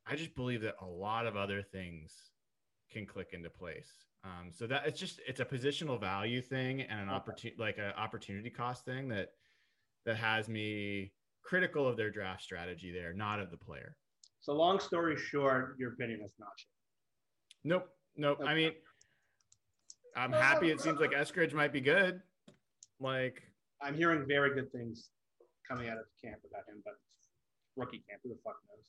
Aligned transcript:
I 0.06 0.16
just 0.16 0.34
believe 0.34 0.62
that 0.62 0.74
a 0.80 0.86
lot 0.86 1.26
of 1.26 1.36
other 1.36 1.62
things 1.62 2.12
can 2.90 3.06
click 3.06 3.28
into 3.32 3.50
place. 3.50 3.88
Um, 4.24 4.50
so 4.52 4.66
that 4.68 4.86
it's 4.86 5.00
just 5.00 5.20
it's 5.26 5.40
a 5.40 5.44
positional 5.44 5.98
value 5.98 6.40
thing 6.40 6.82
and 6.82 7.00
an 7.00 7.08
opportunity 7.08 7.60
like 7.60 7.78
an 7.78 7.92
opportunity 7.96 8.50
cost 8.50 8.84
thing 8.84 9.08
that 9.08 9.30
that 10.06 10.16
has 10.16 10.48
me 10.48 11.12
critical 11.42 11.88
of 11.88 11.96
their 11.96 12.10
draft 12.10 12.42
strategy 12.42 12.92
there, 12.92 13.12
not 13.12 13.40
of 13.40 13.50
the 13.50 13.56
player. 13.56 13.96
So 14.40 14.52
long 14.52 14.78
story 14.78 15.16
short, 15.16 15.76
your 15.78 15.92
opinion 15.92 16.20
is 16.24 16.32
not. 16.38 16.52
Nope. 17.64 17.88
Nope. 18.16 18.38
Okay. 18.40 18.50
I 18.50 18.54
mean, 18.54 18.72
I'm 20.16 20.32
happy 20.32 20.70
it 20.70 20.80
seems 20.80 21.00
like 21.00 21.12
Eskridge 21.12 21.52
might 21.52 21.72
be 21.72 21.80
good. 21.80 22.20
Like 23.00 23.42
I'm 23.80 23.94
hearing 23.94 24.24
very 24.26 24.54
good 24.54 24.70
things 24.70 25.08
coming 25.68 25.88
out 25.88 25.98
of 25.98 26.04
camp 26.22 26.38
about 26.48 26.68
him, 26.68 26.82
but 26.84 26.94
rookie 27.76 28.02
camp, 28.08 28.20
who 28.22 28.30
the 28.30 28.38
fuck 28.44 28.56
knows? 28.68 28.84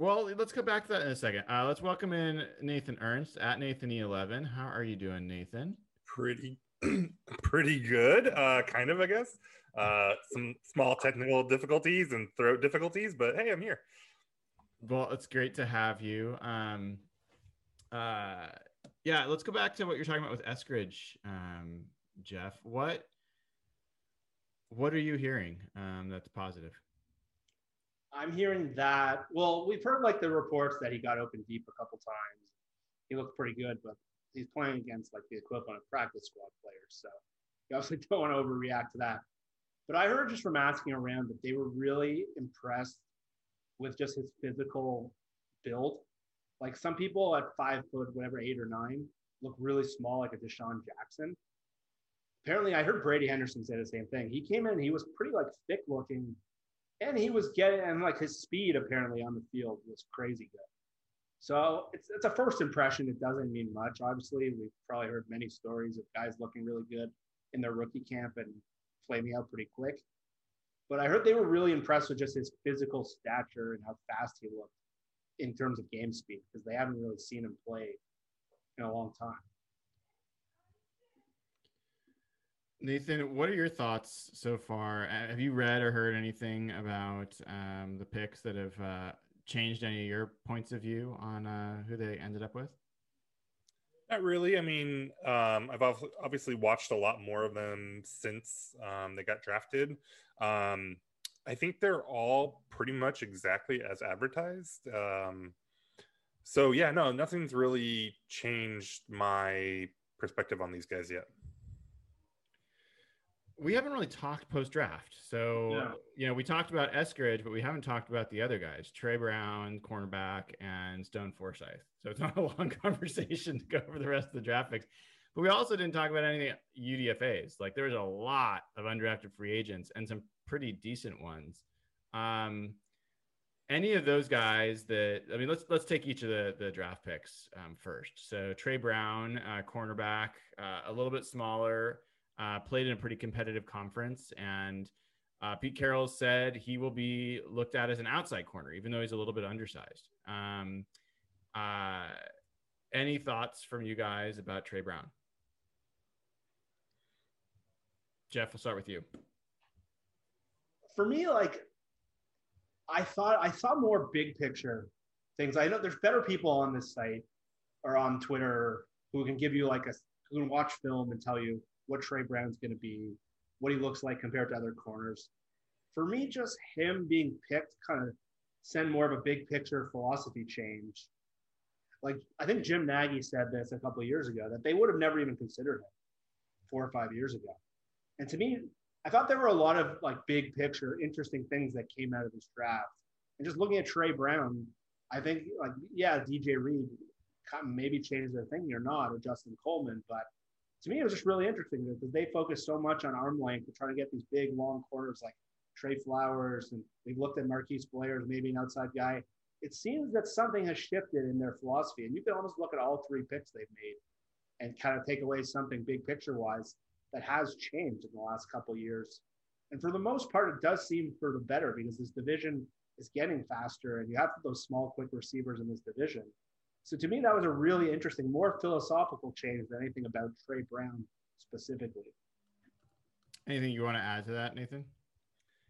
Well, 0.00 0.28
let's 0.36 0.52
go 0.52 0.60
back 0.60 0.86
to 0.86 0.92
that 0.92 1.02
in 1.02 1.08
a 1.08 1.16
second. 1.16 1.44
Uh, 1.48 1.66
let's 1.68 1.80
welcome 1.80 2.12
in 2.12 2.42
Nathan 2.60 2.98
Ernst 3.00 3.38
at 3.38 3.60
Nathan 3.60 3.90
E11. 3.90 4.44
How 4.52 4.66
are 4.66 4.82
you 4.82 4.96
doing, 4.96 5.28
Nathan? 5.28 5.76
Pretty, 6.04 6.58
pretty 7.44 7.78
good. 7.78 8.26
Uh, 8.26 8.62
kind 8.66 8.90
of, 8.90 9.00
I 9.00 9.06
guess. 9.06 9.38
Uh, 9.78 10.14
some 10.32 10.56
small 10.64 10.96
technical 10.96 11.46
difficulties 11.46 12.10
and 12.10 12.26
throat 12.36 12.60
difficulties, 12.60 13.14
but 13.16 13.36
hey, 13.36 13.52
I'm 13.52 13.60
here. 13.60 13.78
Well, 14.82 15.08
it's 15.12 15.28
great 15.28 15.54
to 15.54 15.64
have 15.64 16.02
you. 16.02 16.38
Um, 16.40 16.98
uh, 17.92 18.46
yeah, 19.04 19.26
let's 19.26 19.44
go 19.44 19.52
back 19.52 19.76
to 19.76 19.84
what 19.84 19.94
you're 19.94 20.04
talking 20.04 20.24
about 20.24 20.36
with 20.36 20.44
Eskridge, 20.44 21.16
um, 21.24 21.82
Jeff. 22.24 22.58
What 22.64 23.04
what 24.70 24.92
are 24.92 24.98
you 24.98 25.14
hearing 25.14 25.58
um, 25.76 26.08
that's 26.10 26.26
positive? 26.26 26.72
I'm 28.14 28.32
hearing 28.32 28.72
that. 28.76 29.24
Well, 29.32 29.66
we've 29.68 29.82
heard 29.82 30.02
like 30.02 30.20
the 30.20 30.30
reports 30.30 30.76
that 30.80 30.92
he 30.92 30.98
got 30.98 31.18
open 31.18 31.44
deep 31.48 31.64
a 31.68 31.72
couple 31.82 31.98
times. 31.98 32.50
He 33.08 33.16
looked 33.16 33.36
pretty 33.36 33.54
good, 33.60 33.78
but 33.84 33.94
he's 34.32 34.46
playing 34.56 34.76
against 34.76 35.12
like 35.12 35.22
the 35.30 35.36
equivalent 35.36 35.76
of 35.78 35.90
practice 35.90 36.26
squad 36.26 36.48
players. 36.62 36.88
So 36.88 37.08
you 37.70 37.76
obviously 37.76 37.98
don't 38.10 38.20
want 38.20 38.32
to 38.32 38.38
overreact 38.38 38.92
to 38.92 38.98
that. 38.98 39.20
But 39.86 39.96
I 39.96 40.08
heard 40.08 40.30
just 40.30 40.42
from 40.42 40.56
asking 40.56 40.94
around 40.94 41.28
that 41.28 41.42
they 41.42 41.52
were 41.52 41.68
really 41.68 42.24
impressed 42.36 42.98
with 43.78 43.98
just 43.98 44.16
his 44.16 44.26
physical 44.40 45.12
build. 45.64 45.98
Like 46.60 46.76
some 46.76 46.94
people 46.94 47.36
at 47.36 47.44
five 47.56 47.82
foot, 47.92 48.14
whatever, 48.14 48.40
eight 48.40 48.58
or 48.58 48.66
nine, 48.66 49.04
look 49.42 49.56
really 49.58 49.84
small, 49.84 50.20
like 50.20 50.32
a 50.32 50.36
DeSean 50.36 50.80
Jackson 50.86 51.36
apparently 52.44 52.74
I 52.74 52.82
heard 52.82 53.02
Brady 53.02 53.26
Henderson 53.26 53.64
say 53.64 53.76
the 53.76 53.86
same 53.86 54.06
thing. 54.06 54.30
He 54.30 54.40
came 54.40 54.66
in, 54.66 54.78
he 54.78 54.90
was 54.90 55.04
pretty 55.16 55.34
like 55.34 55.46
thick 55.68 55.80
looking, 55.88 56.34
and 57.00 57.18
he 57.18 57.30
was 57.30 57.50
getting 57.56 57.80
and 57.80 58.02
like 58.02 58.18
his 58.18 58.40
speed 58.40 58.76
apparently 58.76 59.22
on 59.22 59.34
the 59.34 59.42
field 59.52 59.78
was 59.88 60.04
crazy 60.12 60.48
good. 60.52 60.60
So 61.40 61.86
it's 61.92 62.08
it's 62.10 62.24
a 62.24 62.30
first 62.30 62.60
impression. 62.60 63.08
It 63.08 63.20
doesn't 63.20 63.52
mean 63.52 63.72
much. 63.74 64.00
Obviously, 64.02 64.50
we've 64.50 64.70
probably 64.88 65.08
heard 65.08 65.26
many 65.28 65.48
stories 65.48 65.98
of 65.98 66.04
guys 66.14 66.34
looking 66.40 66.64
really 66.64 66.84
good 66.90 67.10
in 67.52 67.60
their 67.60 67.72
rookie 67.72 68.00
camp 68.00 68.34
and 68.36 68.52
flaming 69.06 69.34
out 69.36 69.50
pretty 69.50 69.68
quick. 69.74 69.96
but 70.90 71.00
I 71.00 71.06
heard 71.08 71.24
they 71.24 71.34
were 71.34 71.46
really 71.46 71.72
impressed 71.72 72.08
with 72.08 72.18
just 72.18 72.34
his 72.36 72.52
physical 72.64 73.04
stature 73.04 73.74
and 73.74 73.82
how 73.86 73.96
fast 74.08 74.36
he 74.40 74.48
looked 74.56 74.72
in 75.38 75.54
terms 75.54 75.78
of 75.78 75.90
game 75.90 76.12
speed 76.12 76.40
because 76.52 76.64
they 76.64 76.74
haven't 76.74 77.02
really 77.02 77.18
seen 77.18 77.44
him 77.44 77.56
play 77.66 77.88
in 78.78 78.84
a 78.84 78.92
long 78.92 79.12
time. 79.18 79.34
Nathan, 82.84 83.34
what 83.34 83.48
are 83.48 83.54
your 83.54 83.70
thoughts 83.70 84.30
so 84.34 84.58
far? 84.58 85.06
Have 85.06 85.40
you 85.40 85.52
read 85.52 85.80
or 85.80 85.90
heard 85.90 86.14
anything 86.14 86.70
about 86.72 87.34
um, 87.46 87.96
the 87.98 88.04
picks 88.04 88.42
that 88.42 88.56
have 88.56 88.78
uh, 88.78 89.12
changed 89.46 89.82
any 89.82 90.02
of 90.02 90.06
your 90.06 90.32
points 90.46 90.70
of 90.70 90.82
view 90.82 91.16
on 91.18 91.46
uh, 91.46 91.82
who 91.88 91.96
they 91.96 92.18
ended 92.18 92.42
up 92.42 92.54
with? 92.54 92.68
Not 94.10 94.22
really. 94.22 94.58
I 94.58 94.60
mean, 94.60 95.12
um, 95.24 95.70
I've 95.72 95.80
obviously 96.22 96.54
watched 96.54 96.90
a 96.90 96.96
lot 96.96 97.22
more 97.22 97.42
of 97.44 97.54
them 97.54 98.02
since 98.04 98.76
um, 98.86 99.16
they 99.16 99.22
got 99.22 99.40
drafted. 99.40 99.96
Um, 100.42 100.98
I 101.46 101.54
think 101.54 101.80
they're 101.80 102.02
all 102.02 102.64
pretty 102.68 102.92
much 102.92 103.22
exactly 103.22 103.80
as 103.90 104.02
advertised. 104.02 104.88
Um, 104.94 105.54
so 106.42 106.72
yeah, 106.72 106.90
no, 106.90 107.12
nothing's 107.12 107.54
really 107.54 108.14
changed 108.28 109.04
my 109.08 109.88
perspective 110.18 110.60
on 110.60 110.70
these 110.70 110.84
guys 110.84 111.10
yet 111.10 111.24
we 113.58 113.74
haven't 113.74 113.92
really 113.92 114.06
talked 114.06 114.48
post 114.48 114.72
draft. 114.72 115.14
So, 115.28 115.70
yeah. 115.70 115.92
you 116.16 116.26
know, 116.26 116.34
we 116.34 116.42
talked 116.42 116.70
about 116.70 116.92
Eskridge, 116.92 117.44
but 117.44 117.52
we 117.52 117.62
haven't 117.62 117.82
talked 117.82 118.08
about 118.08 118.30
the 118.30 118.42
other 118.42 118.58
guys, 118.58 118.90
Tre 118.92 119.16
Brown, 119.16 119.80
cornerback, 119.80 120.44
and 120.60 121.06
Stone 121.06 121.32
Forsythe. 121.36 121.68
So 122.02 122.10
it's 122.10 122.20
not 122.20 122.36
a 122.36 122.40
long 122.58 122.72
conversation 122.82 123.58
to 123.58 123.64
go 123.66 123.80
over 123.88 123.98
the 123.98 124.08
rest 124.08 124.28
of 124.28 124.34
the 124.34 124.40
draft 124.40 124.72
picks. 124.72 124.86
But 125.34 125.42
we 125.42 125.48
also 125.48 125.76
didn't 125.76 125.92
talk 125.92 126.10
about 126.10 126.24
anything 126.24 126.52
UDFAs. 126.80 127.54
Like 127.60 127.74
there 127.74 127.84
was 127.84 127.94
a 127.94 128.00
lot 128.00 128.62
of 128.76 128.84
undrafted 128.84 129.32
free 129.36 129.52
agents 129.52 129.90
and 129.94 130.06
some 130.06 130.22
pretty 130.46 130.72
decent 130.72 131.20
ones. 131.20 131.60
Um, 132.12 132.74
any 133.70 133.94
of 133.94 134.04
those 134.04 134.28
guys 134.28 134.84
that 134.84 135.22
I 135.32 135.38
mean, 135.38 135.48
let's 135.48 135.64
let's 135.70 135.84
take 135.84 136.06
each 136.06 136.22
of 136.22 136.28
the 136.28 136.54
the 136.58 136.70
draft 136.70 137.04
picks 137.04 137.48
um, 137.56 137.76
first. 137.76 138.28
So 138.28 138.52
Tre 138.52 138.76
Brown, 138.76 139.38
uh, 139.38 139.62
cornerback, 139.62 140.30
uh, 140.58 140.82
a 140.86 140.92
little 140.92 141.10
bit 141.10 141.24
smaller 141.24 142.00
uh, 142.38 142.60
played 142.60 142.86
in 142.86 142.92
a 142.92 142.96
pretty 142.96 143.16
competitive 143.16 143.66
conference. 143.66 144.32
And 144.36 144.88
uh, 145.42 145.56
Pete 145.56 145.76
Carroll 145.76 146.08
said 146.08 146.56
he 146.56 146.78
will 146.78 146.90
be 146.90 147.40
looked 147.48 147.74
at 147.74 147.90
as 147.90 147.98
an 147.98 148.06
outside 148.06 148.46
corner, 148.46 148.72
even 148.72 148.90
though 148.90 149.00
he's 149.00 149.12
a 149.12 149.16
little 149.16 149.34
bit 149.34 149.44
undersized. 149.44 150.08
Um, 150.26 150.84
uh, 151.54 152.08
any 152.92 153.18
thoughts 153.18 153.62
from 153.62 153.82
you 153.82 153.94
guys 153.94 154.38
about 154.38 154.64
Tre 154.64 154.80
Brown? 154.80 155.06
Jeff, 158.30 158.52
we'll 158.52 158.60
start 158.60 158.76
with 158.76 158.88
you. 158.88 159.02
For 160.96 161.06
me, 161.06 161.28
like 161.28 161.60
I 162.88 163.02
thought, 163.02 163.38
I 163.40 163.50
saw 163.50 163.74
more 163.74 164.10
big 164.12 164.36
picture 164.38 164.88
things. 165.36 165.56
I 165.56 165.68
know 165.68 165.78
there's 165.78 165.98
better 166.02 166.22
people 166.22 166.50
on 166.50 166.72
this 166.72 166.92
site 166.92 167.22
or 167.82 167.96
on 167.96 168.20
Twitter 168.20 168.84
who 169.12 169.24
can 169.24 169.36
give 169.36 169.54
you 169.54 169.66
like 169.66 169.86
a 169.86 169.92
who 170.30 170.40
can 170.40 170.48
watch 170.48 170.72
film 170.82 171.12
and 171.12 171.20
tell 171.20 171.38
you 171.38 171.60
what 171.86 172.02
Tre 172.02 172.22
Brown's 172.22 172.58
going 172.58 172.70
to 172.70 172.78
be, 172.78 173.12
what 173.60 173.72
he 173.72 173.78
looks 173.78 174.02
like 174.02 174.20
compared 174.20 174.50
to 174.50 174.56
other 174.56 174.72
corners. 174.72 175.28
For 175.94 176.04
me, 176.04 176.26
just 176.28 176.56
him 176.76 177.06
being 177.08 177.34
picked 177.50 177.74
kind 177.86 178.02
of 178.02 178.14
send 178.62 178.90
more 178.90 179.04
of 179.04 179.12
a 179.12 179.22
big 179.22 179.46
picture 179.46 179.88
philosophy 179.92 180.44
change. 180.44 181.06
Like 182.02 182.16
I 182.40 182.46
think 182.46 182.64
Jim 182.64 182.86
Nagy 182.86 183.22
said 183.22 183.50
this 183.52 183.72
a 183.72 183.78
couple 183.78 184.02
years 184.02 184.28
ago 184.28 184.48
that 184.50 184.64
they 184.64 184.74
would 184.74 184.88
have 184.88 184.98
never 184.98 185.20
even 185.20 185.36
considered 185.36 185.76
him 185.76 185.90
four 186.70 186.84
or 186.84 186.90
five 186.90 187.12
years 187.12 187.34
ago. 187.34 187.56
And 188.18 188.28
to 188.28 188.36
me, 188.36 188.58
I 189.06 189.10
thought 189.10 189.28
there 189.28 189.38
were 189.38 189.46
a 189.46 189.52
lot 189.52 189.78
of 189.78 189.98
like 190.02 190.16
big 190.26 190.54
picture, 190.54 190.98
interesting 191.02 191.44
things 191.50 191.74
that 191.74 191.84
came 191.96 192.14
out 192.14 192.24
of 192.24 192.32
this 192.32 192.48
draft. 192.56 192.88
And 193.38 193.46
just 193.46 193.58
looking 193.58 193.78
at 193.78 193.86
Tre 193.86 194.12
Brown, 194.12 194.66
I 195.12 195.20
think 195.20 195.42
like 195.60 195.72
yeah, 195.94 196.18
DJ 196.20 196.56
Reed 196.58 196.86
maybe 197.64 198.00
changes 198.00 198.32
their 198.32 198.46
thinking 198.46 198.74
or 198.74 198.80
not, 198.80 199.10
or 199.10 199.18
Justin 199.18 199.56
Coleman, 199.62 200.02
but 200.08 200.24
to 200.84 200.90
me, 200.90 201.00
it 201.00 201.04
was 201.04 201.14
just 201.14 201.24
really 201.24 201.46
interesting 201.46 201.82
because 201.82 202.12
they 202.12 202.26
focused 202.32 202.66
so 202.66 202.78
much 202.78 203.06
on 203.06 203.14
arm 203.14 203.40
length 203.40 203.64
to 203.66 203.72
try 203.72 203.88
to 203.88 203.94
get 203.94 204.10
these 204.12 204.24
big, 204.30 204.50
long 204.54 204.82
corners 204.90 205.20
like 205.24 205.34
Tre 205.76 205.98
Flowers, 205.98 206.72
and 206.72 206.82
they've 207.04 207.16
looked 207.16 207.38
at 207.38 207.48
Marquise 207.48 207.86
Blair 207.86 208.18
as 208.18 208.28
maybe 208.28 208.50
an 208.50 208.58
outside 208.58 208.90
guy. 208.94 209.22
It 209.62 209.74
seems 209.74 210.12
that 210.12 210.28
something 210.28 210.66
has 210.66 210.78
shifted 210.78 211.24
in 211.24 211.38
their 211.38 211.56
philosophy, 211.58 212.04
and 212.04 212.14
you 212.14 212.22
can 212.22 212.34
almost 212.34 212.56
look 212.58 212.74
at 212.74 212.78
all 212.78 213.02
three 213.08 213.22
picks 213.22 213.50
they've 213.50 213.66
made 213.82 213.96
and 214.60 214.78
kind 214.78 214.98
of 214.98 215.06
take 215.06 215.22
away 215.22 215.42
something 215.42 215.82
big 215.86 216.06
picture 216.06 216.36
wise 216.36 216.74
that 217.14 217.22
has 217.22 217.56
changed 217.56 218.04
in 218.04 218.10
the 218.14 218.20
last 218.20 218.52
couple 218.52 218.76
years. 218.76 219.20
And 219.72 219.80
for 219.80 219.90
the 219.90 219.98
most 219.98 220.30
part, 220.30 220.50
it 220.50 220.62
does 220.62 220.86
seem 220.86 221.14
for 221.18 221.32
the 221.32 221.38
better 221.38 221.72
because 221.74 221.96
this 221.96 222.10
division 222.10 222.66
is 222.98 223.10
getting 223.14 223.42
faster, 223.48 224.00
and 224.00 224.10
you 224.10 224.18
have 224.18 224.30
those 224.44 224.64
small, 224.64 224.90
quick 224.90 225.08
receivers 225.12 225.60
in 225.60 225.68
this 225.68 225.80
division. 225.80 226.24
So 226.84 226.98
to 226.98 227.08
me, 227.08 227.20
that 227.20 227.34
was 227.34 227.44
a 227.44 227.50
really 227.50 227.90
interesting, 227.90 228.30
more 228.30 228.58
philosophical 228.60 229.32
change 229.32 229.68
than 229.70 229.80
anything 229.80 230.04
about 230.04 230.30
Tre 230.46 230.62
Brown 230.70 231.02
specifically. 231.38 232.02
Anything 233.48 233.72
you 233.72 233.82
want 233.82 233.96
to 233.96 234.02
add 234.02 234.26
to 234.26 234.32
that, 234.32 234.54
Nathan? 234.54 234.84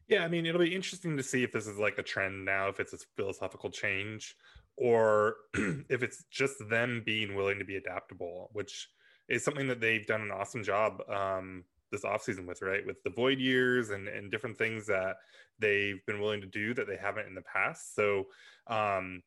Yeah, 0.09 0.25
I 0.25 0.29
mean, 0.29 0.45
it'll 0.45 0.61
be 0.61 0.75
interesting 0.75 1.17
to 1.17 1.23
see 1.23 1.45
if 1.45 1.53
this 1.53 1.67
is 1.67 1.79
like 1.79 1.99
a 1.99 2.03
trend 2.03 2.45
now, 2.45 2.69
if 2.69 2.81
it's 2.81 2.93
a 2.93 2.99
philosophical 3.17 3.71
change, 3.71 4.37
or 4.77 5.37
if 5.55 6.03
it's 6.03 6.25
just 6.31 6.57
them 6.69 7.03
being 7.07 7.37
willing 7.37 7.61
to 7.61 7.65
be 7.65 7.77
adaptable, 7.77 8.51
which 8.53 8.89
is 9.29 9.45
something 9.45 9.69
that 9.69 9.81
they've 9.81 10.07
done 10.07 10.21
an 10.21 10.33
awesome 10.33 10.65
job 10.65 11.01
um, 11.09 11.65
this 11.93 12.03
offseason 12.03 12.47
with, 12.47 12.61
right? 12.61 12.85
With 12.85 13.03
the 13.05 13.11
void 13.11 13.39
years 13.39 13.91
and, 13.91 14.09
and 14.09 14.31
different 14.31 14.59
things 14.59 14.87
that 14.89 15.17
they've 15.61 16.05
been 16.07 16.21
willing 16.21 16.41
to 16.41 16.47
do 16.47 16.75
that 16.75 16.87
they 16.87 16.97
haven't 16.97 17.29
in 17.29 17.35
the 17.35 17.43
past. 17.43 17.95
So, 17.95 18.27
um, 18.67 19.23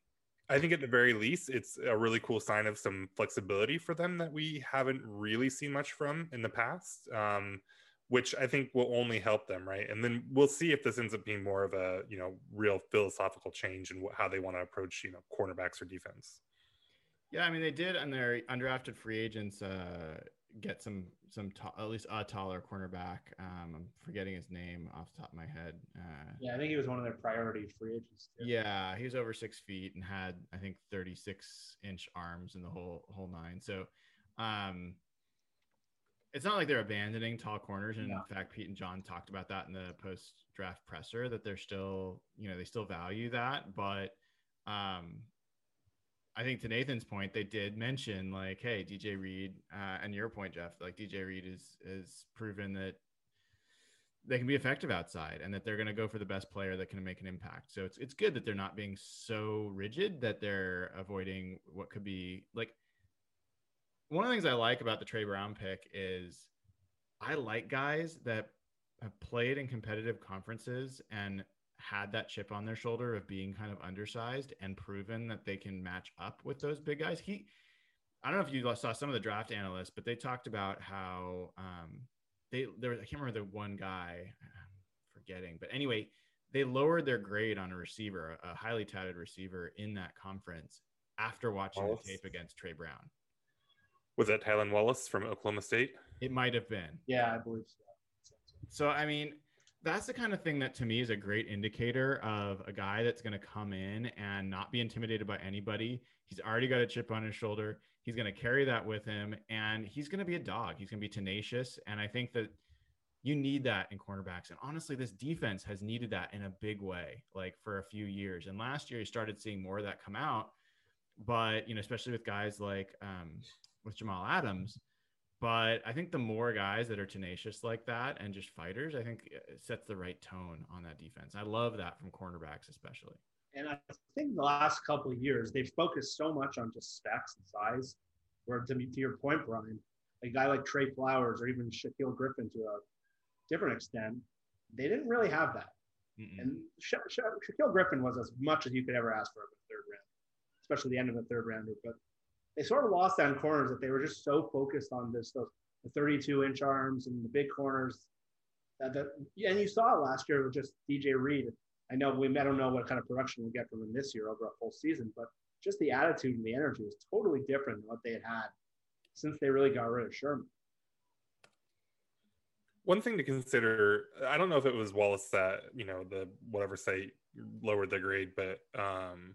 I 0.50 0.58
think 0.58 0.72
at 0.72 0.80
the 0.80 0.86
very 0.86 1.12
least, 1.12 1.50
it's 1.50 1.78
a 1.78 1.96
really 1.96 2.20
cool 2.20 2.40
sign 2.40 2.66
of 2.66 2.78
some 2.78 3.08
flexibility 3.14 3.76
for 3.76 3.94
them 3.94 4.16
that 4.18 4.32
we 4.32 4.64
haven't 4.70 5.02
really 5.04 5.50
seen 5.50 5.72
much 5.72 5.92
from 5.92 6.28
in 6.32 6.40
the 6.40 6.48
past, 6.48 7.08
um, 7.14 7.60
which 8.08 8.34
I 8.40 8.46
think 8.46 8.70
will 8.72 8.90
only 8.96 9.18
help 9.18 9.46
them, 9.46 9.68
right? 9.68 9.88
And 9.90 10.02
then 10.02 10.24
we'll 10.32 10.48
see 10.48 10.72
if 10.72 10.82
this 10.82 10.98
ends 10.98 11.12
up 11.12 11.24
being 11.24 11.44
more 11.44 11.64
of 11.64 11.74
a 11.74 12.00
you 12.08 12.18
know 12.18 12.36
real 12.54 12.80
philosophical 12.90 13.50
change 13.50 13.90
in 13.90 14.02
how 14.16 14.28
they 14.28 14.38
want 14.38 14.56
to 14.56 14.62
approach 14.62 15.02
you 15.04 15.12
know 15.12 15.20
cornerbacks 15.38 15.82
or 15.82 15.84
defense. 15.84 16.40
Yeah, 17.30 17.44
I 17.44 17.50
mean 17.50 17.60
they 17.60 17.70
did 17.70 17.96
on 17.96 18.10
their 18.10 18.40
undrafted 18.48 18.96
free 18.96 19.18
agents 19.18 19.60
uh, 19.60 20.20
get 20.60 20.82
some 20.82 21.04
some 21.30 21.50
t- 21.50 21.60
at 21.78 21.88
least 21.88 22.06
a 22.10 22.24
taller 22.24 22.62
cornerback. 22.62 23.18
Um, 23.38 23.74
I'm 23.74 23.86
forgetting 24.04 24.34
his 24.34 24.50
name 24.50 24.88
off 24.94 25.08
the 25.14 25.22
top 25.22 25.32
of 25.32 25.36
my 25.36 25.46
head. 25.46 25.74
Uh, 25.96 26.32
yeah, 26.40 26.54
I 26.54 26.58
think 26.58 26.70
he 26.70 26.76
was 26.76 26.86
one 26.86 26.98
of 26.98 27.04
their 27.04 27.14
priority 27.14 27.66
free 27.78 27.96
agents. 27.96 28.30
Too. 28.38 28.46
Yeah, 28.46 28.96
he 28.96 29.04
was 29.04 29.14
over 29.14 29.32
six 29.32 29.58
feet 29.58 29.94
and 29.94 30.04
had 30.04 30.36
I 30.52 30.56
think 30.56 30.76
36 30.90 31.76
inch 31.84 32.08
arms 32.14 32.54
in 32.54 32.62
the 32.62 32.68
whole 32.68 33.04
whole 33.14 33.28
nine. 33.28 33.60
So, 33.60 33.84
um, 34.38 34.94
it's 36.34 36.44
not 36.44 36.56
like 36.56 36.68
they're 36.68 36.80
abandoning 36.80 37.38
tall 37.38 37.58
corners. 37.58 37.98
And 37.98 38.10
in 38.10 38.22
fact, 38.34 38.52
Pete 38.52 38.68
and 38.68 38.76
John 38.76 39.02
talked 39.02 39.30
about 39.30 39.48
that 39.48 39.66
in 39.66 39.72
the 39.72 39.94
post 40.02 40.32
draft 40.54 40.84
presser 40.86 41.28
that 41.28 41.44
they're 41.44 41.56
still 41.56 42.20
you 42.36 42.48
know 42.48 42.56
they 42.56 42.64
still 42.64 42.84
value 42.84 43.30
that, 43.30 43.74
but 43.74 44.16
um, 44.66 45.22
I 46.38 46.44
think 46.44 46.60
to 46.60 46.68
Nathan's 46.68 47.02
point, 47.02 47.34
they 47.34 47.42
did 47.42 47.76
mention 47.76 48.30
like, 48.30 48.60
hey, 48.60 48.86
DJ 48.88 49.20
Reed, 49.20 49.54
uh, 49.74 49.98
and 50.04 50.14
your 50.14 50.28
point, 50.28 50.54
Jeff, 50.54 50.70
like 50.80 50.96
DJ 50.96 51.26
Reed 51.26 51.44
is 51.44 51.78
is 51.84 52.26
proven 52.36 52.72
that 52.74 52.94
they 54.24 54.38
can 54.38 54.46
be 54.46 54.54
effective 54.54 54.90
outside 54.92 55.40
and 55.42 55.52
that 55.52 55.64
they're 55.64 55.76
going 55.76 55.88
to 55.88 55.92
go 55.92 56.06
for 56.06 56.20
the 56.20 56.24
best 56.24 56.48
player 56.52 56.76
that 56.76 56.90
can 56.90 57.02
make 57.02 57.20
an 57.20 57.26
impact. 57.26 57.72
So 57.72 57.84
it's 57.84 57.98
it's 57.98 58.14
good 58.14 58.34
that 58.34 58.44
they're 58.44 58.54
not 58.54 58.76
being 58.76 58.96
so 58.96 59.72
rigid 59.74 60.20
that 60.20 60.40
they're 60.40 60.92
avoiding 60.96 61.58
what 61.66 61.90
could 61.90 62.04
be 62.04 62.44
like. 62.54 62.70
One 64.10 64.24
of 64.24 64.30
the 64.30 64.34
things 64.36 64.44
I 64.44 64.52
like 64.52 64.80
about 64.80 65.00
the 65.00 65.04
Tre 65.04 65.24
Brown 65.24 65.56
pick 65.60 65.90
is 65.92 66.46
I 67.20 67.34
like 67.34 67.68
guys 67.68 68.16
that 68.24 68.50
have 69.02 69.18
played 69.18 69.58
in 69.58 69.66
competitive 69.66 70.20
conferences 70.20 71.02
and 71.10 71.42
had 71.78 72.12
that 72.12 72.28
chip 72.28 72.52
on 72.52 72.64
their 72.64 72.76
shoulder 72.76 73.14
of 73.14 73.26
being 73.26 73.54
kind 73.54 73.72
of 73.72 73.78
undersized 73.82 74.52
and 74.60 74.76
proven 74.76 75.28
that 75.28 75.44
they 75.44 75.56
can 75.56 75.82
match 75.82 76.12
up 76.20 76.40
with 76.44 76.60
those 76.60 76.80
big 76.80 76.98
guys. 76.98 77.20
He, 77.20 77.46
I 78.22 78.30
don't 78.30 78.40
know 78.40 78.46
if 78.46 78.52
you 78.52 78.74
saw 78.74 78.92
some 78.92 79.08
of 79.08 79.12
the 79.12 79.20
draft 79.20 79.52
analysts, 79.52 79.90
but 79.90 80.04
they 80.04 80.16
talked 80.16 80.46
about 80.46 80.82
how 80.82 81.50
um, 81.56 82.00
they 82.50 82.66
there. 82.80 82.92
I 82.92 82.96
can't 82.96 83.20
remember 83.20 83.40
the 83.40 83.44
one 83.44 83.76
guy, 83.76 84.16
I'm 84.20 85.14
forgetting, 85.14 85.56
but 85.60 85.68
anyway, 85.72 86.08
they 86.52 86.64
lowered 86.64 87.06
their 87.06 87.18
grade 87.18 87.58
on 87.58 87.72
a 87.72 87.76
receiver, 87.76 88.38
a 88.42 88.56
highly 88.56 88.84
touted 88.84 89.16
receiver 89.16 89.72
in 89.76 89.94
that 89.94 90.12
conference 90.20 90.82
after 91.18 91.52
watching 91.52 91.84
Wallace. 91.84 92.04
the 92.04 92.12
tape 92.12 92.24
against 92.24 92.56
Tre 92.56 92.72
Brown. 92.72 93.10
Was 94.16 94.28
that 94.28 94.42
Tylan 94.42 94.72
Wallace 94.72 95.06
from 95.06 95.24
Oklahoma 95.24 95.62
State? 95.62 95.92
It 96.20 96.32
might 96.32 96.54
have 96.54 96.68
been. 96.68 96.98
Yeah, 97.06 97.34
I 97.34 97.38
believe 97.38 97.64
so. 97.68 98.34
So 98.70 98.88
I 98.88 99.06
mean, 99.06 99.34
that's 99.82 100.06
the 100.06 100.12
kind 100.12 100.32
of 100.32 100.42
thing 100.42 100.58
that 100.58 100.74
to 100.76 100.84
me 100.84 101.00
is 101.00 101.10
a 101.10 101.16
great 101.16 101.46
indicator 101.48 102.16
of 102.22 102.62
a 102.66 102.72
guy 102.72 103.02
that's 103.02 103.22
going 103.22 103.32
to 103.32 103.38
come 103.38 103.72
in 103.72 104.06
and 104.16 104.50
not 104.50 104.72
be 104.72 104.80
intimidated 104.80 105.26
by 105.26 105.38
anybody. 105.38 106.02
He's 106.28 106.40
already 106.40 106.68
got 106.68 106.80
a 106.80 106.86
chip 106.86 107.10
on 107.10 107.22
his 107.22 107.34
shoulder. 107.34 107.78
He's 108.02 108.16
going 108.16 108.26
to 108.26 108.32
carry 108.32 108.64
that 108.64 108.84
with 108.84 109.04
him 109.04 109.34
and 109.48 109.86
he's 109.86 110.08
going 110.08 110.18
to 110.18 110.24
be 110.24 110.34
a 110.34 110.40
dog. 110.40 110.74
He's 110.78 110.90
going 110.90 111.00
to 111.00 111.06
be 111.06 111.12
tenacious. 111.12 111.78
And 111.86 112.00
I 112.00 112.06
think 112.06 112.32
that 112.32 112.50
you 113.22 113.36
need 113.36 113.64
that 113.64 113.88
in 113.90 113.98
cornerbacks. 113.98 114.50
And 114.50 114.58
honestly, 114.62 114.96
this 114.96 115.12
defense 115.12 115.62
has 115.64 115.82
needed 115.82 116.10
that 116.10 116.32
in 116.32 116.42
a 116.42 116.52
big 116.60 116.80
way, 116.80 117.22
like 117.34 117.54
for 117.62 117.78
a 117.78 117.84
few 117.84 118.06
years. 118.06 118.46
And 118.46 118.58
last 118.58 118.90
year, 118.90 119.00
you 119.00 119.06
started 119.06 119.40
seeing 119.40 119.62
more 119.62 119.78
of 119.78 119.84
that 119.84 120.02
come 120.02 120.16
out. 120.16 120.50
But, 121.26 121.68
you 121.68 121.74
know, 121.74 121.80
especially 121.80 122.12
with 122.12 122.24
guys 122.24 122.60
like 122.60 122.94
um, 123.02 123.40
with 123.84 123.96
Jamal 123.96 124.24
Adams. 124.24 124.78
But 125.40 125.82
I 125.86 125.92
think 125.92 126.10
the 126.10 126.18
more 126.18 126.52
guys 126.52 126.88
that 126.88 126.98
are 126.98 127.06
tenacious 127.06 127.62
like 127.62 127.86
that 127.86 128.16
and 128.20 128.34
just 128.34 128.50
fighters, 128.50 128.94
I 128.96 129.02
think 129.04 129.20
it 129.30 129.60
sets 129.62 129.86
the 129.86 129.96
right 129.96 130.20
tone 130.20 130.64
on 130.74 130.82
that 130.82 130.98
defense. 130.98 131.34
I 131.36 131.42
love 131.42 131.76
that 131.76 131.96
from 132.00 132.10
cornerbacks, 132.10 132.68
especially. 132.68 133.14
And 133.54 133.68
I 133.68 133.78
think 134.16 134.34
the 134.34 134.42
last 134.42 134.84
couple 134.84 135.12
of 135.12 135.18
years, 135.18 135.52
they've 135.52 135.70
focused 135.76 136.16
so 136.16 136.34
much 136.34 136.58
on 136.58 136.72
just 136.74 136.96
specs 136.96 137.36
and 137.38 137.46
size. 137.46 137.94
Where 138.46 138.60
to, 138.60 138.74
to 138.74 139.00
your 139.00 139.16
point, 139.18 139.46
Brian, 139.46 139.78
a 140.24 140.28
guy 140.28 140.46
like 140.46 140.64
Tre 140.64 140.90
Flowers 140.90 141.40
or 141.40 141.46
even 141.48 141.70
Shaquill 141.70 142.16
Griffin 142.16 142.50
to 142.54 142.58
a 142.60 142.78
different 143.48 143.76
extent, 143.76 144.16
they 144.76 144.84
didn't 144.84 145.06
really 145.06 145.30
have 145.30 145.54
that. 145.54 145.68
Mm-mm. 146.18 146.40
And 146.40 146.56
Sha- 146.80 146.98
Sha- 147.08 147.22
Shaquill 147.22 147.72
Griffin 147.72 148.02
was 148.02 148.18
as 148.18 148.32
much 148.40 148.66
as 148.66 148.72
you 148.72 148.84
could 148.84 148.96
ever 148.96 149.12
ask 149.14 149.32
for 149.32 149.40
in 149.40 149.46
the 149.52 149.74
third 149.74 149.84
round, 149.92 150.04
especially 150.62 150.90
the 150.90 150.98
end 150.98 151.10
of 151.10 151.14
the 151.14 151.22
third 151.28 151.46
rounder. 151.46 151.72
But 151.84 151.94
they 152.58 152.64
sort 152.64 152.84
of 152.84 152.90
lost 152.90 153.20
on 153.20 153.36
corners 153.36 153.70
that 153.70 153.80
they 153.80 153.88
were 153.88 154.04
just 154.04 154.24
so 154.24 154.50
focused 154.52 154.92
on 154.92 155.12
this 155.12 155.30
those 155.30 155.46
the 155.84 155.90
32 155.90 156.42
inch 156.42 156.60
arms 156.60 157.06
and 157.06 157.24
the 157.24 157.28
big 157.28 157.46
corners. 157.54 158.00
That, 158.80 158.92
that 158.94 159.06
and 159.48 159.60
you 159.60 159.68
saw 159.68 159.94
last 159.94 160.24
year 160.28 160.44
with 160.44 160.54
just 160.54 160.72
DJ 160.90 161.14
Reed. 161.16 161.46
I 161.92 161.94
know 161.94 162.10
we 162.10 162.26
I 162.26 162.44
don't 162.44 162.58
know 162.58 162.68
what 162.68 162.88
kind 162.88 162.98
of 162.98 163.06
production 163.06 163.44
we 163.44 163.52
get 163.52 163.70
from 163.70 163.82
him 163.82 163.92
this 163.94 164.12
year 164.12 164.28
over 164.28 164.46
a 164.46 164.58
full 164.58 164.72
season, 164.72 165.12
but 165.16 165.26
just 165.62 165.78
the 165.78 165.92
attitude 165.92 166.36
and 166.36 166.44
the 166.44 166.54
energy 166.54 166.82
was 166.82 166.96
totally 167.12 167.40
different 167.46 167.80
than 167.80 167.88
what 167.88 167.98
they 168.04 168.12
had 168.12 168.22
had 168.26 168.46
since 169.14 169.38
they 169.40 169.50
really 169.50 169.70
got 169.70 169.88
rid 169.88 170.06
of 170.06 170.14
Sherman. 170.14 170.46
One 172.84 173.02
thing 173.02 173.16
to 173.18 173.22
consider, 173.22 174.04
I 174.26 174.38
don't 174.38 174.48
know 174.48 174.56
if 174.56 174.66
it 174.66 174.74
was 174.74 174.92
Wallace 174.92 175.28
that, 175.32 175.60
you 175.74 175.84
know, 175.84 176.04
the 176.08 176.28
whatever 176.50 176.76
site 176.76 177.12
lowered 177.62 177.90
the 177.90 177.98
grade, 177.98 178.30
but 178.34 178.60
um, 178.80 179.34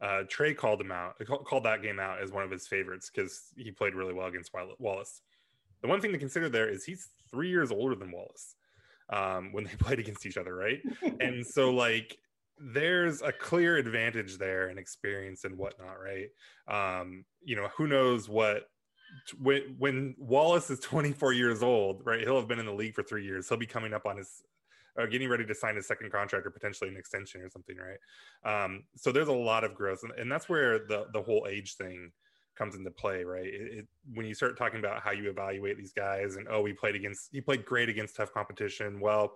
uh, 0.00 0.22
Tre 0.28 0.54
called 0.54 0.80
him 0.80 0.92
out, 0.92 1.16
called 1.44 1.64
that 1.64 1.82
game 1.82 1.98
out 1.98 2.20
as 2.20 2.30
one 2.30 2.44
of 2.44 2.50
his 2.50 2.66
favorites 2.66 3.10
because 3.12 3.52
he 3.56 3.70
played 3.70 3.94
really 3.94 4.14
well 4.14 4.26
against 4.26 4.52
Wallace. 4.78 5.22
The 5.82 5.88
one 5.88 6.00
thing 6.00 6.12
to 6.12 6.18
consider 6.18 6.48
there 6.48 6.68
is 6.68 6.84
he's 6.84 7.08
three 7.30 7.48
years 7.50 7.70
older 7.70 7.94
than 7.94 8.12
Wallace 8.12 8.54
um, 9.10 9.52
when 9.52 9.64
they 9.64 9.74
played 9.78 9.98
against 9.98 10.26
each 10.26 10.36
other, 10.36 10.54
right? 10.54 10.80
and 11.20 11.46
so, 11.46 11.70
like, 11.70 12.18
there's 12.58 13.22
a 13.22 13.32
clear 13.32 13.76
advantage 13.76 14.38
there 14.38 14.68
and 14.68 14.78
experience 14.78 15.44
and 15.44 15.56
whatnot, 15.56 15.96
right? 16.00 16.28
Um, 16.68 17.24
you 17.42 17.56
know, 17.56 17.68
who 17.76 17.86
knows 17.86 18.28
what 18.28 18.68
when 19.40 19.76
when 19.78 20.14
Wallace 20.18 20.70
is 20.70 20.80
24 20.80 21.32
years 21.32 21.62
old, 21.62 22.02
right? 22.04 22.20
He'll 22.20 22.36
have 22.36 22.48
been 22.48 22.58
in 22.58 22.66
the 22.66 22.72
league 22.72 22.94
for 22.94 23.02
three 23.02 23.24
years. 23.24 23.48
He'll 23.48 23.58
be 23.58 23.66
coming 23.66 23.94
up 23.94 24.06
on 24.06 24.16
his 24.16 24.42
or 24.96 25.06
getting 25.06 25.28
ready 25.28 25.44
to 25.46 25.54
sign 25.54 25.76
his 25.76 25.86
second 25.86 26.10
contract 26.10 26.46
or 26.46 26.50
potentially 26.50 26.90
an 26.90 26.96
extension 26.96 27.40
or 27.40 27.50
something, 27.50 27.76
right? 27.76 28.64
Um, 28.64 28.84
so 28.96 29.12
there's 29.12 29.28
a 29.28 29.32
lot 29.32 29.64
of 29.64 29.74
growth, 29.74 30.00
and, 30.02 30.12
and, 30.12 30.30
that's 30.30 30.48
where 30.48 30.78
the 30.78 31.06
the 31.12 31.22
whole 31.22 31.46
age 31.48 31.74
thing 31.76 32.10
comes 32.56 32.74
into 32.74 32.90
play, 32.90 33.22
right? 33.24 33.46
It, 33.46 33.78
it, 33.78 33.86
when 34.14 34.26
you 34.26 34.34
start 34.34 34.58
talking 34.58 34.80
about 34.80 35.00
how 35.00 35.12
you 35.12 35.30
evaluate 35.30 35.78
these 35.78 35.92
guys, 35.92 36.36
and 36.36 36.46
oh, 36.50 36.64
he 36.64 36.72
played 36.72 36.96
against 36.96 37.28
he 37.32 37.40
played 37.40 37.64
great 37.64 37.88
against 37.88 38.16
tough 38.16 38.32
competition. 38.32 39.00
Well, 39.00 39.34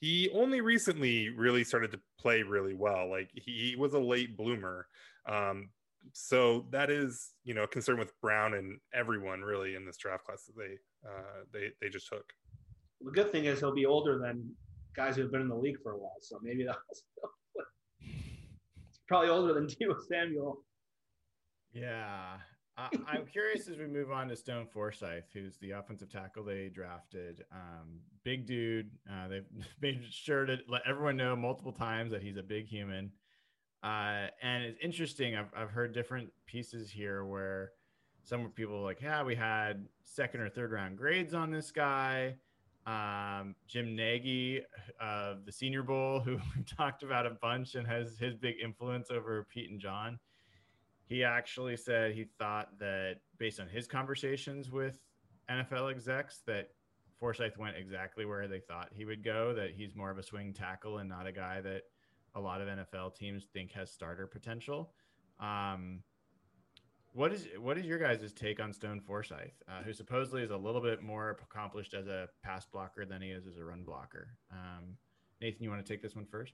he 0.00 0.30
only 0.32 0.60
recently 0.60 1.30
really 1.30 1.64
started 1.64 1.90
to 1.92 2.00
play 2.18 2.42
really 2.42 2.74
well. 2.74 3.10
Like 3.10 3.30
he, 3.34 3.70
he 3.70 3.76
was 3.76 3.94
a 3.94 3.98
late 3.98 4.36
bloomer. 4.36 4.86
Um, 5.28 5.70
so 6.12 6.66
that 6.70 6.90
is 6.90 7.32
you 7.44 7.54
know 7.54 7.64
a 7.64 7.68
concern 7.68 7.98
with 7.98 8.18
Brown 8.20 8.54
and 8.54 8.78
everyone 8.94 9.42
really 9.42 9.74
in 9.74 9.84
this 9.84 9.96
draft 9.96 10.24
class 10.24 10.44
that 10.44 10.56
they 10.56 10.78
uh, 11.06 11.44
they 11.52 11.70
they 11.80 11.88
just 11.88 12.08
took. 12.08 12.32
The 13.00 13.10
good 13.10 13.32
thing 13.32 13.44
is 13.44 13.60
he'll 13.60 13.74
be 13.74 13.86
older 13.86 14.18
than 14.18 14.50
guys 14.94 15.16
who 15.16 15.22
have 15.22 15.32
been 15.32 15.40
in 15.40 15.48
the 15.48 15.56
league 15.56 15.78
for 15.82 15.92
a 15.92 15.98
while, 15.98 16.16
so 16.20 16.38
maybe 16.42 16.64
that's 16.64 17.04
probably 19.08 19.28
older 19.28 19.54
than 19.54 19.66
Deebo 19.66 19.96
Samuel. 20.08 20.64
Yeah, 21.72 22.38
I, 22.78 23.16
am 23.16 23.26
curious 23.26 23.68
as 23.68 23.76
we 23.76 23.86
move 23.86 24.12
on 24.12 24.28
to 24.28 24.36
Stone 24.36 24.68
Forsythe, 24.72 25.24
who's 25.32 25.56
the 25.58 25.72
offensive 25.72 26.10
tackle 26.10 26.44
they 26.44 26.68
drafted. 26.68 27.44
Um, 27.50 28.00
big 28.22 28.46
dude. 28.46 28.90
Uh, 29.10 29.26
they've 29.26 29.44
made 29.80 30.00
sure 30.10 30.46
to 30.46 30.58
let 30.68 30.82
everyone 30.86 31.16
know 31.16 31.34
multiple 31.34 31.72
times 31.72 32.12
that 32.12 32.22
he's 32.22 32.36
a 32.36 32.42
big 32.42 32.68
human. 32.68 33.10
Uh, 33.82 34.28
and 34.42 34.62
it's 34.62 34.78
interesting. 34.80 35.34
I've, 35.34 35.50
I've 35.56 35.70
heard 35.70 35.92
different 35.92 36.30
pieces 36.46 36.90
here 36.90 37.24
where 37.24 37.72
some 38.22 38.48
people 38.50 38.82
like, 38.82 39.00
yeah, 39.02 39.24
we 39.24 39.34
had 39.34 39.86
second 40.04 40.40
or 40.40 40.48
third 40.48 40.70
round 40.70 40.96
grades 40.96 41.34
on 41.34 41.50
this 41.50 41.72
guy. 41.72 42.36
Um, 42.88 43.54
Jim 43.66 43.94
Nagy 43.94 44.62
of 45.00 45.44
the 45.44 45.52
Senior 45.52 45.82
Bowl, 45.82 46.20
who 46.20 46.36
we 46.56 46.62
talked 46.62 47.02
about 47.02 47.26
a 47.26 47.30
bunch 47.30 47.74
and 47.74 47.86
has 47.86 48.16
his 48.18 48.34
big 48.34 48.56
influence 48.62 49.10
over 49.10 49.46
Pete 49.52 49.70
and 49.70 49.80
John. 49.80 50.18
He 51.06 51.24
actually 51.24 51.76
said 51.76 52.12
he 52.12 52.24
thought 52.38 52.78
that 52.78 53.16
based 53.38 53.60
on 53.60 53.68
his 53.68 53.86
conversations 53.86 54.70
with 54.70 54.98
NFL 55.50 55.90
execs, 55.90 56.42
that 56.46 56.70
Forsythe 57.18 57.56
went 57.58 57.76
exactly 57.76 58.24
where 58.24 58.46
they 58.46 58.60
thought 58.60 58.88
he 58.92 59.04
would 59.04 59.24
go, 59.24 59.54
that 59.54 59.70
he's 59.70 59.94
more 59.94 60.10
of 60.10 60.18
a 60.18 60.22
swing 60.22 60.52
tackle 60.52 60.98
and 60.98 61.08
not 61.08 61.26
a 61.26 61.32
guy 61.32 61.60
that– 61.60 61.82
a 62.34 62.40
lot 62.40 62.60
of 62.60 62.68
NFL 62.68 63.14
teams 63.16 63.46
think 63.52 63.72
has 63.72 63.90
starter 63.90 64.26
potential. 64.26 64.92
Um, 65.40 66.02
what 67.18 67.32
is 67.32 67.48
what 67.58 67.76
is 67.76 67.84
your 67.84 67.98
guys' 67.98 68.32
take 68.32 68.60
on 68.60 68.72
Stone 68.72 69.00
Forsythe, 69.00 69.48
uh, 69.68 69.82
who 69.82 69.92
supposedly 69.92 70.42
is 70.42 70.52
a 70.52 70.56
little 70.56 70.80
bit 70.80 71.02
more 71.02 71.30
accomplished 71.30 71.92
as 71.92 72.06
a 72.06 72.28
pass 72.44 72.64
blocker 72.64 73.04
than 73.04 73.20
he 73.20 73.30
is 73.30 73.44
as 73.48 73.56
a 73.56 73.64
run 73.64 73.82
blocker? 73.82 74.28
Um, 74.52 74.96
Nathan, 75.40 75.64
you 75.64 75.68
want 75.68 75.84
to 75.84 75.92
take 75.92 76.00
this 76.00 76.14
one 76.14 76.26
first? 76.26 76.52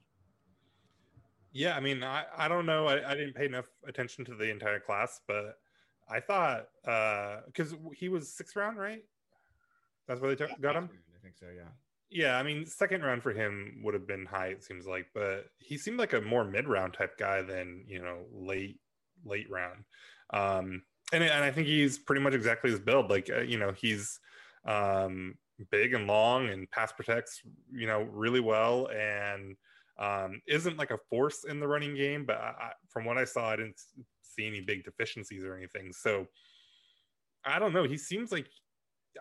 Yeah, 1.52 1.76
I 1.76 1.80
mean, 1.80 2.02
I, 2.02 2.24
I 2.34 2.48
don't 2.48 2.64
know. 2.64 2.86
I, 2.86 3.10
I 3.10 3.14
didn't 3.14 3.34
pay 3.34 3.44
enough 3.44 3.66
attention 3.86 4.24
to 4.24 4.34
the 4.34 4.50
entire 4.50 4.80
class, 4.80 5.20
but 5.28 5.58
I 6.08 6.20
thought 6.20 6.68
because 6.82 7.74
uh, 7.74 7.90
he 7.94 8.08
was 8.08 8.32
sixth 8.32 8.56
round, 8.56 8.78
right? 8.78 9.02
That's 10.08 10.22
where 10.22 10.34
they 10.34 10.46
took, 10.46 10.58
got 10.62 10.76
him. 10.76 10.88
I 11.14 11.22
think 11.22 11.36
so. 11.36 11.46
Yeah. 11.54 11.68
Yeah, 12.08 12.38
I 12.38 12.42
mean, 12.42 12.64
second 12.64 13.02
round 13.02 13.22
for 13.22 13.32
him 13.32 13.82
would 13.82 13.92
have 13.92 14.06
been 14.06 14.24
high. 14.24 14.48
It 14.48 14.64
seems 14.64 14.86
like, 14.86 15.08
but 15.14 15.46
he 15.58 15.76
seemed 15.76 15.98
like 15.98 16.14
a 16.14 16.22
more 16.22 16.44
mid 16.44 16.68
round 16.68 16.94
type 16.94 17.18
guy 17.18 17.42
than 17.42 17.84
you 17.86 18.00
know 18.00 18.20
late 18.32 18.78
late 19.26 19.50
round. 19.50 19.84
Um, 20.32 20.82
and 21.12 21.22
and 21.22 21.44
I 21.44 21.50
think 21.50 21.66
he's 21.66 21.98
pretty 21.98 22.22
much 22.22 22.34
exactly 22.34 22.70
his 22.70 22.80
build. 22.80 23.10
Like 23.10 23.30
uh, 23.30 23.40
you 23.40 23.58
know, 23.58 23.72
he's 23.72 24.18
um, 24.66 25.34
big 25.70 25.94
and 25.94 26.06
long 26.06 26.48
and 26.48 26.70
pass 26.70 26.92
protects 26.92 27.40
you 27.72 27.86
know 27.86 28.02
really 28.02 28.40
well 28.40 28.88
and 28.88 29.56
um, 29.98 30.40
isn't 30.48 30.78
like 30.78 30.90
a 30.90 30.98
force 31.10 31.44
in 31.44 31.60
the 31.60 31.68
running 31.68 31.94
game. 31.94 32.24
But 32.26 32.38
I, 32.38 32.72
from 32.88 33.04
what 33.04 33.18
I 33.18 33.24
saw, 33.24 33.50
I 33.50 33.56
didn't 33.56 33.80
see 34.22 34.46
any 34.46 34.60
big 34.60 34.84
deficiencies 34.84 35.44
or 35.44 35.56
anything. 35.56 35.92
So 35.92 36.26
I 37.44 37.58
don't 37.58 37.72
know. 37.72 37.84
He 37.84 37.96
seems 37.96 38.32
like 38.32 38.46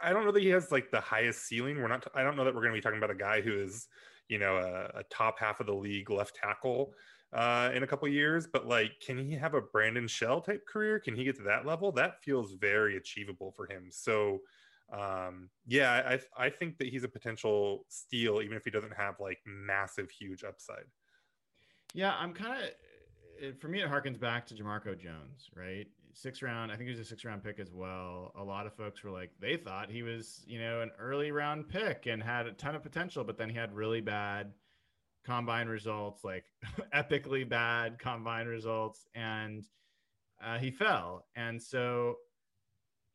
I 0.02 0.12
don't 0.14 0.26
know 0.26 0.32
that 0.32 0.42
he 0.42 0.50
has 0.50 0.72
like 0.72 0.90
the 0.92 1.02
highest 1.02 1.46
ceiling. 1.46 1.82
We're 1.82 1.88
not. 1.88 2.08
I 2.16 2.24
don't 2.24 2.36
know 2.36 2.46
that 2.46 2.56
we're 2.56 2.62
going 2.62 2.74
to 2.74 2.78
be 2.78 2.82
talking 2.82 2.98
about 2.98 3.12
a 3.12 3.16
guy 3.16 3.42
who 3.42 3.62
is, 3.62 3.88
you 4.30 4.40
know, 4.40 4.58
a, 4.58 5.00
a 5.00 5.04
top 5.12 5.40
half 5.40 5.60
of 5.60 5.68
the 5.68 5.76
league 5.76 6.10
left 6.10 6.36
tackle 6.36 6.94
uh, 7.34 7.72
in 7.74 7.84
a 7.84 7.88
couple 7.88 8.08
years. 8.08 8.48
But 8.48 8.68
like, 8.68 8.92
can 9.06 9.18
he 9.18 9.36
have 9.36 9.54
a 9.54 9.62
Brandon 9.62 10.08
Shell 10.08 10.42
type 10.42 10.66
career? 10.68 11.00
Can 11.00 11.16
he 11.16 11.24
get 11.24 11.36
to 11.38 11.44
that 11.44 11.66
level? 11.66 11.92
That 11.92 12.22
feels 12.24 12.54
very 12.54 12.98
achievable 12.98 13.52
for 13.52 13.66
him. 13.66 13.88
So, 13.90 14.40
um, 14.92 15.50
yeah, 15.66 16.20
I 16.38 16.46
I 16.46 16.50
think 16.50 16.78
that 16.78 16.90
he's 16.90 17.04
a 17.04 17.10
potential 17.10 17.86
steal, 17.90 18.42
even 18.42 18.58
if 18.58 18.64
he 18.64 18.72
doesn't 18.72 18.96
have 18.96 19.16
like 19.20 19.40
massive, 19.46 20.12
huge 20.12 20.44
upside. 20.44 20.86
Yeah, 21.94 22.14
I'm 22.20 22.34
kind 22.34 22.64
of. 22.64 23.60
For 23.60 23.68
me, 23.68 23.82
it 23.82 23.90
harkens 23.90 24.20
back 24.20 24.46
to 24.48 24.54
Jamarco 24.54 24.98
Jones, 24.98 25.50
right? 25.56 25.88
six 26.14 26.42
round. 26.42 26.72
I 26.72 26.76
think 26.76 26.88
he 26.88 26.92
was 26.92 27.00
a 27.00 27.06
six 27.06 27.26
round 27.26 27.44
pick 27.44 27.60
as 27.60 27.72
well. 27.74 28.32
A 28.40 28.44
lot 28.44 28.66
of 28.66 28.74
folks 28.74 29.04
were 29.04 29.12
like, 29.12 29.32
they 29.40 29.58
thought 29.58 29.90
he 29.90 30.04
was, 30.04 30.44
you 30.46 30.60
know, 30.60 30.82
an 30.82 30.92
early 31.00 31.32
round 31.32 31.68
pick 31.68 32.06
and 32.06 32.22
had 32.22 32.48
a 32.48 32.54
ton 32.54 32.76
of 32.76 32.84
potential, 32.84 33.24
but 33.24 33.38
then 33.38 33.50
he 33.50 33.56
had 33.56 33.74
really 33.74 34.02
bad 34.02 34.54
combine 35.26 35.68
results, 35.68 36.24
like 36.24 36.46
epically 36.94 37.48
bad 37.48 38.00
combine 38.00 38.48
results, 38.48 39.06
and 39.16 39.64
uh, 40.44 40.58
he 40.58 40.72
fell. 40.72 41.26
And 41.36 41.62
so 41.62 42.16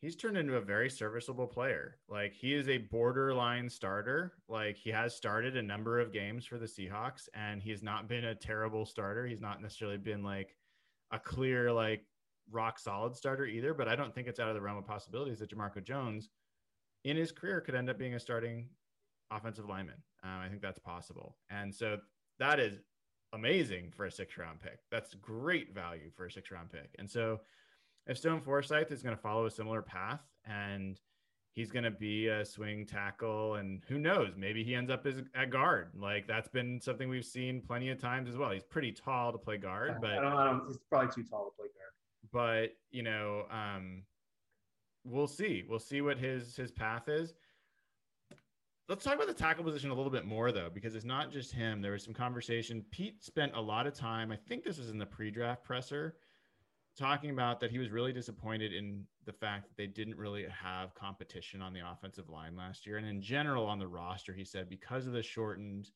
he's 0.00 0.16
turned 0.16 0.36
into 0.36 0.56
a 0.56 0.60
very 0.60 0.88
serviceable 0.90 1.46
player. 1.46 1.96
Like 2.08 2.32
he 2.32 2.54
is 2.54 2.68
a 2.68 2.78
borderline 2.78 3.68
starter. 3.68 4.34
Like 4.48 4.76
he 4.76 4.90
has 4.90 5.14
started 5.14 5.56
a 5.56 5.62
number 5.62 5.98
of 6.00 6.12
games 6.12 6.46
for 6.46 6.58
the 6.58 6.66
Seahawks, 6.66 7.28
and 7.34 7.62
he's 7.62 7.82
not 7.82 8.08
been 8.08 8.24
a 8.24 8.34
terrible 8.34 8.86
starter. 8.86 9.26
He's 9.26 9.40
not 9.40 9.60
necessarily 9.60 9.98
been 9.98 10.22
like 10.22 10.56
a 11.10 11.18
clear 11.18 11.72
like 11.72 12.04
rock 12.50 12.78
solid 12.78 13.16
starter 13.16 13.46
either, 13.46 13.74
but 13.74 13.88
I 13.88 13.96
don't 13.96 14.14
think 14.14 14.28
it's 14.28 14.40
out 14.40 14.48
of 14.48 14.54
the 14.54 14.60
realm 14.60 14.78
of 14.78 14.86
possibilities 14.86 15.38
that 15.40 15.50
Jamarco 15.50 15.82
Jones 15.82 16.30
in 17.04 17.16
his 17.16 17.32
career 17.32 17.60
could 17.60 17.74
end 17.74 17.90
up 17.90 17.98
being 17.98 18.14
a 18.14 18.20
starting 18.20 18.68
offensive 19.30 19.68
lineman. 19.68 20.02
Um, 20.22 20.40
I 20.44 20.48
think 20.48 20.62
that's 20.62 20.78
possible. 20.78 21.36
And 21.50 21.74
so 21.74 21.98
that 22.38 22.58
is 22.58 22.78
amazing 23.32 23.92
for 23.96 24.06
a 24.06 24.10
six 24.10 24.36
round 24.36 24.60
pick. 24.60 24.78
That's 24.90 25.14
great 25.14 25.74
value 25.74 26.10
for 26.16 26.26
a 26.26 26.30
six 26.30 26.50
round 26.50 26.70
pick. 26.70 26.94
And 26.98 27.08
so 27.08 27.40
if 28.06 28.18
Stone 28.18 28.40
Forsythe 28.40 28.90
is 28.90 29.02
going 29.02 29.14
to 29.14 29.20
follow 29.20 29.46
a 29.46 29.50
similar 29.50 29.82
path 29.82 30.20
and 30.46 30.98
he's 31.58 31.70
going 31.70 31.84
to 31.84 31.90
be 31.90 32.28
a 32.28 32.44
swing 32.44 32.86
tackle 32.86 33.56
and 33.56 33.82
who 33.88 33.98
knows 33.98 34.34
maybe 34.36 34.62
he 34.62 34.76
ends 34.76 34.92
up 34.92 35.04
as 35.06 35.22
at 35.34 35.50
guard 35.50 35.90
like 35.98 36.24
that's 36.28 36.46
been 36.46 36.80
something 36.80 37.08
we've 37.08 37.24
seen 37.24 37.60
plenty 37.60 37.90
of 37.90 38.00
times 38.00 38.28
as 38.28 38.36
well 38.36 38.50
he's 38.50 38.62
pretty 38.62 38.92
tall 38.92 39.32
to 39.32 39.38
play 39.38 39.56
guard 39.56 39.96
but 40.00 40.10
I 40.10 40.20
don't, 40.20 40.32
I 40.32 40.44
don't, 40.46 40.66
he's 40.68 40.78
probably 40.88 41.08
too 41.12 41.28
tall 41.28 41.46
to 41.46 41.56
play 41.56 41.66
guard. 41.66 42.70
but 42.70 42.76
you 42.92 43.02
know 43.02 43.42
um 43.50 44.04
we'll 45.04 45.26
see 45.26 45.64
we'll 45.68 45.80
see 45.80 46.00
what 46.00 46.16
his 46.16 46.54
his 46.54 46.70
path 46.70 47.08
is 47.08 47.34
let's 48.88 49.04
talk 49.04 49.14
about 49.14 49.26
the 49.26 49.34
tackle 49.34 49.64
position 49.64 49.90
a 49.90 49.94
little 49.94 50.10
bit 50.10 50.24
more 50.24 50.50
though 50.50 50.70
because 50.72 50.94
it's 50.94 51.04
not 51.04 51.30
just 51.30 51.52
him. 51.52 51.82
There 51.82 51.92
was 51.92 52.04
some 52.04 52.14
conversation. 52.14 52.84
Pete 52.90 53.22
spent 53.22 53.52
a 53.54 53.60
lot 53.60 53.86
of 53.86 53.94
time 53.94 54.32
i 54.32 54.36
think 54.36 54.64
this 54.64 54.78
was 54.78 54.90
in 54.90 54.98
the 54.98 55.06
pre-draft 55.06 55.64
presser 55.64 56.16
talking 56.98 57.30
about 57.30 57.60
that 57.60 57.70
he 57.70 57.78
was 57.78 57.90
really 57.90 58.12
disappointed 58.12 58.72
in 58.72 59.04
the 59.24 59.32
fact 59.32 59.68
that 59.68 59.76
they 59.76 59.86
didn't 59.86 60.16
really 60.16 60.46
have 60.50 60.94
competition 60.94 61.62
on 61.62 61.72
the 61.72 61.80
offensive 61.80 62.28
line 62.28 62.56
last 62.56 62.86
year. 62.86 62.96
And 62.96 63.06
in 63.06 63.22
general 63.22 63.66
on 63.66 63.78
the 63.78 63.86
roster 63.86 64.32
he 64.32 64.44
said 64.44 64.68
because 64.68 65.06
of 65.06 65.12
the 65.12 65.22
shortened 65.22 65.90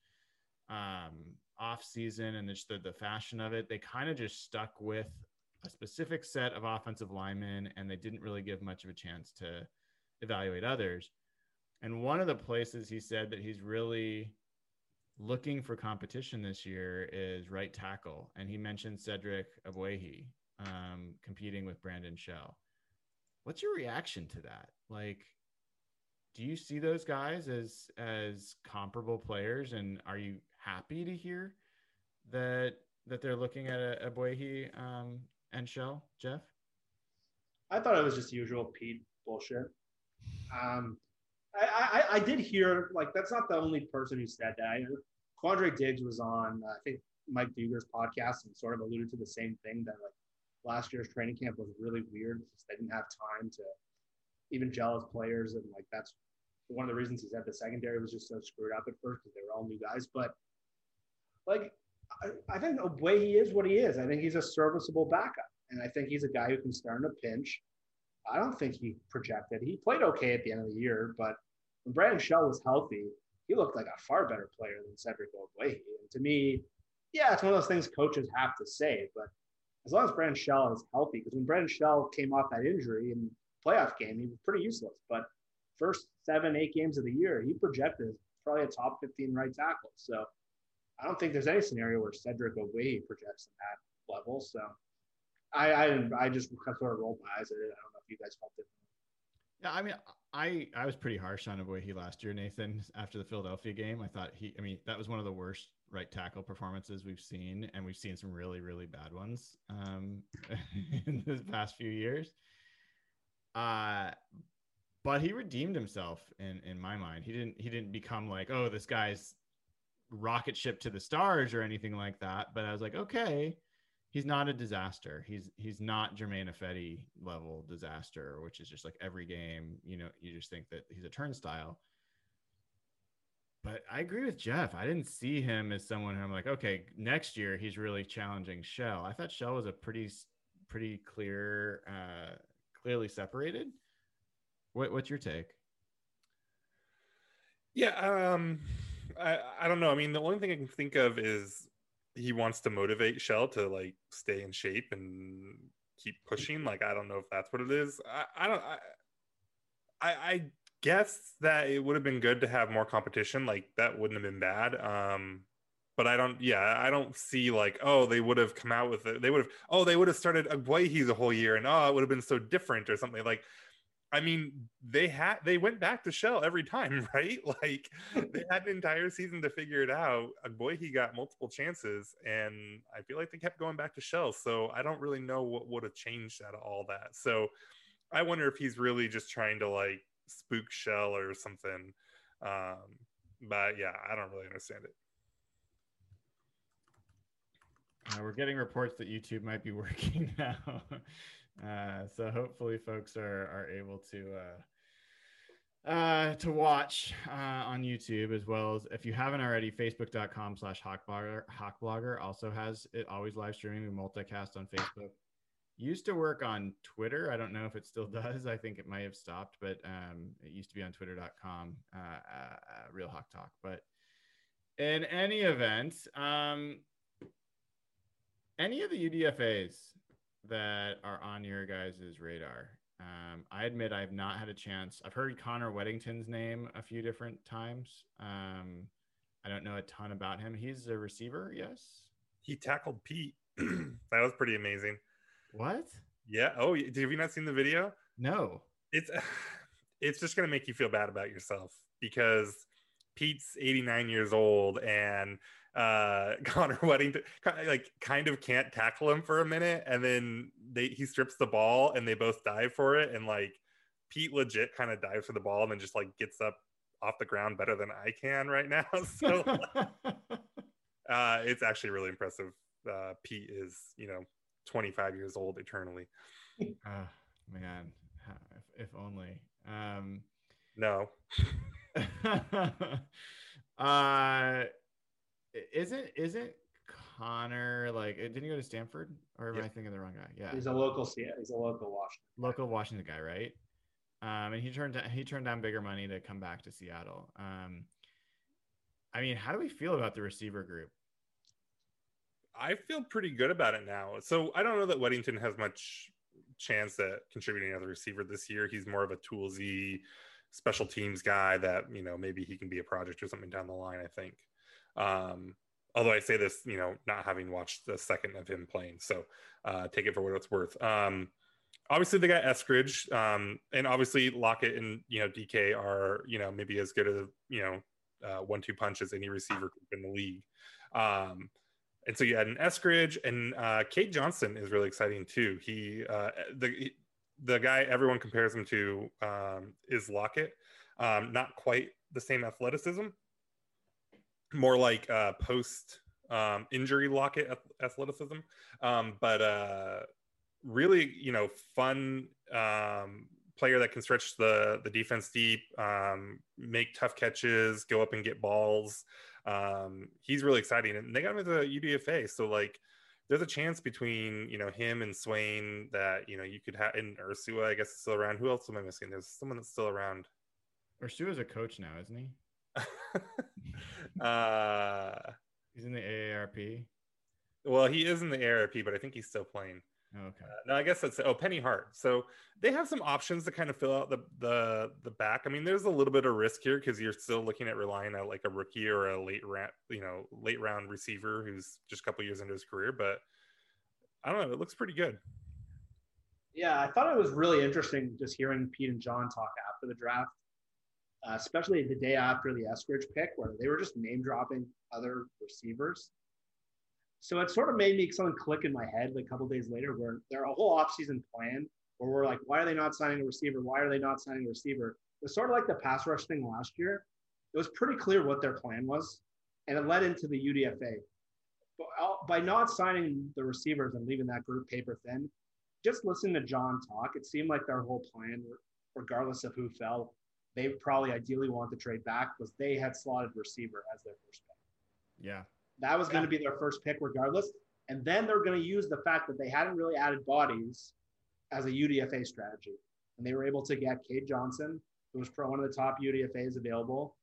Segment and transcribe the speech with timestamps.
[0.70, 4.80] um, off season and just the, the fashion of it they kind of just stuck
[4.80, 5.08] with
[5.66, 9.32] a specific set of offensive linemen and they didn't really give much of a chance
[9.32, 9.66] to
[10.22, 11.10] evaluate others
[11.82, 14.32] and one of the places he said that he's really
[15.18, 20.24] looking for competition this year is right tackle and he mentioned cedric Ogbuehi
[20.60, 22.56] um, competing with Brandon Shell.
[23.44, 24.70] What's your reaction to that?
[24.88, 25.24] Like,
[26.34, 31.54] do you see those guys as as comparable players, and are you happy to hear
[32.30, 32.74] that
[33.06, 35.18] that they're looking at a, Ogbuehi um,
[35.52, 36.40] and Shell, Jeff?
[37.70, 39.66] I thought it was just usual Pete bullshit.
[40.62, 40.96] Um,
[41.54, 44.66] I, I, I did hear like that's not the only person who said that.
[44.66, 44.84] I,
[45.42, 49.16] Quandre Diggs was on uh, I think Mike Dugar's podcast and sort of alluded to
[49.16, 50.14] the same thing that like
[50.64, 53.62] last year's training camp was really weird because they didn't have time to
[54.50, 55.54] even gel as players.
[55.54, 56.14] And like that's
[56.68, 59.22] one of the reasons he said the secondary was just so screwed up at first
[59.22, 60.06] because they were all new guys.
[60.12, 60.32] But
[61.46, 61.72] like,
[62.22, 65.06] I, I think the way he is what he is, I think he's a serviceable
[65.06, 65.48] backup.
[65.70, 67.60] And I think he's a guy who can start in a pinch.
[68.30, 69.62] I don't think he projected.
[69.62, 71.36] He played okay at the end of the year, but
[71.84, 73.06] when Brandon Shell was healthy,
[73.48, 75.72] he looked like a far better player than Cedric Ogbuehi.
[75.72, 76.62] And to me,
[77.12, 79.26] yeah, it's one of those things coaches have to say, but
[79.84, 83.12] as long as Brandon Shell is healthy, because when Brandon Shell came off that injury
[83.12, 83.30] in
[83.66, 84.94] playoff game, he was pretty useless.
[85.10, 85.24] But
[85.78, 89.90] first seven, eight games of the year, he projected probably a top 15 right tackle.
[89.96, 90.24] So
[91.00, 94.40] I don't think there's any scenario where Cedric Ogbuehi projects at that level.
[94.40, 94.60] So
[95.54, 97.72] I, I, I just sort of rolled my eyes at it.
[97.72, 98.52] I don't you guys felt.
[99.62, 99.94] Yeah, I mean,
[100.32, 102.82] I I was pretty harsh on Ogbuehi last year, Nathan.
[102.94, 104.54] After the Philadelphia game, I thought he.
[104.58, 107.96] I mean, that was one of the worst right tackle performances we've seen, and we've
[107.96, 110.22] seen some really really bad ones um,
[111.06, 112.34] in the past few years.
[113.54, 114.10] Uh
[115.04, 117.24] but he redeemed himself in in my mind.
[117.24, 119.34] He didn't he didn't become like, oh, this guy's
[120.10, 122.48] rocket ship to the stars or anything like that.
[122.54, 123.56] But I was like, okay,
[124.12, 125.24] he's not a disaster.
[125.26, 130.08] He's he's not Germain Ifedi level disaster, which is just like every game, you know,
[130.20, 131.78] you just think that he's a turnstile.
[133.64, 134.74] But I agree with Jeff.
[134.74, 138.62] I didn't see him as someone who I'm like, okay, next year he's really challenging
[138.62, 139.04] Shell.
[139.04, 140.10] I thought Shell was a pretty
[140.68, 142.36] pretty clear, uh,
[142.82, 143.68] clearly separated.
[144.74, 145.52] What, what's your take?
[147.74, 148.60] Yeah, um,
[149.18, 149.90] I, I don't know.
[149.90, 151.68] I mean, the only thing I can think of is
[152.14, 155.56] he wants to motivate Shell to like stay in shape and
[156.02, 156.64] keep pushing.
[156.64, 158.00] Like I don't know if that's what it is.
[158.06, 158.62] I, I don't.
[158.62, 158.76] I,
[160.00, 160.42] I, I
[160.82, 163.46] guess that it would have been good to have more competition.
[163.46, 164.74] Like that wouldn't have been bad.
[164.74, 165.40] Um,
[165.96, 166.40] but I don't.
[166.40, 169.22] Yeah, I don't see like oh they would have come out with it.
[169.22, 171.94] They would have oh they would have started Ogbuehi's a whole year and oh it
[171.94, 173.42] would have been so different or something like.
[174.12, 174.52] I mean,
[174.86, 177.38] they had they went back to Shell every time, right?
[177.62, 180.28] Like they had an entire season to figure it out.
[180.58, 184.32] Boy, he got multiple chances, and I feel like they kept going back to Shell.
[184.32, 187.16] So I don't really know what would have changed out of all that.
[187.16, 187.48] So
[188.12, 191.94] I wonder if he's really just trying to like spook Shell or something.
[192.44, 192.98] Um,
[193.48, 194.94] but yeah, I don't really understand it.
[198.10, 200.82] Uh, we're getting reports that YouTube might be working now.
[201.62, 204.60] Uh, so hopefully folks are, are able to uh,
[205.84, 210.80] uh, to watch uh, on YouTube as well as if you haven't already, facebook.com slash
[210.80, 211.42] hawkblogger.
[211.50, 213.82] Hawkblogger also has it always live streaming.
[213.82, 215.10] We multicast on Facebook.
[215.76, 217.32] Used to work on Twitter.
[217.32, 218.46] I don't know if it still does.
[218.46, 221.98] I think it might have stopped, but um, it used to be on twitter.com, uh,
[221.98, 223.50] uh, uh, Real Hawk Talk.
[223.62, 223.80] But
[224.78, 226.78] in any event, um,
[228.58, 229.74] any of the UDFAs
[230.48, 232.70] that are on your guys' radar?
[233.00, 235.00] Um, I admit I've not had a chance.
[235.04, 238.04] I've heard Connor Wedington's name a few different times.
[238.20, 238.86] Um,
[239.44, 240.54] I don't know a ton about him.
[240.54, 242.02] He's a receiver, yes.
[242.42, 243.34] He tackled Pete.
[243.56, 244.98] that was pretty amazing.
[245.52, 245.88] What?
[246.28, 246.50] Yeah.
[246.58, 247.92] Oh, have you not seen the video?
[248.18, 248.62] No.
[248.92, 249.10] It's
[250.00, 252.66] it's just gonna make you feel bad about yourself because
[253.14, 255.38] Pete's 89 years old and
[255.74, 257.22] uh Connor Wedington
[257.66, 261.46] like kind of can't tackle him for a minute and then they he strips the
[261.46, 263.54] ball and they both dive for it and like
[264.10, 266.56] Pete legit kind of dives for the ball and then just like gets up
[267.02, 268.84] off the ground better than I can right now.
[269.04, 269.42] So
[271.10, 272.52] uh, it's actually really impressive.
[272.88, 274.20] Uh, Pete is, you know,
[274.66, 276.06] 25 years old eternally.
[276.62, 277.08] oh,
[277.52, 277.90] man,
[278.56, 279.40] if, if only.
[279.68, 280.22] Um,
[280.76, 281.08] no.
[283.78, 284.64] uh,
[285.72, 286.50] isn't isn't
[287.18, 290.28] Connor like didn't he go to Stanford or am I thinking the wrong guy?
[290.36, 291.08] Yeah, he's a local.
[291.16, 292.26] Yeah, he's a local Washington.
[292.38, 293.52] Local Washington guy, right?
[294.22, 297.30] Um, and he turned he turned down bigger money to come back to Seattle.
[297.38, 297.84] Um,
[299.14, 300.90] I mean, how do we feel about the receiver group?
[302.58, 304.14] I feel pretty good about it now.
[304.20, 306.10] So I don't know that Wedington has much
[306.58, 308.68] chance at contributing as a receiver this year.
[308.70, 310.00] He's more of a toolsy
[310.50, 313.66] special teams guy that you know maybe he can be a project or something down
[313.66, 313.98] the line.
[314.02, 314.34] I think.
[314.96, 315.54] Um,
[315.94, 319.24] although I say this, you know, not having watched the second of him playing, so
[319.64, 320.80] uh, take it for what it's worth.
[320.82, 321.28] Um,
[321.90, 326.50] obviously, they got Eskridge, um, and obviously Lockett and you know DK are you know
[326.50, 327.80] maybe as good as you know
[328.26, 330.42] uh, one-two punch as any receiver in the league.
[330.94, 331.50] Um,
[332.06, 335.58] and so you had an Eskridge and uh, Cade Johnson is really exciting too.
[335.62, 336.90] He uh, the
[337.44, 340.52] the guy everyone compares him to um, is Lockett.
[340.98, 343.06] Um, not quite the same athleticism,
[344.52, 347.50] more like uh, post um, injury Lockett
[347.82, 348.38] athleticism,
[348.82, 350.00] um, but uh,
[350.64, 353.26] really you know fun um,
[353.58, 358.24] player that can stretch the the defense deep, um, make tough catches, go up and
[358.24, 359.04] get balls
[359.46, 362.28] um, he's really exciting, and they got him as a UDFA.
[362.30, 362.78] So like,
[363.28, 366.94] there's a chance between you know him and Swain that you know you could have
[366.94, 367.64] in Ursua.
[367.64, 368.38] I guess is still around.
[368.38, 369.10] Who else am I missing?
[369.10, 370.28] There's someone that's still around.
[371.02, 372.28] Ursua's a coach now, isn't he?
[374.20, 375.12] uh,
[375.74, 376.84] he's in the AARP.
[377.64, 379.82] Well, he is in the AARP, but I think he's still playing.
[380.14, 380.44] Okay.
[380.44, 381.88] Uh, no, I guess that's oh Penny Hart.
[381.92, 382.24] So
[382.60, 385.42] they have some options to kind of fill out the the the back.
[385.46, 388.14] I mean, there's a little bit of risk here because you're still looking at relying
[388.14, 392.02] on like a rookie or a late round, you know, late round receiver who's just
[392.02, 392.92] a couple years into his career.
[392.92, 393.18] But
[394.24, 394.52] I don't know.
[394.52, 395.18] It looks pretty good.
[396.54, 399.94] Yeah, I thought it was really interesting just hearing Pete and John talk after the
[399.94, 400.30] draft,
[401.26, 405.24] uh, especially the day after the Eskridge pick, where they were just name dropping other
[405.40, 406.10] receivers.
[407.20, 409.94] So it sort of made me something click in my head a couple days later
[409.96, 413.24] where there a whole offseason plan where we're like, why are they not signing a
[413.24, 413.60] receiver?
[413.60, 414.96] Why are they not signing a receiver?
[415.20, 417.04] It was sort of like the pass rush thing last year.
[417.54, 419.20] It was pretty clear what their plan was,
[419.68, 420.94] and it led into the UDFA.
[421.78, 421.86] But
[422.26, 425.30] by not signing the receivers and leaving that group paper thin,
[425.84, 428.42] just listening to John talk, it seemed like their whole plan,
[428.96, 430.12] regardless of who fell,
[430.54, 434.42] they probably ideally want to trade back because they had slotted receiver as their first
[434.46, 435.26] pick.
[435.26, 435.42] Yeah.
[435.80, 437.50] That was going to be their first pick regardless.
[437.88, 440.92] And then they're going to use the fact that they hadn't really added bodies
[441.52, 442.76] as a UDFA strategy.
[443.18, 444.80] And they were able to get Cade Johnson,
[445.12, 447.16] who was one of the top UDFAs available.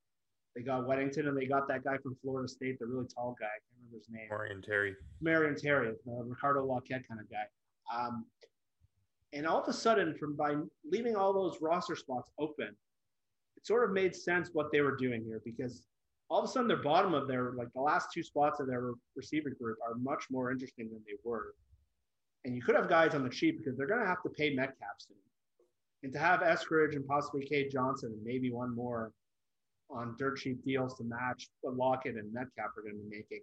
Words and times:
They 0.54 0.62
got 0.62 0.82
Wedington 0.82 1.28
and 1.28 1.36
they 1.36 1.46
got 1.46 1.68
that 1.68 1.84
guy 1.84 1.96
from 1.98 2.16
Florida 2.22 2.48
State, 2.48 2.78
the 2.80 2.86
really 2.86 3.06
tall 3.06 3.36
guy. 3.38 3.46
I 3.46 3.58
can't 3.62 3.78
remember 3.78 3.98
his 3.98 4.08
name. 4.10 4.28
Marion 4.28 4.62
Terry. 4.62 4.94
Marion 5.20 5.56
Terry, 5.56 5.92
the 6.04 6.24
Ricardo 6.24 6.66
Lockette 6.66 7.06
kind 7.08 7.20
of 7.20 7.30
guy. 7.30 7.44
Um, 7.94 8.24
and 9.32 9.46
all 9.46 9.62
of 9.62 9.68
a 9.68 9.72
sudden, 9.72 10.14
from 10.14 10.34
by 10.36 10.56
leaving 10.84 11.14
all 11.14 11.32
those 11.32 11.58
roster 11.60 11.94
spots 11.94 12.30
open, 12.38 12.74
it 13.60 13.66
sort 13.66 13.84
of 13.84 13.94
made 13.94 14.14
sense 14.14 14.50
what 14.52 14.72
they 14.72 14.80
were 14.80 14.96
doing 14.96 15.22
here 15.24 15.40
because 15.44 15.86
all 16.30 16.38
of 16.38 16.44
a 16.44 16.48
sudden 16.48 16.68
their 16.68 16.82
bottom 16.82 17.12
of 17.12 17.26
their 17.26 17.52
like 17.52 17.72
the 17.74 17.80
last 17.80 18.08
two 18.14 18.22
spots 18.22 18.60
of 18.60 18.66
their 18.66 18.92
receiver 19.16 19.50
group 19.50 19.76
are 19.86 19.96
much 19.96 20.24
more 20.30 20.50
interesting 20.50 20.88
than 20.88 21.02
they 21.06 21.16
were. 21.24 21.54
And 22.44 22.54
you 22.54 22.62
could 22.62 22.76
have 22.76 22.88
guys 22.88 23.14
on 23.14 23.24
the 23.24 23.30
cheap 23.30 23.58
because 23.58 23.76
they're 23.76 23.86
going 23.86 24.00
to 24.00 24.06
have 24.06 24.22
to 24.22 24.30
pay 24.30 24.54
Metcalf 24.54 24.96
soon. 24.98 25.16
And 26.02 26.12
to 26.14 26.18
have 26.18 26.40
Eskridge 26.40 26.96
and 26.96 27.06
possibly 27.06 27.44
Cade 27.44 27.70
Johnson 27.70 28.12
and 28.14 28.24
maybe 28.24 28.50
one 28.50 28.74
more 28.74 29.12
on 29.90 30.14
dirt 30.18 30.38
cheap 30.38 30.64
deals 30.64 30.94
to 30.96 31.04
match 31.04 31.50
what 31.60 31.76
Lockett 31.76 32.14
and 32.14 32.32
Metcalf 32.32 32.70
are 32.78 32.82
going 32.82 32.94
to 32.94 33.02
be 33.02 33.16
making, 33.16 33.40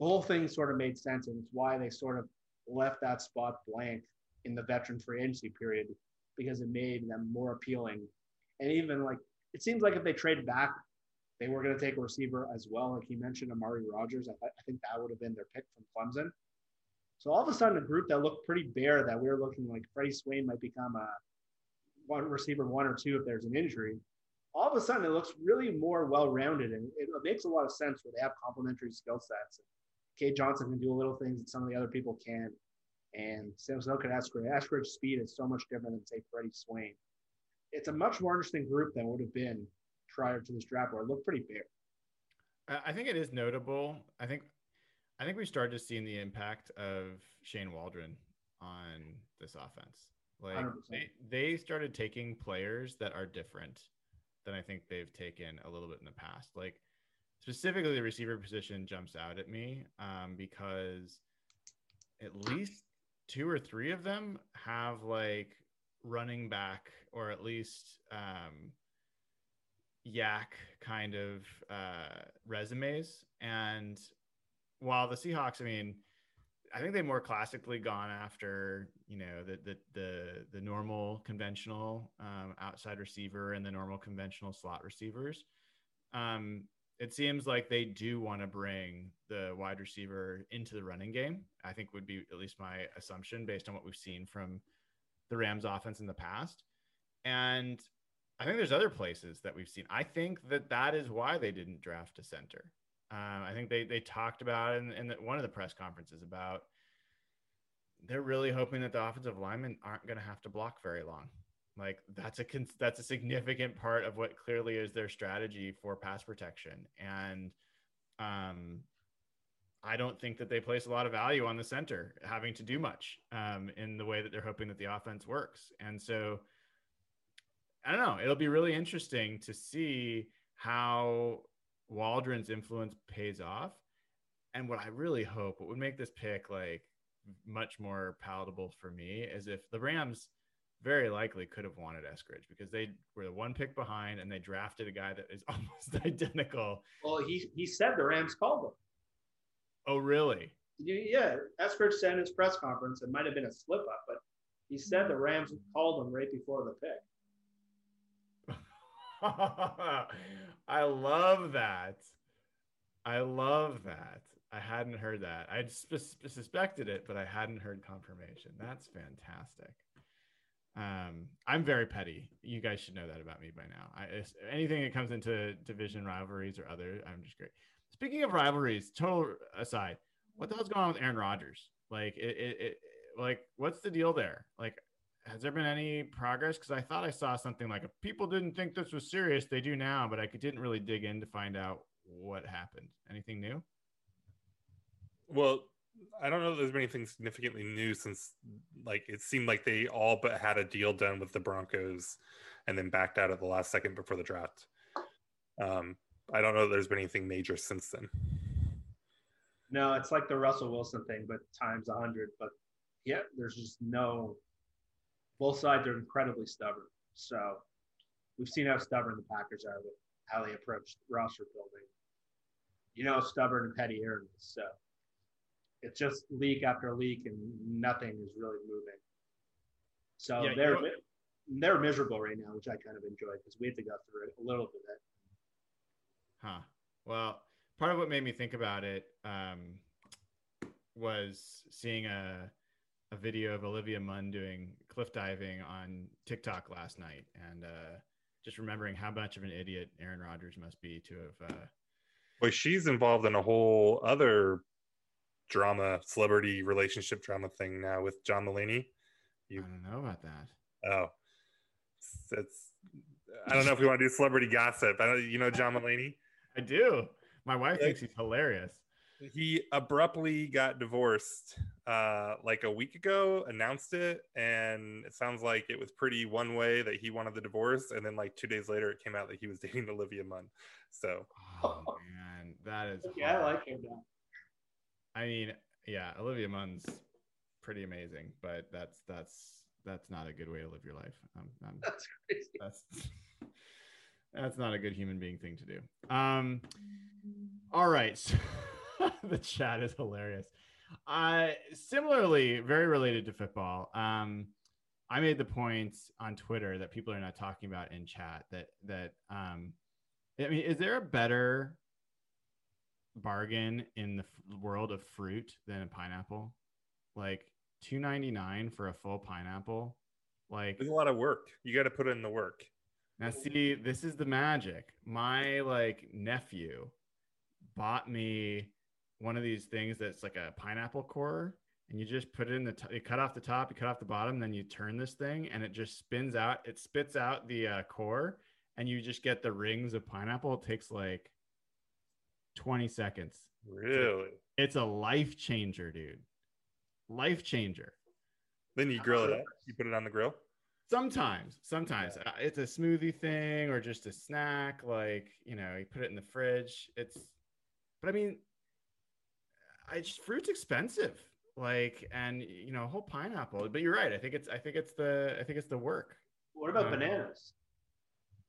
the 0.00 0.06
whole 0.06 0.22
thing 0.22 0.48
sort 0.48 0.72
of 0.72 0.78
made 0.78 0.98
sense. 0.98 1.28
And 1.28 1.38
it's 1.38 1.48
why 1.52 1.78
they 1.78 1.90
sort 1.90 2.18
of 2.18 2.24
left 2.66 2.96
that 3.02 3.22
spot 3.22 3.58
blank 3.68 4.02
in 4.44 4.54
the 4.54 4.62
veteran 4.62 4.98
free 4.98 5.20
agency 5.22 5.52
period 5.56 5.86
because 6.36 6.60
it 6.60 6.68
made 6.68 7.08
them 7.08 7.30
more 7.32 7.52
appealing. 7.52 8.00
And 8.58 8.72
even 8.72 9.04
like, 9.04 9.18
it 9.56 9.62
seems 9.62 9.82
like 9.82 9.96
if 9.96 10.04
they 10.04 10.12
trade 10.12 10.44
back 10.46 10.70
they 11.40 11.48
were 11.48 11.62
going 11.62 11.76
to 11.76 11.80
take 11.80 11.96
a 11.96 12.00
receiver 12.00 12.48
as 12.54 12.66
well. 12.70 12.94
Like 12.94 13.06
he 13.08 13.16
mentioned, 13.16 13.52
Amari 13.52 13.82
Rogers. 13.92 14.28
I, 14.28 14.34
th- 14.40 14.52
I 14.58 14.62
think 14.64 14.80
that 14.80 15.00
would 15.00 15.10
have 15.10 15.20
been 15.20 15.34
their 15.34 15.46
pick 15.54 15.64
from 15.74 15.84
Clemson. 15.92 16.30
So 17.18 17.30
all 17.30 17.42
of 17.42 17.48
a 17.48 17.54
sudden, 17.54 17.78
a 17.78 17.82
group 17.82 18.08
that 18.08 18.22
looked 18.22 18.46
pretty 18.46 18.64
bare 18.74 19.04
that 19.04 19.20
we 19.20 19.28
were 19.28 19.38
looking 19.38 19.68
like 19.68 19.82
Freddie 19.92 20.12
Swain 20.12 20.46
might 20.46 20.60
become 20.60 20.96
a 20.96 21.08
one 22.06 22.24
receiver, 22.24 22.66
one 22.66 22.86
or 22.86 22.94
two 22.94 23.16
if 23.16 23.26
there's 23.26 23.44
an 23.44 23.56
injury. 23.56 23.98
All 24.54 24.70
of 24.70 24.76
a 24.76 24.80
sudden, 24.80 25.04
it 25.04 25.10
looks 25.10 25.32
really 25.42 25.70
more 25.72 26.06
well-rounded, 26.06 26.70
and 26.72 26.88
it, 26.96 27.08
makes 27.22 27.44
a 27.44 27.48
lot 27.48 27.64
of 27.64 27.72
sense 27.72 28.00
where 28.02 28.12
they 28.16 28.22
have 28.22 28.32
complementary 28.42 28.90
skill 28.90 29.20
sets. 29.20 29.60
Cade 30.18 30.36
Johnson 30.36 30.70
can 30.70 30.78
do 30.78 30.92
a 30.92 30.96
little 30.96 31.16
things 31.16 31.38
that 31.38 31.50
some 31.50 31.62
of 31.62 31.68
the 31.68 31.74
other 31.74 31.88
people 31.88 32.18
can, 32.24 32.50
and 33.12 33.52
so, 33.56 33.78
so 33.80 33.96
can 33.96 34.10
Eskridge. 34.10 34.48
Eskridge's 34.50 34.94
speed 34.94 35.20
is 35.20 35.34
so 35.36 35.46
much 35.46 35.64
different 35.70 35.96
than 35.96 36.06
say 36.06 36.22
Freddie 36.30 36.50
Swain. 36.52 36.94
It's 37.76 37.88
a 37.88 37.92
much 37.92 38.20
more 38.20 38.34
interesting 38.34 38.66
group 38.68 38.94
than 38.94 39.06
would 39.08 39.20
have 39.20 39.34
been 39.34 39.66
prior 40.08 40.40
to 40.40 40.52
this 40.52 40.64
draft 40.64 40.94
where 40.94 41.02
it 41.02 41.08
looked 41.08 41.24
pretty 41.24 41.44
bare. 41.48 42.80
I 42.84 42.92
think 42.92 43.06
it 43.06 43.16
is 43.16 43.32
notable. 43.32 43.96
I 44.18 44.26
think 44.26 44.42
I 45.20 45.24
think 45.24 45.36
we 45.36 45.46
started 45.46 45.72
to 45.72 45.78
seeing 45.78 46.04
the 46.04 46.18
impact 46.18 46.70
of 46.76 47.20
Shane 47.42 47.72
Waldron 47.72 48.16
on 48.60 49.14
this 49.40 49.54
offense. 49.54 50.08
Like 50.42 50.66
they, 50.90 51.10
they 51.28 51.56
started 51.56 51.94
taking 51.94 52.34
players 52.34 52.96
that 52.96 53.12
are 53.12 53.24
different 53.24 53.82
than 54.44 54.54
I 54.54 54.62
think 54.62 54.82
they've 54.88 55.12
taken 55.12 55.60
a 55.64 55.70
little 55.70 55.88
bit 55.88 55.98
in 56.00 56.06
the 56.06 56.12
past. 56.12 56.50
Like 56.56 56.74
specifically 57.40 57.94
the 57.94 58.02
receiver 58.02 58.36
position 58.36 58.86
jumps 58.86 59.16
out 59.16 59.38
at 59.38 59.48
me 59.48 59.84
um, 59.98 60.34
because 60.36 61.20
at 62.22 62.34
least 62.50 62.82
two 63.28 63.48
or 63.48 63.58
three 63.58 63.92
of 63.92 64.02
them 64.02 64.38
have 64.52 65.02
like 65.02 65.56
running 66.06 66.48
back 66.48 66.90
or 67.12 67.30
at 67.30 67.42
least 67.42 68.00
um, 68.12 68.72
YAC 70.06 70.46
kind 70.80 71.14
of 71.14 71.46
uh, 71.70 72.22
resumes. 72.46 73.24
And 73.40 73.98
while 74.80 75.08
the 75.08 75.16
Seahawks, 75.16 75.60
I 75.60 75.64
mean, 75.64 75.96
I 76.74 76.80
think 76.80 76.92
they've 76.92 77.04
more 77.04 77.20
classically 77.20 77.78
gone 77.78 78.10
after 78.10 78.90
you 79.08 79.18
know 79.18 79.42
the 79.46 79.58
the 79.64 79.76
the, 79.94 80.22
the 80.52 80.60
normal 80.60 81.22
conventional 81.24 82.10
um, 82.20 82.54
outside 82.60 82.98
receiver 82.98 83.54
and 83.54 83.64
the 83.64 83.70
normal 83.70 83.98
conventional 83.98 84.52
slot 84.52 84.84
receivers. 84.84 85.44
Um, 86.12 86.64
it 86.98 87.12
seems 87.12 87.46
like 87.46 87.68
they 87.68 87.84
do 87.84 88.20
want 88.20 88.40
to 88.40 88.46
bring 88.46 89.10
the 89.28 89.54
wide 89.56 89.80
receiver 89.80 90.46
into 90.50 90.74
the 90.74 90.82
running 90.82 91.12
game. 91.12 91.42
I 91.64 91.72
think 91.72 91.92
would 91.92 92.06
be 92.06 92.22
at 92.32 92.38
least 92.38 92.56
my 92.58 92.86
assumption 92.96 93.44
based 93.44 93.68
on 93.68 93.74
what 93.74 93.84
we've 93.84 93.94
seen 93.94 94.26
from 94.26 94.60
the 95.30 95.36
Rams 95.36 95.64
offense 95.64 96.00
in 96.00 96.06
the 96.06 96.14
past. 96.14 96.62
And 97.24 97.80
I 98.38 98.44
think 98.44 98.56
there's 98.56 98.72
other 98.72 98.90
places 98.90 99.40
that 99.40 99.54
we've 99.54 99.68
seen. 99.68 99.84
I 99.90 100.02
think 100.02 100.48
that 100.48 100.68
that 100.70 100.94
is 100.94 101.10
why 101.10 101.38
they 101.38 101.52
didn't 101.52 101.80
draft 101.80 102.18
a 102.18 102.24
center. 102.24 102.64
Um, 103.10 103.42
I 103.42 103.52
think 103.54 103.70
they 103.70 103.84
they 103.84 104.00
talked 104.00 104.42
about 104.42 104.76
in, 104.76 104.92
in 104.92 105.08
the, 105.08 105.14
one 105.14 105.36
of 105.36 105.42
the 105.42 105.48
press 105.48 105.72
conferences 105.72 106.22
about 106.22 106.64
they're 108.06 108.22
really 108.22 108.50
hoping 108.50 108.80
that 108.82 108.92
the 108.92 109.02
offensive 109.02 109.38
linemen 109.38 109.76
aren't 109.84 110.06
going 110.06 110.18
to 110.18 110.24
have 110.24 110.42
to 110.42 110.48
block 110.48 110.82
very 110.82 111.02
long. 111.02 111.28
Like 111.78 111.98
that's 112.14 112.40
a 112.40 112.44
that's 112.78 112.98
a 112.98 113.02
significant 113.02 113.76
part 113.76 114.04
of 114.04 114.16
what 114.16 114.36
clearly 114.36 114.76
is 114.76 114.92
their 114.92 115.08
strategy 115.08 115.72
for 115.72 115.94
pass 115.94 116.22
protection, 116.22 116.86
and 116.98 117.50
um, 118.18 118.80
I 119.86 119.96
don't 119.96 120.20
think 120.20 120.36
that 120.38 120.48
they 120.48 120.60
place 120.60 120.86
a 120.86 120.90
lot 120.90 121.06
of 121.06 121.12
value 121.12 121.46
on 121.46 121.56
the 121.56 121.64
center 121.64 122.14
having 122.24 122.52
to 122.54 122.62
do 122.62 122.78
much 122.78 123.18
um, 123.30 123.70
in 123.76 123.96
the 123.96 124.04
way 124.04 124.20
that 124.20 124.32
they're 124.32 124.40
hoping 124.40 124.68
that 124.68 124.78
the 124.78 124.86
offense 124.86 125.26
works, 125.26 125.72
and 125.80 126.00
so 126.00 126.40
I 127.84 127.92
don't 127.92 128.00
know. 128.00 128.18
It'll 128.20 128.34
be 128.34 128.48
really 128.48 128.74
interesting 128.74 129.38
to 129.40 129.54
see 129.54 130.26
how 130.56 131.42
Waldron's 131.88 132.50
influence 132.50 132.96
pays 133.06 133.40
off, 133.40 133.72
and 134.54 134.68
what 134.68 134.80
I 134.80 134.88
really 134.88 135.22
hope, 135.22 135.60
what 135.60 135.68
would 135.68 135.78
make 135.78 135.96
this 135.96 136.10
pick 136.16 136.50
like 136.50 136.82
much 137.46 137.78
more 137.78 138.16
palatable 138.20 138.72
for 138.80 138.90
me, 138.90 139.22
is 139.22 139.46
if 139.46 139.70
the 139.70 139.78
Rams 139.78 140.28
very 140.82 141.08
likely 141.08 141.46
could 141.46 141.64
have 141.64 141.76
wanted 141.78 142.04
Eskridge 142.04 142.48
because 142.48 142.70
they 142.70 142.90
were 143.16 143.24
the 143.24 143.32
one 143.32 143.54
pick 143.54 143.74
behind 143.74 144.20
and 144.20 144.30
they 144.30 144.38
drafted 144.38 144.86
a 144.88 144.92
guy 144.92 145.12
that 145.14 145.26
is 145.32 145.42
almost 145.48 146.04
identical. 146.04 146.82
Well, 147.04 147.18
he 147.24 147.50
he 147.54 147.66
said 147.66 147.94
the 147.96 148.04
Rams 148.04 148.34
called 148.34 148.66
him. 148.66 148.70
Oh, 149.86 149.98
really? 149.98 150.50
Yeah, 150.78 151.36
Eskridge 151.60 151.94
said 151.94 152.12
in 152.14 152.18
his 152.18 152.30
press 152.30 152.56
conference 152.56 153.02
it 153.02 153.10
might 153.10 153.24
have 153.24 153.34
been 153.34 153.46
a 153.46 153.52
slip 153.52 153.80
up, 153.80 154.02
but 154.06 154.18
he 154.68 154.78
said 154.78 155.08
the 155.08 155.16
Rams 155.16 155.52
called 155.72 156.06
him 156.06 156.12
right 156.12 156.30
before 156.30 156.64
the 156.64 156.74
pick. 158.48 158.56
I 160.68 160.82
love 160.82 161.52
that. 161.52 161.98
I 163.04 163.20
love 163.20 163.84
that. 163.84 164.22
I 164.52 164.60
hadn't 164.60 164.98
heard 164.98 165.22
that. 165.22 165.48
I 165.50 165.64
suspected 166.28 166.88
it, 166.88 167.04
but 167.06 167.16
I 167.16 167.24
hadn't 167.24 167.60
heard 167.60 167.82
confirmation. 167.86 168.52
That's 168.58 168.88
fantastic. 168.88 169.74
Um, 170.76 171.28
I'm 171.46 171.64
very 171.64 171.86
petty. 171.86 172.28
You 172.42 172.60
guys 172.60 172.80
should 172.80 172.94
know 172.94 173.06
that 173.06 173.20
about 173.20 173.40
me 173.40 173.50
by 173.56 173.62
now. 173.62 173.88
I, 173.96 174.22
anything 174.52 174.82
that 174.82 174.92
comes 174.92 175.10
into 175.10 175.54
division 175.66 176.04
rivalries 176.04 176.58
or 176.58 176.68
other, 176.68 177.00
I'm 177.06 177.22
just 177.22 177.38
great. 177.38 177.50
Speaking 177.92 178.22
of 178.24 178.32
rivalries, 178.32 178.90
total 178.96 179.34
aside, 179.58 179.96
what 180.36 180.48
the 180.48 180.54
hell's 180.54 180.68
going 180.68 180.84
on 180.84 180.92
with 180.92 181.02
Aaron 181.02 181.16
Rodgers? 181.16 181.70
Like, 181.90 182.16
it, 182.16 182.36
it, 182.36 182.56
it 182.60 182.76
like, 183.18 183.40
what's 183.56 183.80
the 183.80 183.90
deal 183.90 184.12
there? 184.12 184.46
Like, 184.58 184.74
has 185.24 185.40
there 185.40 185.52
been 185.52 185.66
any 185.66 186.02
progress? 186.02 186.58
Because 186.58 186.70
I 186.70 186.80
thought 186.80 187.04
I 187.04 187.10
saw 187.10 187.36
something 187.36 187.68
like, 187.68 187.84
if 187.84 187.90
people 188.02 188.26
didn't 188.26 188.54
think 188.54 188.74
this 188.74 188.92
was 188.92 189.10
serious, 189.10 189.46
they 189.46 189.60
do 189.60 189.76
now, 189.76 190.06
but 190.08 190.20
I 190.20 190.26
didn't 190.26 190.60
really 190.60 190.78
dig 190.78 191.04
in 191.04 191.20
to 191.20 191.26
find 191.26 191.56
out 191.56 191.80
what 192.04 192.46
happened. 192.46 192.88
Anything 193.10 193.40
new? 193.40 193.62
Well, 195.28 195.64
I 196.22 196.30
don't 196.30 196.42
know 196.42 196.54
there's 196.54 196.72
been 196.72 196.82
anything 196.82 197.06
significantly 197.06 197.64
new 197.64 197.94
since 197.94 198.32
like 198.84 199.04
it 199.08 199.20
seemed 199.20 199.48
like 199.48 199.64
they 199.64 199.86
all 199.86 200.18
but 200.22 200.38
had 200.38 200.58
a 200.58 200.64
deal 200.64 200.92
done 200.92 201.18
with 201.18 201.32
the 201.32 201.40
Broncos 201.40 202.18
and 202.66 202.76
then 202.76 202.90
backed 202.90 203.18
out 203.18 203.30
at 203.30 203.38
the 203.38 203.46
last 203.46 203.70
second 203.70 203.94
before 203.94 204.16
the 204.16 204.22
draft. 204.22 204.66
Um, 205.60 205.96
I 206.32 206.40
don't 206.40 206.54
know 206.54 206.64
if 206.64 206.70
there's 206.70 206.88
been 206.88 206.98
anything 206.98 207.28
major 207.28 207.56
since 207.56 207.88
then. 207.88 208.08
No, 209.70 209.94
it's 209.94 210.12
like 210.12 210.28
the 210.28 210.36
Russell 210.36 210.70
Wilson 210.70 211.04
thing, 211.04 211.26
but 211.28 211.38
times 211.60 211.88
a 211.88 211.94
hundred. 211.94 212.30
But 212.38 212.50
yeah, 213.04 213.20
there's 213.36 213.56
just 213.56 213.78
no. 213.80 214.36
Both 215.38 215.58
sides 215.58 215.86
are 215.86 215.98
incredibly 215.98 216.46
stubborn. 216.46 216.86
So 217.14 217.38
we've 218.38 218.48
seen 218.48 218.66
how 218.66 218.78
stubborn 218.78 219.16
the 219.16 219.34
Packers 219.34 219.64
are 219.64 219.80
with 219.84 219.94
how 220.26 220.44
they 220.44 220.54
approach 220.54 220.96
roster 221.10 221.44
building. 221.52 221.86
You 222.94 223.04
know, 223.04 223.20
stubborn 223.20 223.66
and 223.66 223.74
petty 223.74 224.00
Aaron. 224.02 224.26
So 224.38 224.62
it's 225.82 225.98
just 225.98 226.24
leak 226.30 226.64
after 226.64 226.94
leak 226.94 227.22
and 227.26 227.36
nothing 227.66 228.10
is 228.10 228.30
really 228.38 228.58
moving. 228.66 228.98
So 230.16 230.42
yeah, 230.42 230.50
they're 230.56 230.78
they're 231.60 231.78
miserable 231.78 232.20
right 232.20 232.36
now, 232.36 232.54
which 232.54 232.66
I 232.68 232.76
kind 232.84 232.96
of 232.96 233.02
enjoy 233.04 233.36
because 233.38 233.56
we 233.60 233.68
have 233.68 233.76
to 233.76 233.82
go 233.82 233.94
through 234.10 234.24
it 234.24 234.34
a 234.42 234.44
little 234.44 234.66
bit. 234.66 234.98
Huh. 236.46 236.60
Well, 237.04 237.40
part 237.76 237.90
of 237.90 237.98
what 237.98 238.08
made 238.08 238.22
me 238.22 238.30
think 238.30 238.54
about 238.54 238.84
it 238.84 239.06
um, 239.24 239.80
was 240.94 241.64
seeing 241.70 242.06
a 242.06 242.50
a 243.12 243.16
video 243.16 243.54
of 243.54 243.64
Olivia 243.64 243.98
Munn 243.98 244.30
doing 244.30 244.68
cliff 244.88 245.12
diving 245.12 245.60
on 245.62 246.06
TikTok 246.24 246.68
last 246.70 247.00
night, 247.00 247.24
and 247.50 247.64
uh, 247.64 247.98
just 248.44 248.58
remembering 248.58 248.94
how 248.94 249.10
much 249.10 249.36
of 249.36 249.42
an 249.42 249.50
idiot 249.50 249.90
Aaron 250.00 250.20
Rodgers 250.20 250.54
must 250.56 250.80
be 250.80 251.02
to 251.08 251.14
have. 251.14 251.50
Uh, 251.50 251.64
well, 252.40 252.50
she's 252.52 252.86
involved 252.86 253.26
in 253.26 253.34
a 253.34 253.42
whole 253.42 254.00
other 254.04 254.60
drama, 255.48 256.00
celebrity 256.04 256.62
relationship 256.62 257.22
drama 257.22 257.48
thing 257.58 257.80
now 257.80 258.02
with 258.02 258.24
John 258.24 258.44
Mulaney. 258.44 258.86
You, 259.48 259.64
I 259.64 259.70
don't 259.70 259.92
know 259.92 259.98
about 259.98 260.22
that. 260.22 260.48
Oh, 260.92 261.06
it's, 261.98 262.32
it's 262.32 262.72
I 263.48 263.54
don't 263.54 263.66
know 263.66 263.72
if 263.72 263.80
we 263.80 263.86
want 263.86 263.98
to 263.98 264.04
do 264.04 264.08
celebrity 264.08 264.48
gossip. 264.48 265.00
I 265.00 265.06
don't, 265.06 265.28
you 265.28 265.38
know 265.38 265.50
John 265.50 265.74
Mulaney. 265.74 266.14
I 266.56 266.60
do. 266.60 267.06
My 267.44 267.56
wife 267.56 267.80
thinks 267.80 268.00
he's 268.00 268.10
hilarious. 268.16 268.72
He 269.32 269.62
abruptly 269.72 270.46
got 270.46 270.78
divorced 270.78 271.58
uh, 271.86 272.34
like 272.44 272.64
a 272.64 272.70
week 272.70 272.96
ago, 272.96 273.44
announced 273.48 273.94
it, 273.94 274.20
and 274.36 275.06
it 275.06 275.14
sounds 275.14 275.42
like 275.42 275.64
it 275.70 275.78
was 275.78 275.90
pretty 275.90 276.26
one 276.26 276.54
way 276.54 276.82
that 276.82 276.96
he 276.96 277.10
wanted 277.10 277.34
the 277.34 277.40
divorce, 277.40 277.92
and 277.92 278.04
then 278.04 278.14
like 278.14 278.36
two 278.36 278.46
days 278.46 278.68
later, 278.68 278.90
it 278.90 278.98
came 279.02 279.14
out 279.14 279.28
that 279.28 279.38
he 279.40 279.46
was 279.46 279.58
dating 279.62 279.88
Olivia 279.88 280.22
Munn. 280.22 280.44
So, 280.90 281.24
oh 281.62 281.82
man, 282.14 282.54
that 282.64 282.88
is. 282.88 283.00
Yeah, 283.16 283.38
I 283.38 283.42
like 283.42 283.66
him 283.66 283.78
now. 283.82 284.02
I 285.14 285.26
mean, 285.26 285.52
yeah, 285.86 286.12
Olivia 286.20 286.48
Munn's 286.48 286.84
pretty 287.62 287.84
amazing, 287.84 288.32
but 288.42 288.68
that's 288.70 289.00
that's 289.08 289.62
that's 289.86 290.10
not 290.10 290.26
a 290.26 290.32
good 290.32 290.50
way 290.50 290.60
to 290.60 290.68
live 290.68 290.84
your 290.84 290.94
life. 290.94 291.14
Um, 291.38 291.48
um, 291.66 291.74
that's 291.82 292.06
crazy. 292.28 292.50
That's 292.60 292.84
that's 294.36 294.58
not 294.58 294.74
a 294.74 294.78
good 294.78 294.92
human 294.92 295.18
being 295.18 295.38
thing 295.38 295.56
to 295.56 295.64
do. 295.64 296.14
Um, 296.14 296.60
all 297.72 297.88
right, 297.88 298.20
the 299.24 299.38
chat 299.38 299.82
is 299.82 299.92
hilarious. 299.96 300.46
Uh, 301.06 301.48
similarly, 301.72 302.60
very 302.60 302.86
related 302.86 303.26
to 303.26 303.32
football. 303.32 303.90
Um, 303.94 304.46
I 305.10 305.20
made 305.20 305.38
the 305.38 305.44
point 305.44 305.96
on 306.20 306.36
Twitter 306.36 306.78
that 306.78 306.90
people 306.90 307.12
are 307.14 307.20
not 307.20 307.36
talking 307.36 307.68
about 307.68 307.92
in 307.92 308.06
chat 308.06 308.44
that 308.50 308.66
that 308.86 309.12
um, 309.30 309.72
I 310.40 310.48
mean, 310.48 310.60
is 310.60 310.78
there 310.78 310.96
a 310.96 311.00
better 311.00 311.76
bargain 313.16 313.84
in 313.96 314.16
the 314.16 314.22
f- 314.22 314.60
world 314.62 314.92
of 314.92 315.02
fruit 315.16 315.52
than 315.66 315.82
a 315.82 315.86
pineapple. 315.86 316.54
Like 317.14 317.42
two 317.82 317.98
ninety 317.98 318.30
nine 318.30 318.70
for 318.70 318.88
a 318.88 318.94
full 318.94 319.18
pineapple. 319.18 319.96
Like 320.50 320.78
there's 320.78 320.90
a 320.90 320.94
lot 320.94 321.08
of 321.08 321.16
work. 321.16 321.48
You 321.64 321.74
got 321.74 321.84
to 321.84 321.90
put 321.90 322.06
in 322.06 322.22
the 322.22 322.28
work. 322.28 322.62
Now, 323.18 323.30
see, 323.30 323.74
this 323.74 324.04
is 324.04 324.16
the 324.16 324.24
magic. 324.24 324.92
My 325.04 325.60
like 325.60 326.08
nephew 326.12 326.88
bought 327.76 328.10
me 328.10 328.68
one 329.20 329.36
of 329.36 329.42
these 329.42 329.64
things 329.64 329.98
that's 329.98 330.22
like 330.22 330.36
a 330.36 330.52
pineapple 330.60 331.02
core, 331.02 331.54
and 331.88 331.98
you 331.98 332.04
just 332.04 332.32
put 332.32 332.48
it 332.48 332.54
in 332.54 332.64
the 332.64 332.72
t- 332.72 332.86
you 332.92 333.00
cut 333.00 333.18
off 333.18 333.34
the 333.34 333.40
top, 333.40 333.70
you 333.70 333.76
cut 333.76 333.88
off 333.88 333.98
the 333.98 334.04
bottom, 334.04 334.38
then 334.38 334.52
you 334.52 334.62
turn 334.64 334.98
this 334.98 335.14
thing, 335.14 335.48
and 335.52 335.62
it 335.62 335.72
just 335.72 335.98
spins 335.98 336.36
out. 336.36 336.58
It 336.66 336.78
spits 336.78 337.16
out 337.16 337.48
the 337.48 337.66
uh, 337.66 337.82
core, 337.84 338.38
and 338.76 338.88
you 338.88 339.00
just 339.00 339.22
get 339.22 339.42
the 339.42 339.52
rings 339.52 339.94
of 339.94 340.06
pineapple. 340.06 340.52
It 340.54 340.66
takes 340.66 340.90
like 340.90 341.30
20 342.56 342.88
seconds. 342.88 343.38
Really? 343.66 344.28
It's 344.58 344.76
a 344.76 344.84
life 344.84 345.38
changer, 345.38 345.90
dude. 345.90 346.20
Life 347.08 347.42
changer. 347.42 347.92
Then 348.74 348.90
you 348.90 349.00
grill 349.00 349.24
it 349.24 349.32
up. 349.32 349.44
You 349.66 349.72
put 349.74 349.86
it 349.86 349.94
on 349.94 350.04
the 350.04 350.10
grill. 350.10 350.34
Sometimes, 350.88 351.58
sometimes 351.62 352.16
yeah. 352.16 352.30
Uh, 352.30 352.34
it's 352.40 352.58
a 352.58 352.62
smoothie 352.62 353.14
thing 353.14 353.70
or 353.70 353.80
just 353.80 354.06
a 354.06 354.12
snack. 354.12 354.82
Like 354.84 355.28
you 355.44 355.56
know, 355.56 355.76
you 355.78 355.84
put 355.84 356.02
it 356.02 356.10
in 356.10 356.16
the 356.16 356.22
fridge. 356.22 356.90
It's, 356.96 357.18
but 358.00 358.08
I 358.08 358.12
mean, 358.12 358.38
I 359.90 359.98
just 359.98 360.24
fruit's 360.24 360.48
expensive. 360.48 361.20
Like, 361.56 362.06
and 362.12 362.42
you 362.42 362.70
know, 362.70 362.84
a 362.84 362.86
whole 362.86 363.02
pineapple. 363.02 363.68
But 363.70 363.80
you're 363.80 363.94
right. 363.94 364.12
I 364.12 364.18
think 364.18 364.34
it's. 364.34 364.48
I 364.48 364.58
think 364.58 364.76
it's 364.76 364.92
the. 364.92 365.36
I 365.40 365.42
think 365.42 365.58
it's 365.58 365.68
the 365.68 365.78
work. 365.78 366.14
What 366.52 366.70
about 366.70 366.86
um, 366.86 366.90
bananas? 366.92 367.52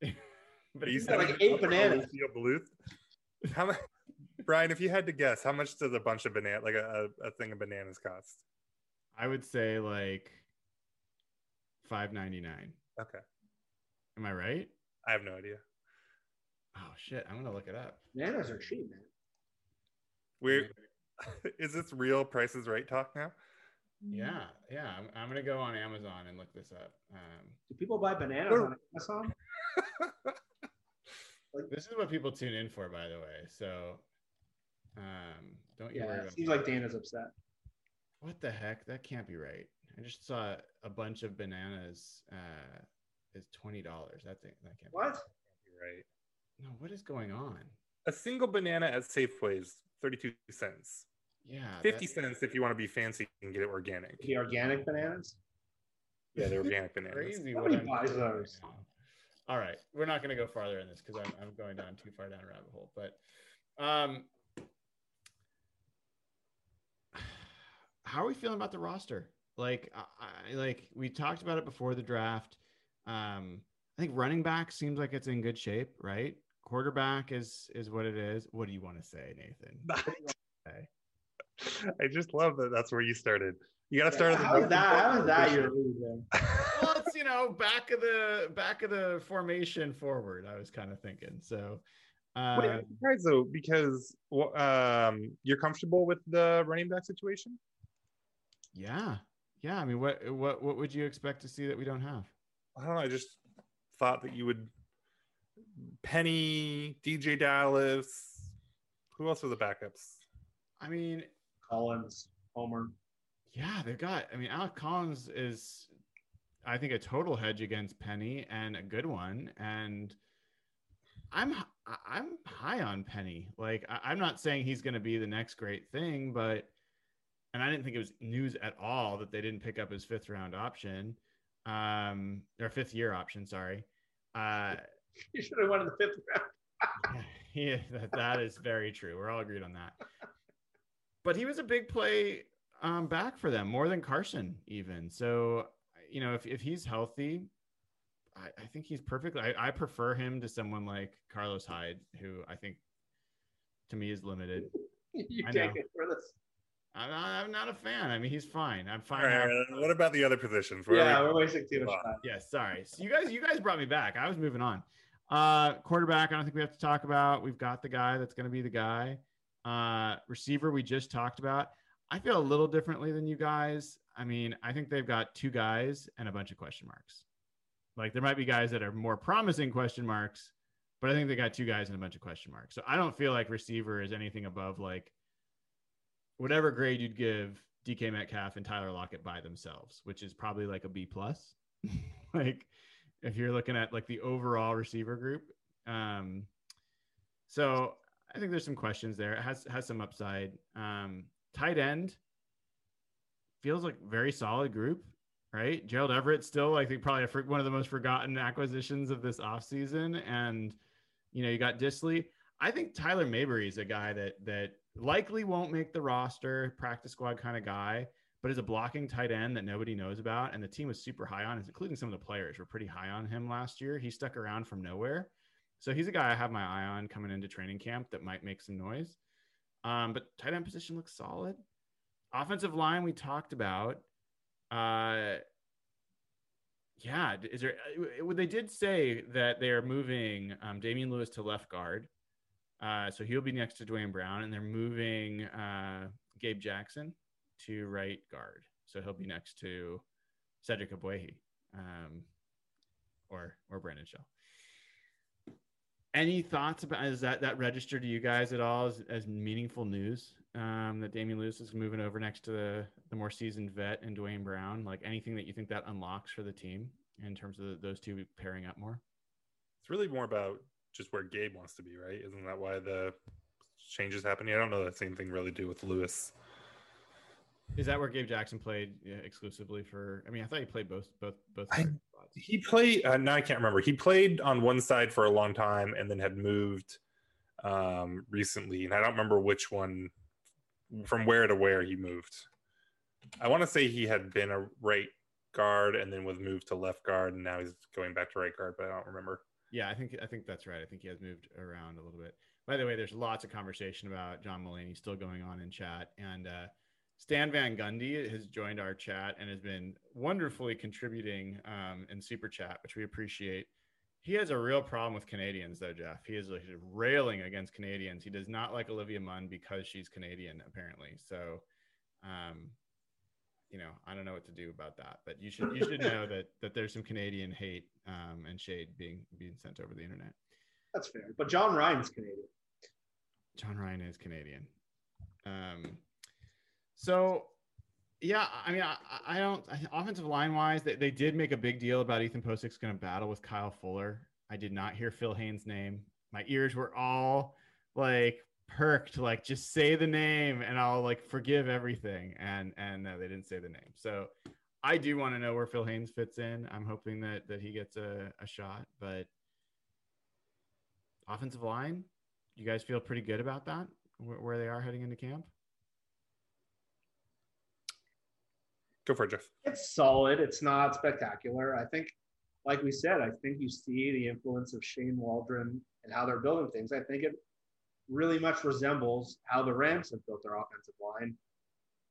but 0.74 0.88
you 0.88 1.00
said 1.00 1.18
like 1.18 1.36
eight 1.40 1.60
bananas. 1.60 2.06
How 3.52 3.66
much? 3.66 3.78
Brian, 4.44 4.70
if 4.70 4.80
you 4.80 4.88
had 4.88 5.06
to 5.06 5.12
guess, 5.12 5.42
how 5.42 5.52
much 5.52 5.76
does 5.76 5.92
a 5.92 6.00
bunch 6.00 6.24
of 6.24 6.34
banana, 6.34 6.60
like 6.62 6.74
a, 6.74 7.08
a 7.24 7.30
thing 7.32 7.50
of 7.52 7.58
bananas, 7.58 7.98
cost? 7.98 8.38
I 9.18 9.26
would 9.26 9.44
say 9.44 9.78
like 9.78 10.30
five 11.88 12.12
ninety 12.12 12.40
nine. 12.40 12.72
Okay, 13.00 13.18
Am 14.16 14.26
I 14.26 14.32
right? 14.32 14.68
I 15.06 15.12
have 15.12 15.22
no 15.22 15.34
idea. 15.34 15.56
Oh 16.76 16.92
shit! 16.96 17.26
I'm 17.30 17.36
gonna 17.36 17.52
look 17.54 17.68
it 17.68 17.74
up. 17.74 17.98
Bananas 18.14 18.50
are 18.50 18.58
cheap, 18.58 18.90
man. 18.90 19.00
We're 20.40 20.70
is 21.58 21.72
this 21.72 21.92
real 21.92 22.24
Prices 22.24 22.68
Right 22.68 22.86
talk 22.86 23.14
now? 23.16 23.32
Yeah, 24.08 24.44
yeah. 24.70 24.90
I'm, 24.98 25.08
I'm 25.16 25.28
gonna 25.28 25.42
go 25.42 25.58
on 25.58 25.74
Amazon 25.74 26.26
and 26.28 26.38
look 26.38 26.52
this 26.54 26.70
up. 26.72 26.92
Um, 27.12 27.46
Do 27.68 27.74
people 27.76 27.98
buy 27.98 28.14
bananas 28.14 28.60
on 28.60 28.76
Amazon? 28.94 29.32
this 31.70 31.86
is 31.86 31.92
what 31.96 32.08
people 32.10 32.30
tune 32.30 32.54
in 32.54 32.68
for, 32.68 32.88
by 32.88 33.08
the 33.08 33.18
way. 33.18 33.46
So, 33.58 33.98
um, 34.96 35.56
don't 35.78 35.92
you 35.94 36.02
worry 36.02 36.10
Yeah, 36.10 36.14
about 36.20 36.26
it 36.26 36.32
seems 36.34 36.48
like 36.48 36.64
Dana's 36.64 36.94
upset. 36.94 37.30
what 38.20 38.40
the 38.40 38.50
heck. 38.52 38.86
That 38.86 39.02
can't 39.02 39.26
be 39.26 39.34
right. 39.36 39.66
I 39.98 40.02
just 40.02 40.26
saw 40.26 40.54
a 40.84 40.88
bunch 40.88 41.22
of 41.22 41.36
bananas 41.36 42.22
uh, 42.32 42.78
is 43.34 43.48
twenty 43.52 43.82
dollars. 43.82 44.22
That 44.24 44.40
thing 44.42 44.52
that 44.62 44.78
can't. 44.78 44.92
Be 44.92 44.98
right. 45.00 46.04
No, 46.62 46.68
what 46.78 46.90
is 46.90 47.02
going 47.02 47.32
on? 47.32 47.58
A 48.06 48.12
single 48.12 48.48
banana 48.48 48.86
at 48.86 49.02
Safeway 49.02 49.60
is 49.60 49.76
32 50.02 50.32
cents. 50.50 51.06
Yeah, 51.48 51.60
50 51.82 52.06
that- 52.06 52.12
cents 52.12 52.42
if 52.42 52.54
you 52.54 52.62
want 52.62 52.72
to 52.72 52.76
be 52.76 52.86
fancy 52.86 53.28
and 53.42 53.52
get 53.52 53.62
it 53.62 53.68
organic. 53.68 54.18
The 54.20 54.36
organic 54.36 54.84
bananas? 54.84 55.36
Yeah, 56.34 56.48
they're 56.48 56.60
organic 56.60 56.94
bananas. 56.94 57.14
crazy. 57.14 57.54
Nobody 57.54 57.76
what 57.76 57.86
buys 57.86 58.10
doing 58.10 58.20
right 58.20 58.32
those. 58.38 58.60
All 59.48 59.58
right, 59.58 59.78
we're 59.94 60.04
not 60.06 60.22
going 60.22 60.36
to 60.36 60.42
go 60.42 60.46
farther 60.46 60.78
in 60.78 60.88
this 60.88 61.00
because 61.04 61.20
I'm, 61.24 61.32
I'm 61.40 61.54
going 61.56 61.76
down 61.76 61.96
too 62.02 62.10
far 62.16 62.28
down 62.28 62.40
a 62.42 62.46
rabbit 62.46 62.70
hole. 62.72 62.90
But 62.94 63.18
um, 63.82 64.24
how 68.04 68.24
are 68.24 68.26
we 68.26 68.34
feeling 68.34 68.56
about 68.56 68.72
the 68.72 68.78
roster? 68.78 69.28
Like, 69.58 69.92
I, 69.94 70.04
I- 70.52 70.54
like 70.54 70.88
we 70.94 71.10
talked 71.10 71.42
about 71.42 71.58
it 71.58 71.64
before 71.66 71.94
the 71.94 72.02
draft. 72.02 72.56
Um, 73.06 73.60
I 73.98 74.02
think 74.02 74.12
running 74.14 74.42
back 74.42 74.70
seems 74.70 74.98
like 74.98 75.12
it's 75.12 75.26
in 75.26 75.42
good 75.42 75.58
shape, 75.58 75.90
right? 76.00 76.36
Quarterback 76.62 77.32
is 77.32 77.68
is 77.74 77.90
what 77.90 78.06
it 78.06 78.16
is. 78.16 78.46
What 78.52 78.68
do 78.68 78.72
you 78.72 78.80
want 78.80 78.96
to 78.98 79.02
say, 79.02 79.34
Nathan? 79.36 79.80
Okay. 80.66 80.86
I 82.00 82.06
just 82.12 82.34
love 82.34 82.56
that 82.58 82.70
that's 82.72 82.92
where 82.92 83.00
you 83.00 83.14
started. 83.14 83.54
You 83.90 84.00
got 84.00 84.10
to 84.10 84.16
start 84.16 84.32
at 84.34 84.38
the 84.38 84.44
How 84.44 84.56
is 84.56 84.60
most 84.62 84.70
that? 84.70 85.02
How 85.02 85.18
is 85.18 85.26
that 85.26 85.48
important 85.48 85.74
your 85.74 85.84
lead 85.84 85.94
then? 86.00 86.26
well, 86.82 87.02
it's 87.04 87.16
you 87.16 87.24
know 87.24 87.50
back 87.50 87.90
of 87.90 88.00
the 88.00 88.52
back 88.54 88.82
of 88.82 88.90
the 88.90 89.20
formation 89.26 89.94
forward. 89.94 90.46
I 90.46 90.58
was 90.58 90.70
kind 90.70 90.92
of 90.92 91.00
thinking 91.00 91.38
so. 91.40 91.80
Uh, 92.36 92.56
Wait, 92.60 92.70
I'm 92.70 92.86
though 93.24 93.44
because 93.50 94.14
um, 94.54 95.32
you're 95.42 95.56
comfortable 95.56 96.06
with 96.06 96.18
the 96.26 96.62
running 96.66 96.88
back 96.88 97.06
situation. 97.06 97.58
Yeah, 98.74 99.16
yeah. 99.62 99.78
I 99.78 99.84
mean, 99.84 100.00
what 100.00 100.30
what 100.30 100.62
what 100.62 100.76
would 100.76 100.94
you 100.94 101.04
expect 101.04 101.42
to 101.42 101.48
see 101.48 101.66
that 101.66 101.78
we 101.78 101.84
don't 101.84 102.02
have? 102.02 102.24
I 102.76 102.84
don't 102.84 102.94
know. 102.94 103.00
I 103.00 103.08
just 103.08 103.28
thought 103.98 104.22
that 104.22 104.34
you 104.34 104.46
would 104.46 104.68
Penny, 106.02 106.96
DJ 107.04 107.38
Dallas. 107.38 108.50
Who 109.16 109.28
else 109.28 109.42
are 109.44 109.48
the 109.48 109.56
backups? 109.56 110.16
I 110.80 110.88
mean, 110.88 111.24
Collins, 111.68 112.28
Homer. 112.54 112.88
yeah, 113.52 113.82
they've 113.84 113.98
got. 113.98 114.26
I 114.32 114.36
mean, 114.36 114.48
Alec 114.48 114.76
Collins 114.76 115.28
is, 115.34 115.88
I 116.64 116.78
think, 116.78 116.92
a 116.92 116.98
total 116.98 117.36
hedge 117.36 117.60
against 117.60 117.98
Penny 117.98 118.46
and 118.50 118.76
a 118.76 118.82
good 118.82 119.06
one. 119.06 119.50
And 119.58 120.14
I'm 121.32 121.54
I'm 122.06 122.38
high 122.46 122.80
on 122.80 123.04
Penny. 123.04 123.48
Like, 123.58 123.84
I, 123.88 123.98
I'm 124.04 124.18
not 124.18 124.40
saying 124.40 124.64
he's 124.64 124.82
going 124.82 124.94
to 124.94 125.00
be 125.00 125.18
the 125.18 125.26
next 125.26 125.54
great 125.54 125.88
thing, 125.90 126.32
but 126.32 126.68
and 127.58 127.64
I 127.64 127.72
didn't 127.72 127.82
think 127.82 127.96
it 127.96 127.98
was 127.98 128.12
news 128.20 128.56
at 128.62 128.74
all 128.80 129.16
that 129.18 129.32
they 129.32 129.40
didn't 129.40 129.58
pick 129.58 129.80
up 129.80 129.90
his 129.90 130.04
fifth 130.04 130.28
round 130.28 130.54
option, 130.54 131.16
um, 131.66 132.42
or 132.60 132.68
fifth 132.68 132.94
year 132.94 133.12
option. 133.12 133.44
Sorry. 133.44 133.84
Uh, 134.34 134.76
You 135.32 135.42
should 135.42 135.58
have 135.60 135.68
won 135.68 135.80
in 135.80 135.86
the 135.86 135.92
fifth 135.98 136.20
round. 136.36 137.24
yeah, 137.54 137.78
that, 137.90 138.12
that 138.12 138.40
is 138.40 138.56
very 138.62 138.92
true. 138.92 139.16
We're 139.16 139.28
all 139.30 139.40
agreed 139.40 139.64
on 139.64 139.72
that. 139.72 139.94
But 141.24 141.34
he 141.34 141.46
was 141.46 141.58
a 141.58 141.64
big 141.64 141.88
play 141.88 142.44
um, 142.80 143.08
back 143.08 143.36
for 143.36 143.50
them, 143.50 143.66
more 143.66 143.88
than 143.88 144.00
Carson, 144.00 144.54
even. 144.68 145.10
So, 145.10 145.66
you 146.08 146.20
know, 146.20 146.34
if, 146.34 146.46
if 146.46 146.60
he's 146.60 146.84
healthy, 146.84 147.42
I, 148.36 148.46
I 148.62 148.66
think 148.66 148.86
he's 148.86 149.00
perfectly. 149.00 149.42
I, 149.42 149.54
I 149.66 149.70
prefer 149.72 150.14
him 150.14 150.40
to 150.40 150.48
someone 150.48 150.86
like 150.86 151.14
Carlos 151.32 151.66
Hyde, 151.66 151.98
who 152.20 152.42
I 152.48 152.54
think 152.54 152.76
to 153.90 153.96
me 153.96 154.12
is 154.12 154.22
limited. 154.22 154.64
You 155.14 155.42
I 155.48 155.50
take 155.50 155.64
know. 155.64 155.72
it 155.74 155.90
for 155.96 156.06
this. 156.06 156.32
I'm 156.98 157.10
not, 157.10 157.28
I'm 157.44 157.52
not 157.52 157.68
a 157.68 157.74
fan. 157.74 158.10
I 158.10 158.18
mean, 158.18 158.30
he's 158.30 158.44
fine. 158.44 158.88
I'm 158.88 159.00
fine. 159.02 159.24
right, 159.24 159.64
what 159.72 159.90
about 159.90 160.12
the 160.12 160.24
other 160.24 160.36
positions? 160.36 160.86
Where 160.86 160.98
Yeah, 160.98 161.20
we- 161.22 161.28
we're 161.28 161.34
wasting 161.34 161.66
too 161.70 161.80
much 161.84 161.88
Wow. 161.94 162.02
time. 162.12 162.16
Yeah, 162.24 162.38
sorry. 162.38 162.84
So 162.84 163.02
you 163.02 163.10
guys, 163.10 163.30
you 163.32 163.40
guys 163.40 163.60
brought 163.60 163.78
me 163.78 163.84
back. 163.84 164.16
I 164.16 164.28
was 164.28 164.36
moving 164.36 164.60
on. 164.62 164.82
Uh, 165.30 165.74
quarterback, 165.74 166.32
I 166.32 166.36
don't 166.36 166.44
think 166.44 166.54
we 166.54 166.60
have 166.62 166.72
to 166.72 166.78
talk 166.78 167.04
about. 167.04 167.42
We've 167.42 167.58
got 167.58 167.82
the 167.82 167.88
guy 167.88 168.18
that's 168.18 168.34
going 168.34 168.44
to 168.44 168.50
be 168.50 168.62
the 168.62 168.70
guy. 168.70 169.18
Uh, 169.64 170.16
receiver, 170.26 170.70
we 170.72 170.82
just 170.82 171.10
talked 171.10 171.38
about. 171.38 171.68
I 172.10 172.18
feel 172.18 172.38
a 172.38 172.40
little 172.40 172.66
differently 172.66 173.12
than 173.12 173.26
you 173.26 173.36
guys. 173.36 173.98
I 174.16 174.24
mean, 174.24 174.56
I 174.62 174.72
think 174.72 174.88
they've 174.88 175.06
got 175.06 175.34
two 175.34 175.50
guys 175.50 176.08
and 176.18 176.28
a 176.28 176.32
bunch 176.32 176.50
of 176.50 176.56
question 176.56 176.86
marks. 176.88 177.24
Like 177.96 178.12
there 178.12 178.22
might 178.22 178.36
be 178.36 178.44
guys 178.46 178.70
that 178.70 178.82
are 178.82 178.92
more 178.92 179.16
promising 179.16 179.70
question 179.70 180.06
marks, 180.06 180.52
but 181.02 181.10
I 181.10 181.12
think 181.12 181.28
they 181.28 181.36
got 181.36 181.52
two 181.52 181.66
guys 181.66 181.88
and 181.88 181.96
a 181.96 181.98
bunch 182.00 182.14
of 182.14 182.20
question 182.22 182.50
marks. 182.50 182.74
So 182.74 182.82
I 182.88 182.96
don't 182.96 183.16
feel 183.18 183.32
like 183.32 183.50
receiver 183.50 184.00
is 184.00 184.12
anything 184.12 184.46
above 184.46 184.78
like 184.80 185.12
whatever 186.38 186.70
grade 186.70 187.00
you'd 187.00 187.16
give 187.16 187.62
DK 187.86 188.12
Metcalf 188.12 188.56
and 188.56 188.64
Tyler 188.64 188.90
Lockett 188.90 189.22
by 189.22 189.40
themselves, 189.40 190.00
which 190.04 190.22
is 190.22 190.32
probably 190.32 190.66
like 190.66 190.84
a 190.84 190.88
B 190.88 191.06
plus. 191.06 191.54
like 192.34 192.66
if 193.22 193.36
you're 193.36 193.52
looking 193.52 193.76
at 193.76 193.92
like 193.92 194.06
the 194.06 194.20
overall 194.20 194.74
receiver 194.74 195.16
group. 195.16 195.42
Um, 195.86 196.44
so 197.46 197.94
I 198.34 198.38
think 198.38 198.50
there's 198.50 198.64
some 198.64 198.74
questions 198.74 199.16
there. 199.16 199.32
It 199.34 199.42
has 199.42 199.66
has 199.70 199.86
some 199.86 200.00
upside. 200.00 200.52
Um, 200.76 201.24
tight 201.54 201.78
end 201.78 202.14
feels 203.62 203.84
like 203.84 203.96
very 204.08 204.30
solid 204.30 204.72
group, 204.72 205.02
right? 205.52 205.84
Gerald 205.86 206.10
Everett 206.10 206.44
still, 206.44 206.76
I 206.76 206.84
think, 206.84 207.02
probably 207.02 207.24
a, 207.24 207.44
one 207.46 207.58
of 207.58 207.64
the 207.64 207.70
most 207.70 207.88
forgotten 207.88 208.36
acquisitions 208.38 209.10
of 209.10 209.22
this 209.22 209.40
offseason. 209.40 210.20
And 210.28 210.74
you 211.32 211.42
know, 211.42 211.50
you 211.50 211.58
got 211.58 211.78
Dissly. 211.78 212.26
I 212.60 212.70
think 212.70 212.94
Tyler 212.94 213.26
Mabry 213.26 213.68
is 213.68 213.78
a 213.78 213.84
guy 213.84 214.12
that 214.12 214.34
that 214.44 214.72
likely 214.98 215.44
won't 215.44 215.72
make 215.72 215.92
the 215.92 216.00
roster, 216.00 216.74
practice 216.78 217.12
squad 217.12 217.38
kind 217.38 217.56
of 217.56 217.64
guy, 217.64 218.06
but 218.42 218.50
is 218.50 218.58
a 218.58 218.62
blocking 218.62 219.08
tight 219.08 219.30
end 219.30 219.56
that 219.56 219.64
nobody 219.64 219.94
knows 219.94 220.18
about. 220.18 220.54
And 220.54 220.62
the 220.62 220.68
team 220.68 220.88
was 220.88 221.02
super 221.02 221.26
high 221.26 221.44
on, 221.44 221.58
including 221.58 221.96
some 221.96 222.12
of 222.12 222.18
the 222.18 222.24
players 222.24 222.58
were 222.58 222.66
pretty 222.66 222.86
high 222.86 223.08
on 223.08 223.26
him 223.26 223.48
last 223.48 223.80
year. 223.80 223.98
He 223.98 224.10
stuck 224.10 224.36
around 224.36 224.66
from 224.66 224.82
nowhere. 224.82 225.28
So 225.80 225.94
he's 225.94 226.08
a 226.08 226.12
guy 226.12 226.30
I 226.30 226.34
have 226.34 226.50
my 226.50 226.64
eye 226.64 226.86
on 226.86 227.08
coming 227.08 227.30
into 227.30 227.48
training 227.48 227.78
camp 227.78 228.08
that 228.10 228.22
might 228.22 228.44
make 228.44 228.60
some 228.62 228.76
noise. 228.76 229.16
Um, 229.84 230.12
but 230.12 230.24
tight 230.38 230.54
end 230.54 230.64
position 230.64 230.96
looks 230.96 231.16
solid. 231.16 231.54
Offensive 232.34 232.74
line 232.74 233.04
we 233.04 233.12
talked 233.12 233.52
about. 233.52 233.98
Uh, 234.70 235.36
yeah, 236.98 237.36
is 237.52 237.60
there? 237.60 237.74
uh, 238.20 238.32
They 238.34 238.46
did 238.46 238.70
say 238.70 239.22
that 239.32 239.60
they 239.60 239.70
are 239.70 239.82
moving 239.82 240.54
um, 240.62 240.80
Damien 240.80 241.10
Lewis 241.10 241.30
to 241.30 241.42
left 241.42 241.68
guard, 241.70 242.08
uh, 242.80 243.10
so 243.10 243.24
he'll 243.24 243.40
be 243.40 243.52
next 243.52 243.74
to 243.78 243.84
Duane 243.84 244.12
Brown, 244.12 244.42
and 244.42 244.52
they're 244.52 244.60
moving 244.60 245.44
uh, 245.44 246.08
Gabe 246.40 246.60
Jackson 246.60 247.12
to 247.66 247.88
right 247.88 248.20
guard, 248.30 248.62
so 248.86 249.00
he'll 249.00 249.12
be 249.12 249.26
next 249.26 249.58
to 249.60 250.00
Cedric 250.60 250.92
Ogbuehi, 250.92 251.34
um, 251.74 252.22
or 253.30 253.56
or 253.70 253.80
Brandon 253.80 254.06
Shell. 254.06 254.24
Any 256.14 256.40
thoughts 256.40 256.84
about 256.84 257.04
is 257.04 257.20
that 257.20 257.40
that 257.40 257.58
registered 257.58 258.02
to 258.02 258.08
you 258.08 258.20
guys 258.20 258.52
at 258.52 258.60
all 258.60 258.86
as, 258.86 259.02
as 259.08 259.26
meaningful 259.26 259.84
news 259.84 260.34
um, 260.54 261.00
that 261.00 261.12
Damien 261.12 261.38
Lewis 261.38 261.60
is 261.60 261.74
moving 261.74 262.00
over 262.00 262.18
next 262.18 262.44
to 262.44 262.50
the 262.50 262.86
the 263.10 263.16
more 263.16 263.30
seasoned 263.30 263.70
vet 263.72 264.02
and 264.02 264.14
Duane 264.14 264.44
Brown? 264.44 264.84
Like 264.84 265.00
anything 265.04 265.34
that 265.36 265.46
you 265.46 265.52
think 265.52 265.68
that 265.68 265.84
unlocks 265.86 266.30
for 266.30 266.42
the 266.42 266.52
team 266.52 266.88
in 267.24 267.34
terms 267.34 267.58
of 267.58 267.66
the, 267.66 267.78
those 267.82 267.98
two 268.00 268.24
pairing 268.40 268.66
up 268.66 268.78
more? 268.78 269.00
It's 269.80 269.90
really 269.90 270.08
more 270.08 270.24
about 270.24 270.60
just 270.92 271.12
where 271.12 271.22
Gabe 271.22 271.54
wants 271.54 271.74
to 271.74 271.82
be, 271.82 271.90
right? 271.96 272.20
Isn't 272.24 272.44
that 272.44 272.58
why 272.58 272.78
the 272.78 273.12
changes 273.90 274.22
happening? 274.24 274.54
I 274.54 274.58
don't 274.58 274.70
know 274.70 274.84
that 274.84 274.96
same 274.96 275.14
thing 275.14 275.30
really 275.30 275.50
do 275.50 275.68
with 275.68 275.82
Lewis. 275.82 276.32
Is 277.76 277.86
that 277.86 277.98
where 277.98 278.08
Gabe 278.08 278.28
Jackson 278.28 278.58
played 278.58 278.94
yeah, 279.04 279.16
exclusively 279.16 279.82
for? 279.82 280.24
I 280.26 280.30
mean, 280.30 280.42
I 280.42 280.46
thought 280.46 280.60
he 280.60 280.64
played 280.64 280.88
both 280.88 281.08
both 281.20 281.34
both 281.54 281.68
I- 281.70 281.86
He 282.34 282.58
played. 282.58 283.04
Uh, 283.04 283.16
no, 283.16 283.32
I 283.32 283.40
can't 283.40 283.58
remember. 283.58 283.80
He 283.80 283.92
played 283.92 284.40
on 284.40 284.62
one 284.62 284.80
side 284.80 285.12
for 285.12 285.26
a 285.26 285.30
long 285.30 285.54
time 285.54 285.94
and 285.98 286.10
then 286.10 286.18
had 286.18 286.36
moved 286.36 286.98
um, 287.64 288.26
recently, 288.30 288.84
and 288.84 288.94
I 288.94 289.00
don't 289.00 289.10
remember 289.10 289.38
which 289.38 289.70
one 289.70 290.08
from 291.04 291.26
where 291.26 291.46
to 291.46 291.54
where 291.54 291.82
he 291.82 291.96
moved. 291.96 292.34
I 293.40 293.48
want 293.48 293.62
to 293.62 293.66
say 293.66 293.88
he 293.88 294.06
had 294.06 294.32
been 294.32 294.50
a 294.50 294.66
right 294.80 295.08
guard 295.54 295.96
and 295.96 296.12
then 296.12 296.24
was 296.24 296.38
moved 296.38 296.68
to 296.68 296.74
left 296.74 297.04
guard, 297.04 297.34
and 297.34 297.44
now 297.44 297.60
he's 297.60 297.74
going 297.94 298.14
back 298.14 298.32
to 298.32 298.38
right 298.38 298.56
guard, 298.56 298.74
but 298.78 298.86
I 298.86 298.90
don't 298.90 299.06
remember. 299.06 299.40
Yeah, 299.70 299.88
I 299.88 299.94
think 299.94 300.16
I 300.22 300.26
think 300.26 300.46
that's 300.46 300.66
right. 300.66 300.80
I 300.82 300.86
think 300.86 301.02
he 301.02 301.08
has 301.08 301.20
moved 301.20 301.48
around 301.58 301.98
a 301.98 302.02
little 302.02 302.20
bit. 302.20 302.34
by 302.66 302.76
the 302.76 302.86
way, 302.86 302.96
there's 302.96 303.12
lots 303.12 303.44
of 303.44 303.50
conversation 303.50 304.08
about 304.08 304.42
John 304.42 304.64
Mulaney 304.64 304.96
still 304.96 305.16
going 305.16 305.42
on 305.42 305.60
in 305.60 305.70
chat, 305.70 306.10
and 306.18 306.46
uh, 306.46 306.66
Stan 307.18 307.50
Van 307.50 307.76
Gundy 307.76 308.30
has 308.30 308.46
joined 308.46 308.78
our 308.80 308.94
chat 308.94 309.36
and 309.40 309.50
has 309.50 309.60
been 309.60 309.94
wonderfully 310.14 310.74
contributing 310.74 311.58
um, 311.64 312.06
in 312.10 312.22
super 312.22 312.48
chat, 312.48 312.78
which 312.82 312.96
we 312.96 313.04
appreciate. 313.04 313.66
He 314.22 314.34
has 314.34 314.50
a 314.50 314.58
real 314.58 314.82
problem 314.82 315.14
with 315.14 315.26
Canadians, 315.26 315.78
though, 315.78 315.92
Jeff. 315.92 316.24
He 316.26 316.34
is 316.34 316.48
like 316.48 316.62
railing 316.92 317.42
against 317.42 317.74
Canadians. 317.74 318.22
He 318.22 318.30
does 318.30 318.48
not 318.48 318.72
like 318.72 318.88
Olivia 318.90 319.20
Munn 319.20 319.48
because 319.48 319.86
she's 319.86 320.08
Canadian, 320.08 320.62
apparently. 320.66 321.10
So, 321.28 321.60
um, 322.22 322.70
you 323.70 323.78
know, 323.78 323.90
I 324.06 324.14
don't 324.14 324.24
know 324.24 324.32
what 324.32 324.46
to 324.46 324.52
do 324.52 324.70
about 324.70 324.96
that, 324.96 325.20
but 325.24 325.36
you 325.40 325.50
should 325.50 325.74
you 325.76 325.84
should 325.84 326.00
know 326.00 326.26
that 326.26 326.46
that 326.62 326.74
there's 326.74 326.92
some 326.92 327.02
Canadian 327.02 327.50
hate 327.52 327.84
um, 328.06 328.44
and 328.48 328.60
shade 328.60 328.88
being 328.96 329.20
being 329.38 329.54
sent 329.62 329.80
over 329.80 329.94
the 329.94 330.02
internet. 330.02 330.32
That's 330.94 331.08
fair. 331.08 331.22
But 331.36 331.48
Jon 331.48 331.74
Ryan's 331.74 332.08
Canadian. 332.08 332.48
Jon 333.56 333.76
Ryan 333.76 334.00
is 334.02 334.16
Canadian. 334.16 334.66
Um, 335.44 335.98
so 336.94 337.44
yeah, 338.20 338.46
I 338.66 338.72
mean, 338.72 338.82
I, 338.82 338.96
I 339.26 339.38
don't 339.38 339.64
offensive 339.92 340.26
line 340.26 340.54
wise, 340.54 340.82
they, 340.82 340.96
they 340.96 341.10
did 341.10 341.34
make 341.36 341.52
a 341.52 341.56
big 341.56 341.78
deal 341.78 342.00
about 342.00 342.22
Ethan 342.22 342.42
Pocic's 342.42 342.76
going 342.76 342.92
to 342.92 342.98
battle 342.98 343.28
with 343.28 343.42
Kyle 343.42 343.70
Fuller. 343.70 344.22
I 344.50 344.56
did 344.56 344.72
not 344.72 344.94
hear 344.94 345.10
Phil 345.10 345.34
Haynes' 345.34 345.66
name. 345.66 346.00
My 346.32 346.44
ears 346.48 346.74
were 346.74 346.94
all 346.96 347.54
like 347.94 348.38
perked, 348.68 349.18
like 349.18 349.44
just 349.44 349.72
say 349.72 349.96
the 349.96 350.06
name 350.06 350.62
and 350.62 350.78
I'll 350.78 351.02
like 351.02 351.22
forgive 351.22 351.68
everything. 351.68 352.34
And 352.38 352.72
and 352.76 353.02
no, 353.02 353.18
they 353.18 353.28
didn't 353.28 353.46
say 353.46 353.58
the 353.58 353.68
name. 353.68 353.92
So 353.96 354.26
I 354.82 354.96
do 354.96 355.16
want 355.16 355.34
to 355.34 355.38
know 355.38 355.54
where 355.54 355.66
Phil 355.66 355.84
Haynes 355.84 356.10
fits 356.10 356.38
in. 356.38 356.68
I'm 356.70 356.84
hoping 356.84 357.20
that 357.22 357.48
that 357.48 357.60
he 357.60 357.72
gets 357.72 357.96
a, 357.96 358.32
a 358.40 358.46
shot, 358.46 358.86
but 359.00 359.26
offensive 361.28 361.62
line, 361.62 362.04
you 362.56 362.64
guys 362.64 362.82
feel 362.82 363.00
pretty 363.00 363.22
good 363.22 363.40
about 363.40 363.66
that 363.66 363.86
where, 364.18 364.38
where 364.38 364.58
they 364.58 364.68
are 364.68 364.80
heading 364.80 365.02
into 365.02 365.16
camp. 365.16 365.44
Go 369.06 369.14
for 369.14 369.24
it, 369.24 369.30
Jeff. 369.30 369.48
It's 369.64 369.94
solid. 369.94 370.38
It's 370.38 370.62
not 370.62 370.94
spectacular. 370.94 371.74
I 371.74 371.86
think, 371.86 372.08
like 372.66 372.82
we 372.82 372.92
said, 372.92 373.22
I 373.22 373.30
think 373.42 373.56
you 373.58 373.70
see 373.70 374.12
the 374.12 374.28
influence 374.28 374.74
of 374.74 374.84
Shane 374.84 375.16
Waldron 375.16 375.80
and 376.04 376.12
how 376.12 376.26
they're 376.26 376.40
building 376.40 376.70
things. 376.72 376.92
I 376.92 377.00
think 377.00 377.24
it 377.24 377.32
really 378.08 378.38
much 378.38 378.64
resembles 378.64 379.38
how 379.44 379.62
the 379.62 379.72
Rams 379.72 380.10
have 380.10 380.24
built 380.26 380.42
their 380.42 380.56
offensive 380.56 380.94
line. 381.00 381.34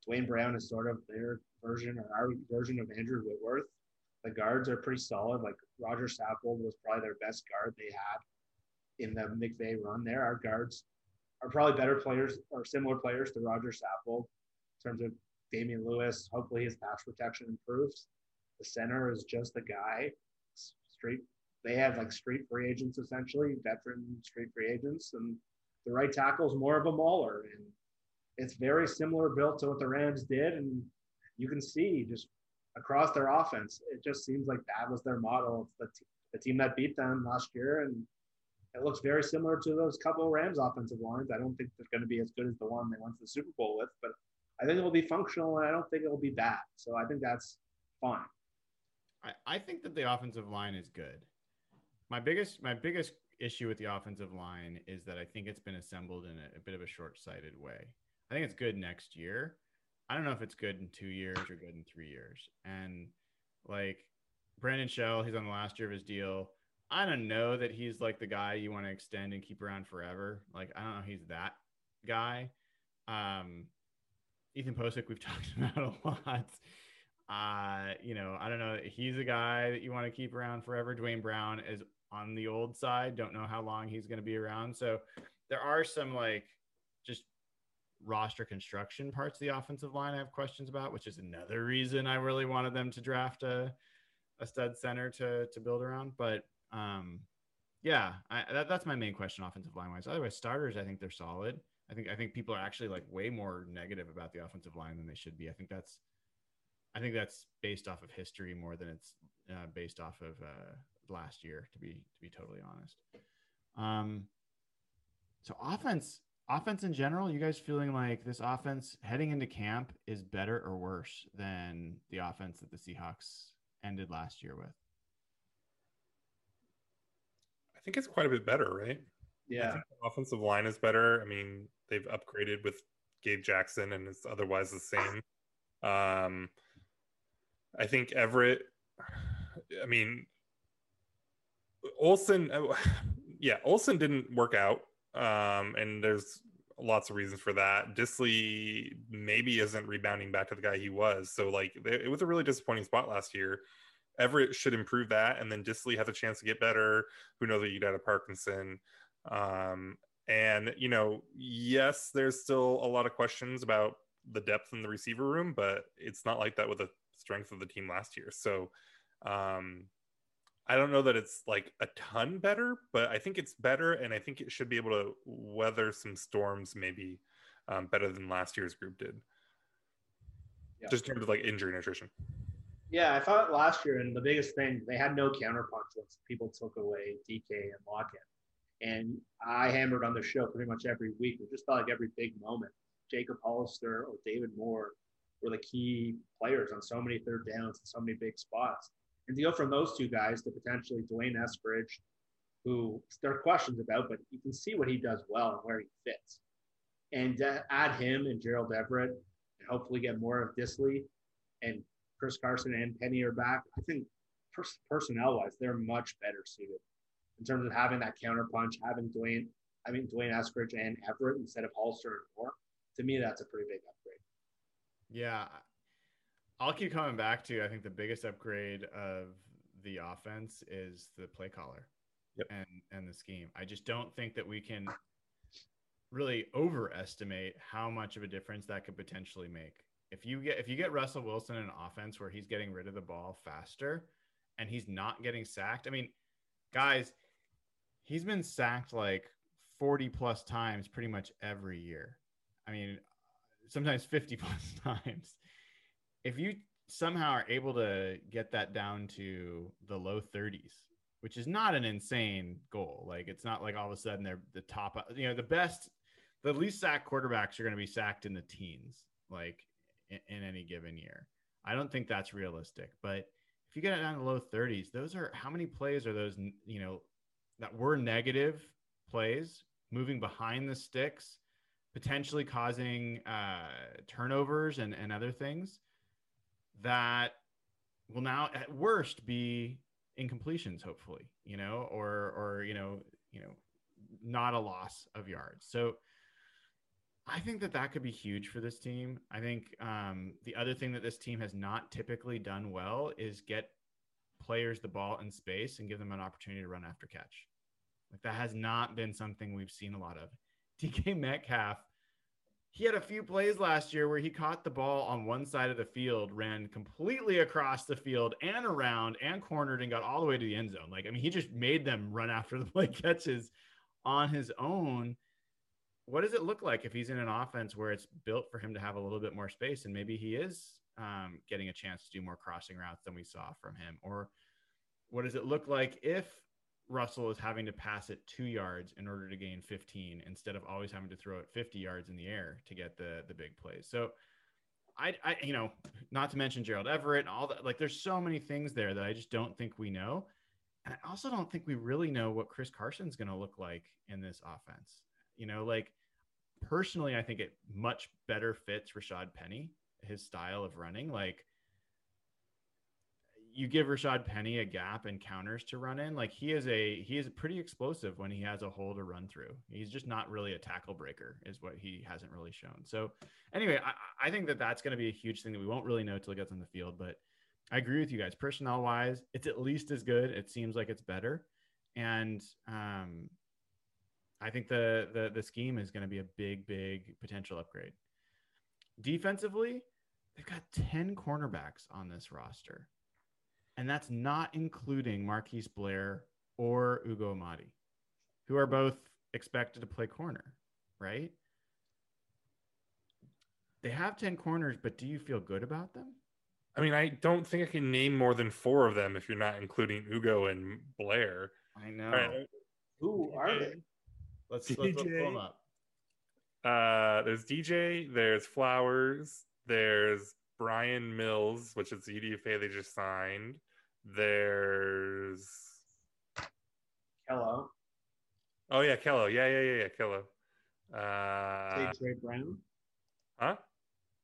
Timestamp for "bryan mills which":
420.58-421.92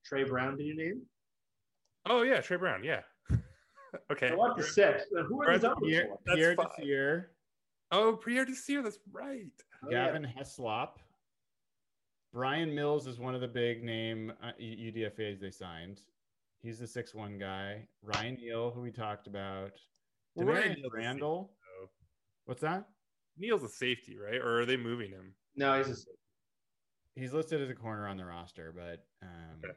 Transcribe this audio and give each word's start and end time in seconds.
Tre 0.06 0.24
Brown, 0.24 0.58
did 0.58 0.66
you 0.66 0.76
name? 0.76 1.02
Oh 2.06 2.22
yeah, 2.24 2.40
Tre 2.42 2.58
Brown. 2.58 2.84
Yeah. 2.84 3.02
okay. 4.12 4.30
So 4.30 4.38
what 4.38 4.58
the 4.58 4.64
six? 4.64 5.04
Then 5.12 5.26
Who 5.26 5.42
are 5.42 5.48
We're 5.48 5.54
these 5.58 5.64
at 5.64 5.72
other 5.72 5.82
Pierre, 5.86 6.06
four? 6.08 6.20
That's 6.26 6.38
Pierre. 6.38 6.56
Desir, 6.56 7.30
Oh, 7.92 8.16
Pierre 8.16 8.46
Desir. 8.46 8.82
That's 8.82 8.98
right. 9.12 9.46
Oh, 9.84 9.88
yeah. 9.92 10.08
Gavin 10.08 10.26
Heslop, 10.26 10.96
Bryan 12.34 12.74
Mills 12.74 13.06
is 13.06 13.20
one 13.20 13.36
of 13.36 13.42
the 13.42 13.48
big 13.48 13.84
name 13.84 14.34
uh, 14.42 14.52
UDFAs 14.60 15.40
they 15.40 15.52
signed. 15.52 16.02
He's 16.64 16.80
the 16.80 16.88
six 16.88 17.14
one 17.14 17.38
guy. 17.38 17.88
Ryan 18.02 18.36
Neal, 18.36 18.72
who 18.72 18.82
we 18.82 18.92
talked 18.92 19.28
about. 19.28 19.72
Well, 20.36 20.48
Ryan 20.48 20.72
Damarious 20.72 20.76
Neal's 20.78 20.94
Randall. 20.94 21.52
though. 21.82 21.90
What's 22.46 22.62
that? 22.62 22.88
Neal's 23.38 23.64
a 23.64 23.70
safety, 23.70 24.18
right? 24.18 24.40
Or 24.40 24.62
are 24.62 24.66
they 24.66 24.78
moving 24.78 25.12
him? 25.12 25.34
No, 25.56 25.78
he's 25.78 25.90
a 25.90 25.96
six. 25.96 26.08
He's 27.16 27.34
listed 27.34 27.62
as 27.62 27.70
a 27.70 27.76
corner 27.76 28.08
on 28.08 28.18
the 28.18 28.26
roster, 28.26 28.74
but 28.76 29.06
um, 29.22 29.60
Okay. 29.64 29.74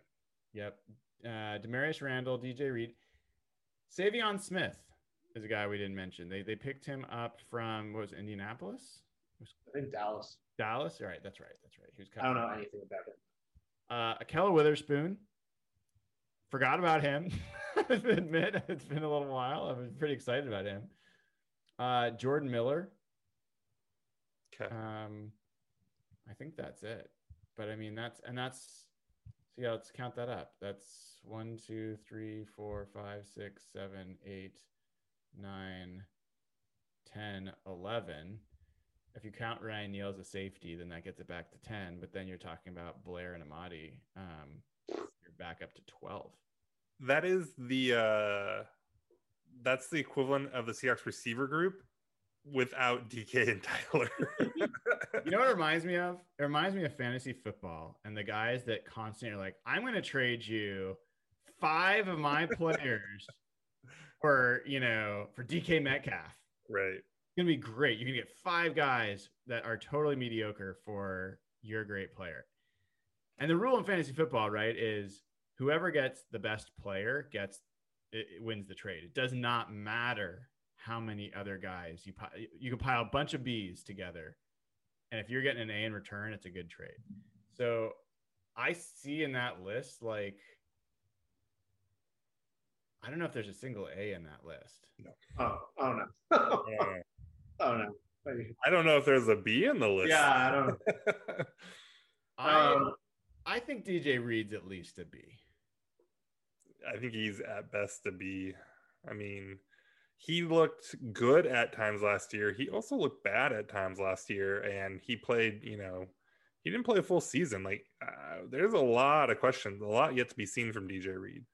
yep. 0.54 0.78
Uh, 1.24 1.58
Damarious 1.58 2.00
Randall, 2.00 2.38
DJ 2.38 2.72
Reed, 2.72 2.94
Savion 3.94 4.40
Smith 4.40 4.78
is 5.34 5.44
a 5.44 5.48
guy 5.48 5.66
we 5.66 5.76
didn't 5.76 5.96
mention. 5.96 6.28
They 6.28 6.42
they 6.42 6.54
picked 6.54 6.86
him 6.86 7.04
up 7.10 7.40
from 7.50 7.92
what 7.92 8.00
was 8.02 8.12
it, 8.12 8.18
Indianapolis, 8.20 9.00
I 9.42 9.44
think 9.80 9.92
Dallas. 9.92 10.36
Dallas. 10.56 10.98
All 11.00 11.08
right, 11.08 11.22
that's 11.22 11.40
right, 11.40 11.50
that's 11.62 11.78
right. 11.78 11.90
He 11.96 12.02
was. 12.02 12.08
I 12.18 12.24
don't 12.24 12.34
know 12.36 12.48
anything 12.54 12.80
about 12.86 13.00
him. 13.06 13.14
Uh, 13.90 14.24
Ahkello 14.24 14.52
Witherspoon. 14.52 15.18
Forgot 16.50 16.78
about 16.78 17.02
him. 17.02 17.30
Admit, 17.90 18.64
it's 18.68 18.84
been 18.84 19.02
a 19.02 19.10
little 19.10 19.28
while. 19.28 19.64
I 19.64 19.78
was 19.78 19.90
pretty 19.98 20.14
excited 20.14 20.46
about 20.46 20.64
him. 20.64 20.82
Uh, 21.78 22.10
Jordan 22.10 22.50
Miller. 22.50 22.88
Okay. 24.54 24.74
Um, 24.74 25.32
I 26.30 26.34
think 26.34 26.56
that's 26.56 26.82
it. 26.82 27.10
But 27.56 27.68
I 27.68 27.76
mean, 27.76 27.94
that's 27.94 28.20
and 28.26 28.36
that's. 28.36 28.86
See, 29.54 29.62
yeah, 29.62 29.72
let's 29.72 29.90
count 29.90 30.14
that 30.16 30.28
up. 30.28 30.52
That's 30.60 31.20
one, 31.22 31.58
two, 31.66 31.96
three, 32.06 32.44
four, 32.44 32.86
five, 32.92 33.24
six, 33.26 33.62
seven, 33.72 34.16
eight, 34.24 34.58
nine, 35.40 36.02
10, 37.12 37.52
11. 37.66 38.38
If 39.14 39.24
you 39.24 39.30
count 39.30 39.62
Ryan 39.62 39.92
Neal 39.92 40.10
as 40.10 40.18
a 40.18 40.24
safety, 40.24 40.76
then 40.76 40.90
that 40.90 41.04
gets 41.04 41.20
it 41.20 41.28
back 41.28 41.50
to 41.50 41.58
10. 41.68 41.98
But 42.00 42.12
then 42.12 42.28
you're 42.28 42.36
talking 42.36 42.72
about 42.72 43.04
Blair 43.04 43.32
and 43.32 43.42
Amadi. 43.42 43.94
Um, 44.16 44.60
back 45.38 45.60
up 45.62 45.74
to 45.74 45.82
12. 46.00 46.30
that 47.00 47.24
is 47.24 47.52
the 47.58 47.94
uh 47.94 48.64
that's 49.62 49.88
the 49.88 49.98
equivalent 49.98 50.52
of 50.52 50.66
the 50.66 50.72
Seahawks 50.72 51.06
receiver 51.06 51.46
group 51.46 51.82
without 52.52 53.08
DK 53.10 53.48
and 53.48 53.62
Tyler. 53.62 54.08
You 55.24 55.32
know 55.32 55.38
what 55.38 55.48
it 55.48 55.54
reminds 55.54 55.84
me 55.84 55.96
of? 55.96 56.18
It 56.38 56.42
reminds 56.42 56.76
me 56.76 56.84
of 56.84 56.94
fantasy 56.94 57.32
football 57.32 57.98
and 58.04 58.16
the 58.16 58.22
guys 58.22 58.64
that 58.64 58.84
constantly 58.84 59.36
are 59.36 59.40
like, 59.40 59.56
I'm 59.66 59.80
going 59.80 59.94
to 59.94 60.02
trade 60.02 60.46
you 60.46 60.94
five 61.60 62.06
of 62.06 62.18
my 62.18 62.46
players 62.46 63.26
for, 64.20 64.62
you 64.66 64.78
know, 64.78 65.26
for 65.34 65.42
DK 65.42 65.82
Metcalf. 65.82 66.36
right. 66.68 66.94
It's 66.98 67.34
going 67.36 67.46
to 67.46 67.52
be 67.52 67.56
great. 67.56 67.98
You're 67.98 68.08
gonna 68.08 68.18
get 68.18 68.30
five 68.44 68.74
guys 68.76 69.30
that 69.46 69.64
are 69.64 69.76
totally 69.76 70.16
mediocre 70.16 70.76
for 70.84 71.38
your 71.62 71.84
great 71.84 72.14
player. 72.14 72.44
And 73.38 73.50
the 73.50 73.56
rule 73.56 73.76
in 73.78 73.84
fantasy 73.84 74.12
football, 74.12 74.48
right, 74.50 74.76
is 74.76 75.22
whoever 75.58 75.90
gets 75.90 76.22
the 76.30 76.38
best 76.38 76.70
player 76.80 77.28
gets 77.32 77.60
it, 78.12 78.26
it 78.36 78.42
wins 78.42 78.68
the 78.68 78.74
trade. 78.74 79.04
It 79.04 79.14
does 79.14 79.32
not 79.32 79.72
matter 79.72 80.48
how 80.76 81.00
many 81.00 81.32
other 81.36 81.58
guys 81.58 82.02
you 82.04 82.12
you 82.58 82.70
can 82.70 82.78
pile 82.78 83.02
a 83.02 83.10
bunch 83.12 83.34
of 83.34 83.42
B's 83.42 83.82
together, 83.82 84.36
and 85.10 85.20
if 85.20 85.28
you're 85.28 85.42
getting 85.42 85.62
an 85.62 85.70
A 85.70 85.84
in 85.84 85.92
return, 85.92 86.32
it's 86.32 86.46
a 86.46 86.50
good 86.50 86.70
trade. 86.70 86.90
So 87.56 87.90
I 88.56 88.72
see 88.72 89.22
in 89.22 89.32
that 89.32 89.62
list 89.62 90.02
like 90.02 90.36
I 93.02 93.10
don't 93.10 93.18
know 93.18 93.24
if 93.24 93.32
there's 93.32 93.48
a 93.48 93.54
single 93.54 93.88
A 93.96 94.12
in 94.12 94.24
that 94.24 94.44
list. 94.44 94.86
No. 94.98 95.10
Oh, 95.38 95.58
oh 95.78 95.92
no. 95.92 96.04
Uh, 97.58 97.68
oh 97.70 97.76
no. 97.78 97.88
I 98.66 98.70
don't 98.70 98.84
know 98.84 98.98
if 98.98 99.04
there's 99.04 99.28
a 99.28 99.36
B 99.36 99.64
in 99.64 99.78
the 99.78 99.88
list. 99.88 100.10
Yeah, 100.10 100.28
I 100.28 100.50
don't. 100.50 100.78
I 102.38 102.72
Um, 102.72 102.92
I 103.46 103.60
think 103.60 103.86
DJ 103.86 104.22
Reed's 104.22 104.52
at 104.52 104.66
least 104.66 104.98
a 104.98 105.04
B. 105.04 105.20
I 106.92 106.98
think 106.98 107.12
he's 107.12 107.40
at 107.40 107.72
best 107.72 108.04
to 108.04 108.12
be. 108.12 108.54
I 109.08 109.14
mean, 109.14 109.58
he 110.18 110.42
looked 110.42 110.94
good 111.12 111.46
at 111.46 111.72
times 111.72 112.02
last 112.02 112.32
year. 112.32 112.52
He 112.52 112.68
also 112.68 112.96
looked 112.96 113.22
bad 113.22 113.52
at 113.52 113.68
times 113.68 113.98
last 113.98 114.30
year, 114.30 114.60
and 114.62 115.00
he 115.04 115.16
played. 115.16 115.60
You 115.62 115.78
know, 115.78 116.06
he 116.62 116.70
didn't 116.70 116.86
play 116.86 116.98
a 116.98 117.02
full 117.02 117.20
season. 117.20 117.62
Like, 117.62 117.84
uh, 118.02 118.42
there's 118.50 118.72
a 118.72 118.78
lot 118.78 119.30
of 119.30 119.38
questions, 119.38 119.82
a 119.82 119.86
lot 119.86 120.16
yet 120.16 120.28
to 120.30 120.34
be 120.34 120.46
seen 120.46 120.72
from 120.72 120.88
DJ 120.88 121.18
Reed. 121.18 121.44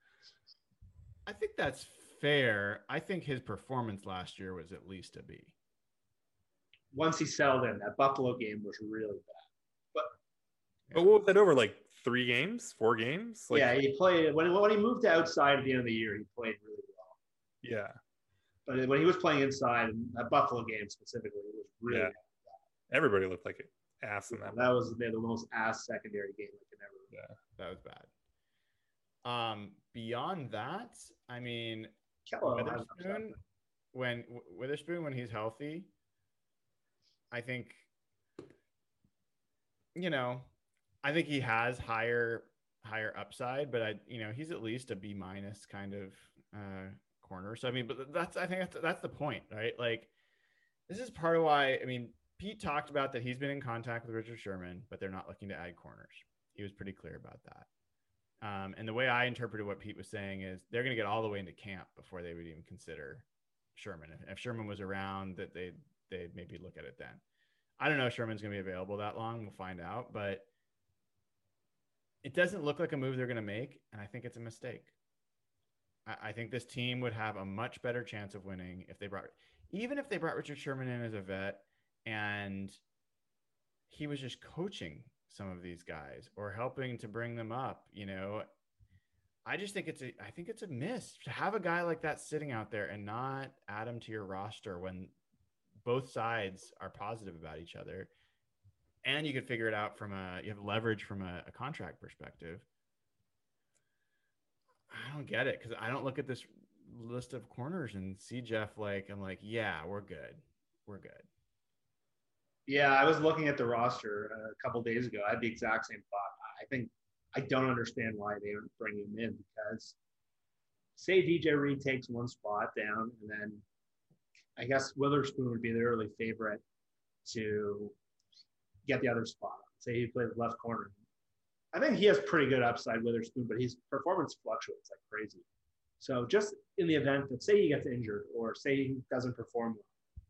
I 1.27 1.33
think 1.33 1.51
that's 1.57 1.85
fair. 2.19 2.81
I 2.89 2.99
think 2.99 3.23
his 3.23 3.39
performance 3.39 4.05
last 4.05 4.39
year 4.39 4.53
was 4.53 4.71
at 4.71 4.87
least 4.87 5.17
a 5.17 5.23
B. 5.23 5.39
Once 6.95 7.19
he 7.19 7.25
settled 7.25 7.65
in, 7.65 7.79
that 7.79 7.97
Buffalo 7.97 8.37
game 8.37 8.61
was 8.63 8.77
really 8.81 9.17
bad. 9.27 9.93
But 9.93 10.03
But 10.93 11.03
what 11.05 11.19
was 11.19 11.25
that 11.27 11.37
over? 11.37 11.53
Like 11.53 11.75
three 12.03 12.25
games, 12.25 12.73
four 12.77 12.95
games? 12.95 13.45
Like, 13.49 13.59
yeah, 13.59 13.73
he 13.75 13.95
played 13.97 14.33
when, 14.33 14.53
when 14.53 14.71
he 14.71 14.77
moved 14.77 15.03
to 15.03 15.11
outside 15.11 15.59
at 15.59 15.65
the 15.65 15.71
end 15.71 15.79
of 15.79 15.85
the 15.85 15.93
year. 15.93 16.17
He 16.17 16.23
played 16.37 16.55
really 16.63 16.83
well. 16.97 17.17
yeah. 17.63 17.87
But 18.65 18.87
when 18.87 18.99
he 18.99 19.05
was 19.05 19.17
playing 19.17 19.41
inside, 19.41 19.89
and 19.89 20.05
that 20.13 20.29
Buffalo 20.29 20.63
game 20.63 20.89
specifically, 20.89 21.39
it 21.39 21.55
was 21.55 21.65
really 21.81 21.99
Yeah. 21.99 22.09
Everybody 22.93 23.25
looked 23.25 23.45
like 23.45 23.57
an 23.59 24.09
ass 24.09 24.31
in 24.31 24.39
that. 24.39 24.55
that 24.55 24.69
was 24.69 24.93
the, 24.97 25.09
the 25.11 25.19
most 25.19 25.47
ass 25.53 25.85
secondary 25.85 26.31
game 26.37 26.47
I 26.51 26.63
could 26.69 26.79
ever. 26.85 26.99
Yeah, 27.11 27.35
that 27.57 27.69
was 27.69 27.79
bad. 27.79 28.05
Um, 29.25 29.71
beyond 29.93 30.51
that, 30.51 30.95
I 31.29 31.39
mean, 31.39 31.87
Kello 32.31 32.57
has 32.59 32.85
Witherspoon, 32.97 33.33
when 33.93 34.23
Witherspoon 34.57 35.03
when 35.03 35.13
he's 35.13 35.31
healthy, 35.31 35.85
I 37.31 37.41
think, 37.41 37.73
you 39.95 40.09
know, 40.09 40.41
I 41.03 41.11
think 41.11 41.27
he 41.27 41.39
has 41.41 41.77
higher 41.77 42.43
higher 42.85 43.13
upside, 43.17 43.71
but 43.71 43.81
I, 43.81 43.95
you 44.07 44.19
know, 44.19 44.31
he's 44.35 44.51
at 44.51 44.61
least 44.61 44.91
a 44.91 44.95
B 44.95 45.13
minus 45.13 45.65
kind 45.65 45.93
of 45.93 46.13
uh, 46.53 46.89
corner. 47.21 47.55
So 47.55 47.67
I 47.67 47.71
mean, 47.71 47.87
but 47.87 48.13
that's 48.13 48.37
I 48.37 48.45
think 48.45 48.61
that's 48.61 48.77
that's 48.81 49.01
the 49.01 49.09
point, 49.09 49.43
right? 49.51 49.73
Like, 49.77 50.09
this 50.89 50.99
is 50.99 51.09
part 51.09 51.37
of 51.37 51.43
why 51.43 51.79
I 51.81 51.85
mean, 51.85 52.09
Pete 52.37 52.61
talked 52.61 52.89
about 52.89 53.11
that 53.13 53.21
he's 53.21 53.37
been 53.37 53.49
in 53.49 53.61
contact 53.61 54.05
with 54.05 54.15
Richard 54.15 54.39
Sherman, 54.39 54.83
but 54.89 54.99
they're 54.99 55.09
not 55.09 55.27
looking 55.27 55.49
to 55.49 55.55
add 55.55 55.75
corners. 55.75 56.13
He 56.53 56.63
was 56.63 56.71
pretty 56.71 56.91
clear 56.91 57.15
about 57.15 57.39
that. 57.45 57.65
Um, 58.45 58.75
and 58.77 58.85
the 58.87 58.93
way 58.93 59.07
I 59.07 59.25
interpreted 59.25 59.65
what 59.65 59.79
Pete 59.79 59.95
was 59.95 60.07
saying 60.07 60.41
is 60.41 60.65
they're 60.69 60.83
going 60.83 60.91
to 60.91 60.97
get 61.01 61.05
all 61.05 61.21
the 61.21 61.29
way 61.29 61.39
into 61.39 61.53
camp 61.53 61.87
before 61.95 62.21
they 62.21 62.33
would 62.33 62.45
even 62.45 62.63
consider 62.67 63.23
Sherman. 63.75 64.09
If, 64.13 64.33
if 64.33 64.39
Sherman 64.39 64.67
was 64.67 64.81
around, 64.81 65.37
that 65.37 65.53
they 65.53 65.71
they'd 66.11 66.35
maybe 66.35 66.59
look 66.61 66.77
at 66.77 66.83
it 66.83 66.97
then. 66.99 67.21
I 67.79 67.89
don't 67.89 67.97
know 67.97 68.07
if 68.07 68.13
Sherman's 68.13 68.41
going 68.41 68.55
to 68.55 68.61
be 68.61 68.69
available 68.69 68.97
that 68.97 69.17
long. 69.17 69.43
We'll 69.43 69.53
find 69.53 69.81
out, 69.81 70.13
but 70.13 70.45
it 72.23 72.33
doesn't 72.33 72.63
look 72.63 72.79
like 72.79 72.93
a 72.93 72.97
move 72.97 73.17
they're 73.17 73.27
going 73.27 73.35
to 73.35 73.41
make, 73.41 73.79
and 73.91 74.01
I 74.01 74.05
think 74.05 74.25
it's 74.25 74.37
a 74.37 74.41
mistake. 74.41 74.85
I, 76.07 76.29
I 76.29 76.31
think 76.31 76.51
this 76.51 76.65
team 76.65 77.01
would 77.01 77.13
have 77.13 77.35
a 77.35 77.45
much 77.45 77.81
better 77.81 78.03
chance 78.03 78.35
of 78.35 78.45
winning 78.45 78.85
if 78.87 78.99
they 78.99 79.07
brought, 79.07 79.25
even 79.71 79.97
if 79.97 80.09
they 80.09 80.17
brought 80.17 80.35
Richard 80.35 80.57
Sherman 80.57 80.87
in 80.87 81.03
as 81.03 81.13
a 81.13 81.21
vet, 81.21 81.59
and 82.05 82.71
he 83.89 84.07
was 84.07 84.19
just 84.19 84.41
coaching 84.41 85.03
some 85.29 85.49
of 85.49 85.61
these 85.61 85.83
guys 85.83 86.29
or 86.35 86.51
helping 86.51 86.97
to 86.99 87.07
bring 87.07 87.35
them 87.35 87.51
up. 87.51 87.85
You 87.91 88.05
know, 88.05 88.43
I 89.45 89.57
just 89.57 89.73
think 89.73 89.87
it's 89.87 90.01
a, 90.01 90.13
I 90.25 90.31
think 90.31 90.47
it's 90.47 90.61
a 90.61 90.67
miss 90.67 91.17
to 91.25 91.29
have 91.29 91.55
a 91.55 91.59
guy 91.59 91.81
like 91.81 92.01
that 92.01 92.21
sitting 92.21 92.51
out 92.51 92.71
there 92.71 92.85
and 92.85 93.05
not 93.05 93.51
add 93.67 93.87
him 93.87 93.99
to 94.01 94.11
your 94.11 94.25
roster 94.25 94.79
when 94.79 95.09
both 95.83 96.09
sides 96.09 96.71
are 96.79 96.89
positive 96.89 97.35
about 97.35 97.59
each 97.59 97.75
other 97.75 98.07
and 99.05 99.25
you 99.27 99.33
could 99.33 99.47
figure 99.47 99.67
it 99.67 99.73
out 99.73 99.97
from 99.97 100.13
a 100.13 100.39
you 100.43 100.49
have 100.49 100.59
leverage 100.63 101.03
from 101.03 101.21
a, 101.21 101.43
a 101.47 101.51
contract 101.51 101.99
perspective 102.01 102.59
i 104.91 105.13
don't 105.15 105.27
get 105.27 105.47
it 105.47 105.59
because 105.59 105.75
i 105.81 105.89
don't 105.89 106.03
look 106.03 106.19
at 106.19 106.27
this 106.27 106.43
list 107.01 107.33
of 107.33 107.49
corners 107.49 107.95
and 107.95 108.19
see 108.19 108.41
jeff 108.41 108.77
like 108.77 109.09
i'm 109.11 109.21
like 109.21 109.39
yeah 109.41 109.83
we're 109.85 110.01
good 110.01 110.35
we're 110.87 110.99
good 110.99 111.23
Yeah, 112.67 112.93
I 112.93 113.03
was 113.03 113.19
looking 113.19 113.47
at 113.47 113.57
the 113.57 113.65
roster 113.65 114.31
uh, 114.33 114.51
a 114.51 114.55
couple 114.63 114.81
days 114.81 115.07
ago. 115.07 115.19
I 115.27 115.31
had 115.31 115.41
the 115.41 115.47
exact 115.47 115.85
same 115.87 116.01
thought. 116.09 116.33
I 116.61 116.65
think 116.69 116.89
I 117.35 117.41
don't 117.41 117.69
understand 117.69 118.13
why 118.15 118.35
they 118.41 118.51
aren't 118.53 118.71
bringing 118.79 119.05
him 119.11 119.19
in 119.19 119.35
because 119.37 119.95
say 120.95 121.21
DJ 121.23 121.57
Reed 121.59 121.81
takes 121.81 122.07
one 122.09 122.27
spot 122.27 122.69
down, 122.77 123.11
and 123.19 123.29
then 123.29 123.51
I 124.57 124.63
guess 124.65 124.93
Witherspoon 124.95 125.49
would 125.49 125.61
be 125.61 125.73
the 125.73 125.81
early 125.81 126.09
favorite 126.17 126.61
to 127.33 127.89
get 128.87 129.01
the 129.01 129.09
other 129.09 129.25
spot. 129.25 129.57
Say 129.79 129.93
he 129.95 130.07
plays 130.07 130.29
left 130.35 130.57
corner. 130.57 130.91
I 131.73 131.79
think 131.79 131.97
he 131.97 132.05
has 132.05 132.19
pretty 132.19 132.49
good 132.49 132.61
upside, 132.61 133.03
Witherspoon, 133.03 133.45
but 133.47 133.59
his 133.59 133.77
performance 133.89 134.35
fluctuates 134.43 134.91
like 134.91 134.99
crazy. 135.11 135.39
So 135.99 136.25
just 136.25 136.53
in 136.77 136.87
the 136.87 136.95
event 136.95 137.29
that 137.29 137.41
say 137.41 137.61
he 137.61 137.69
gets 137.69 137.87
injured 137.87 138.25
or 138.35 138.53
say 138.55 138.75
he 138.75 138.97
doesn't 139.09 139.35
perform 139.35 139.73
well, 139.73 140.25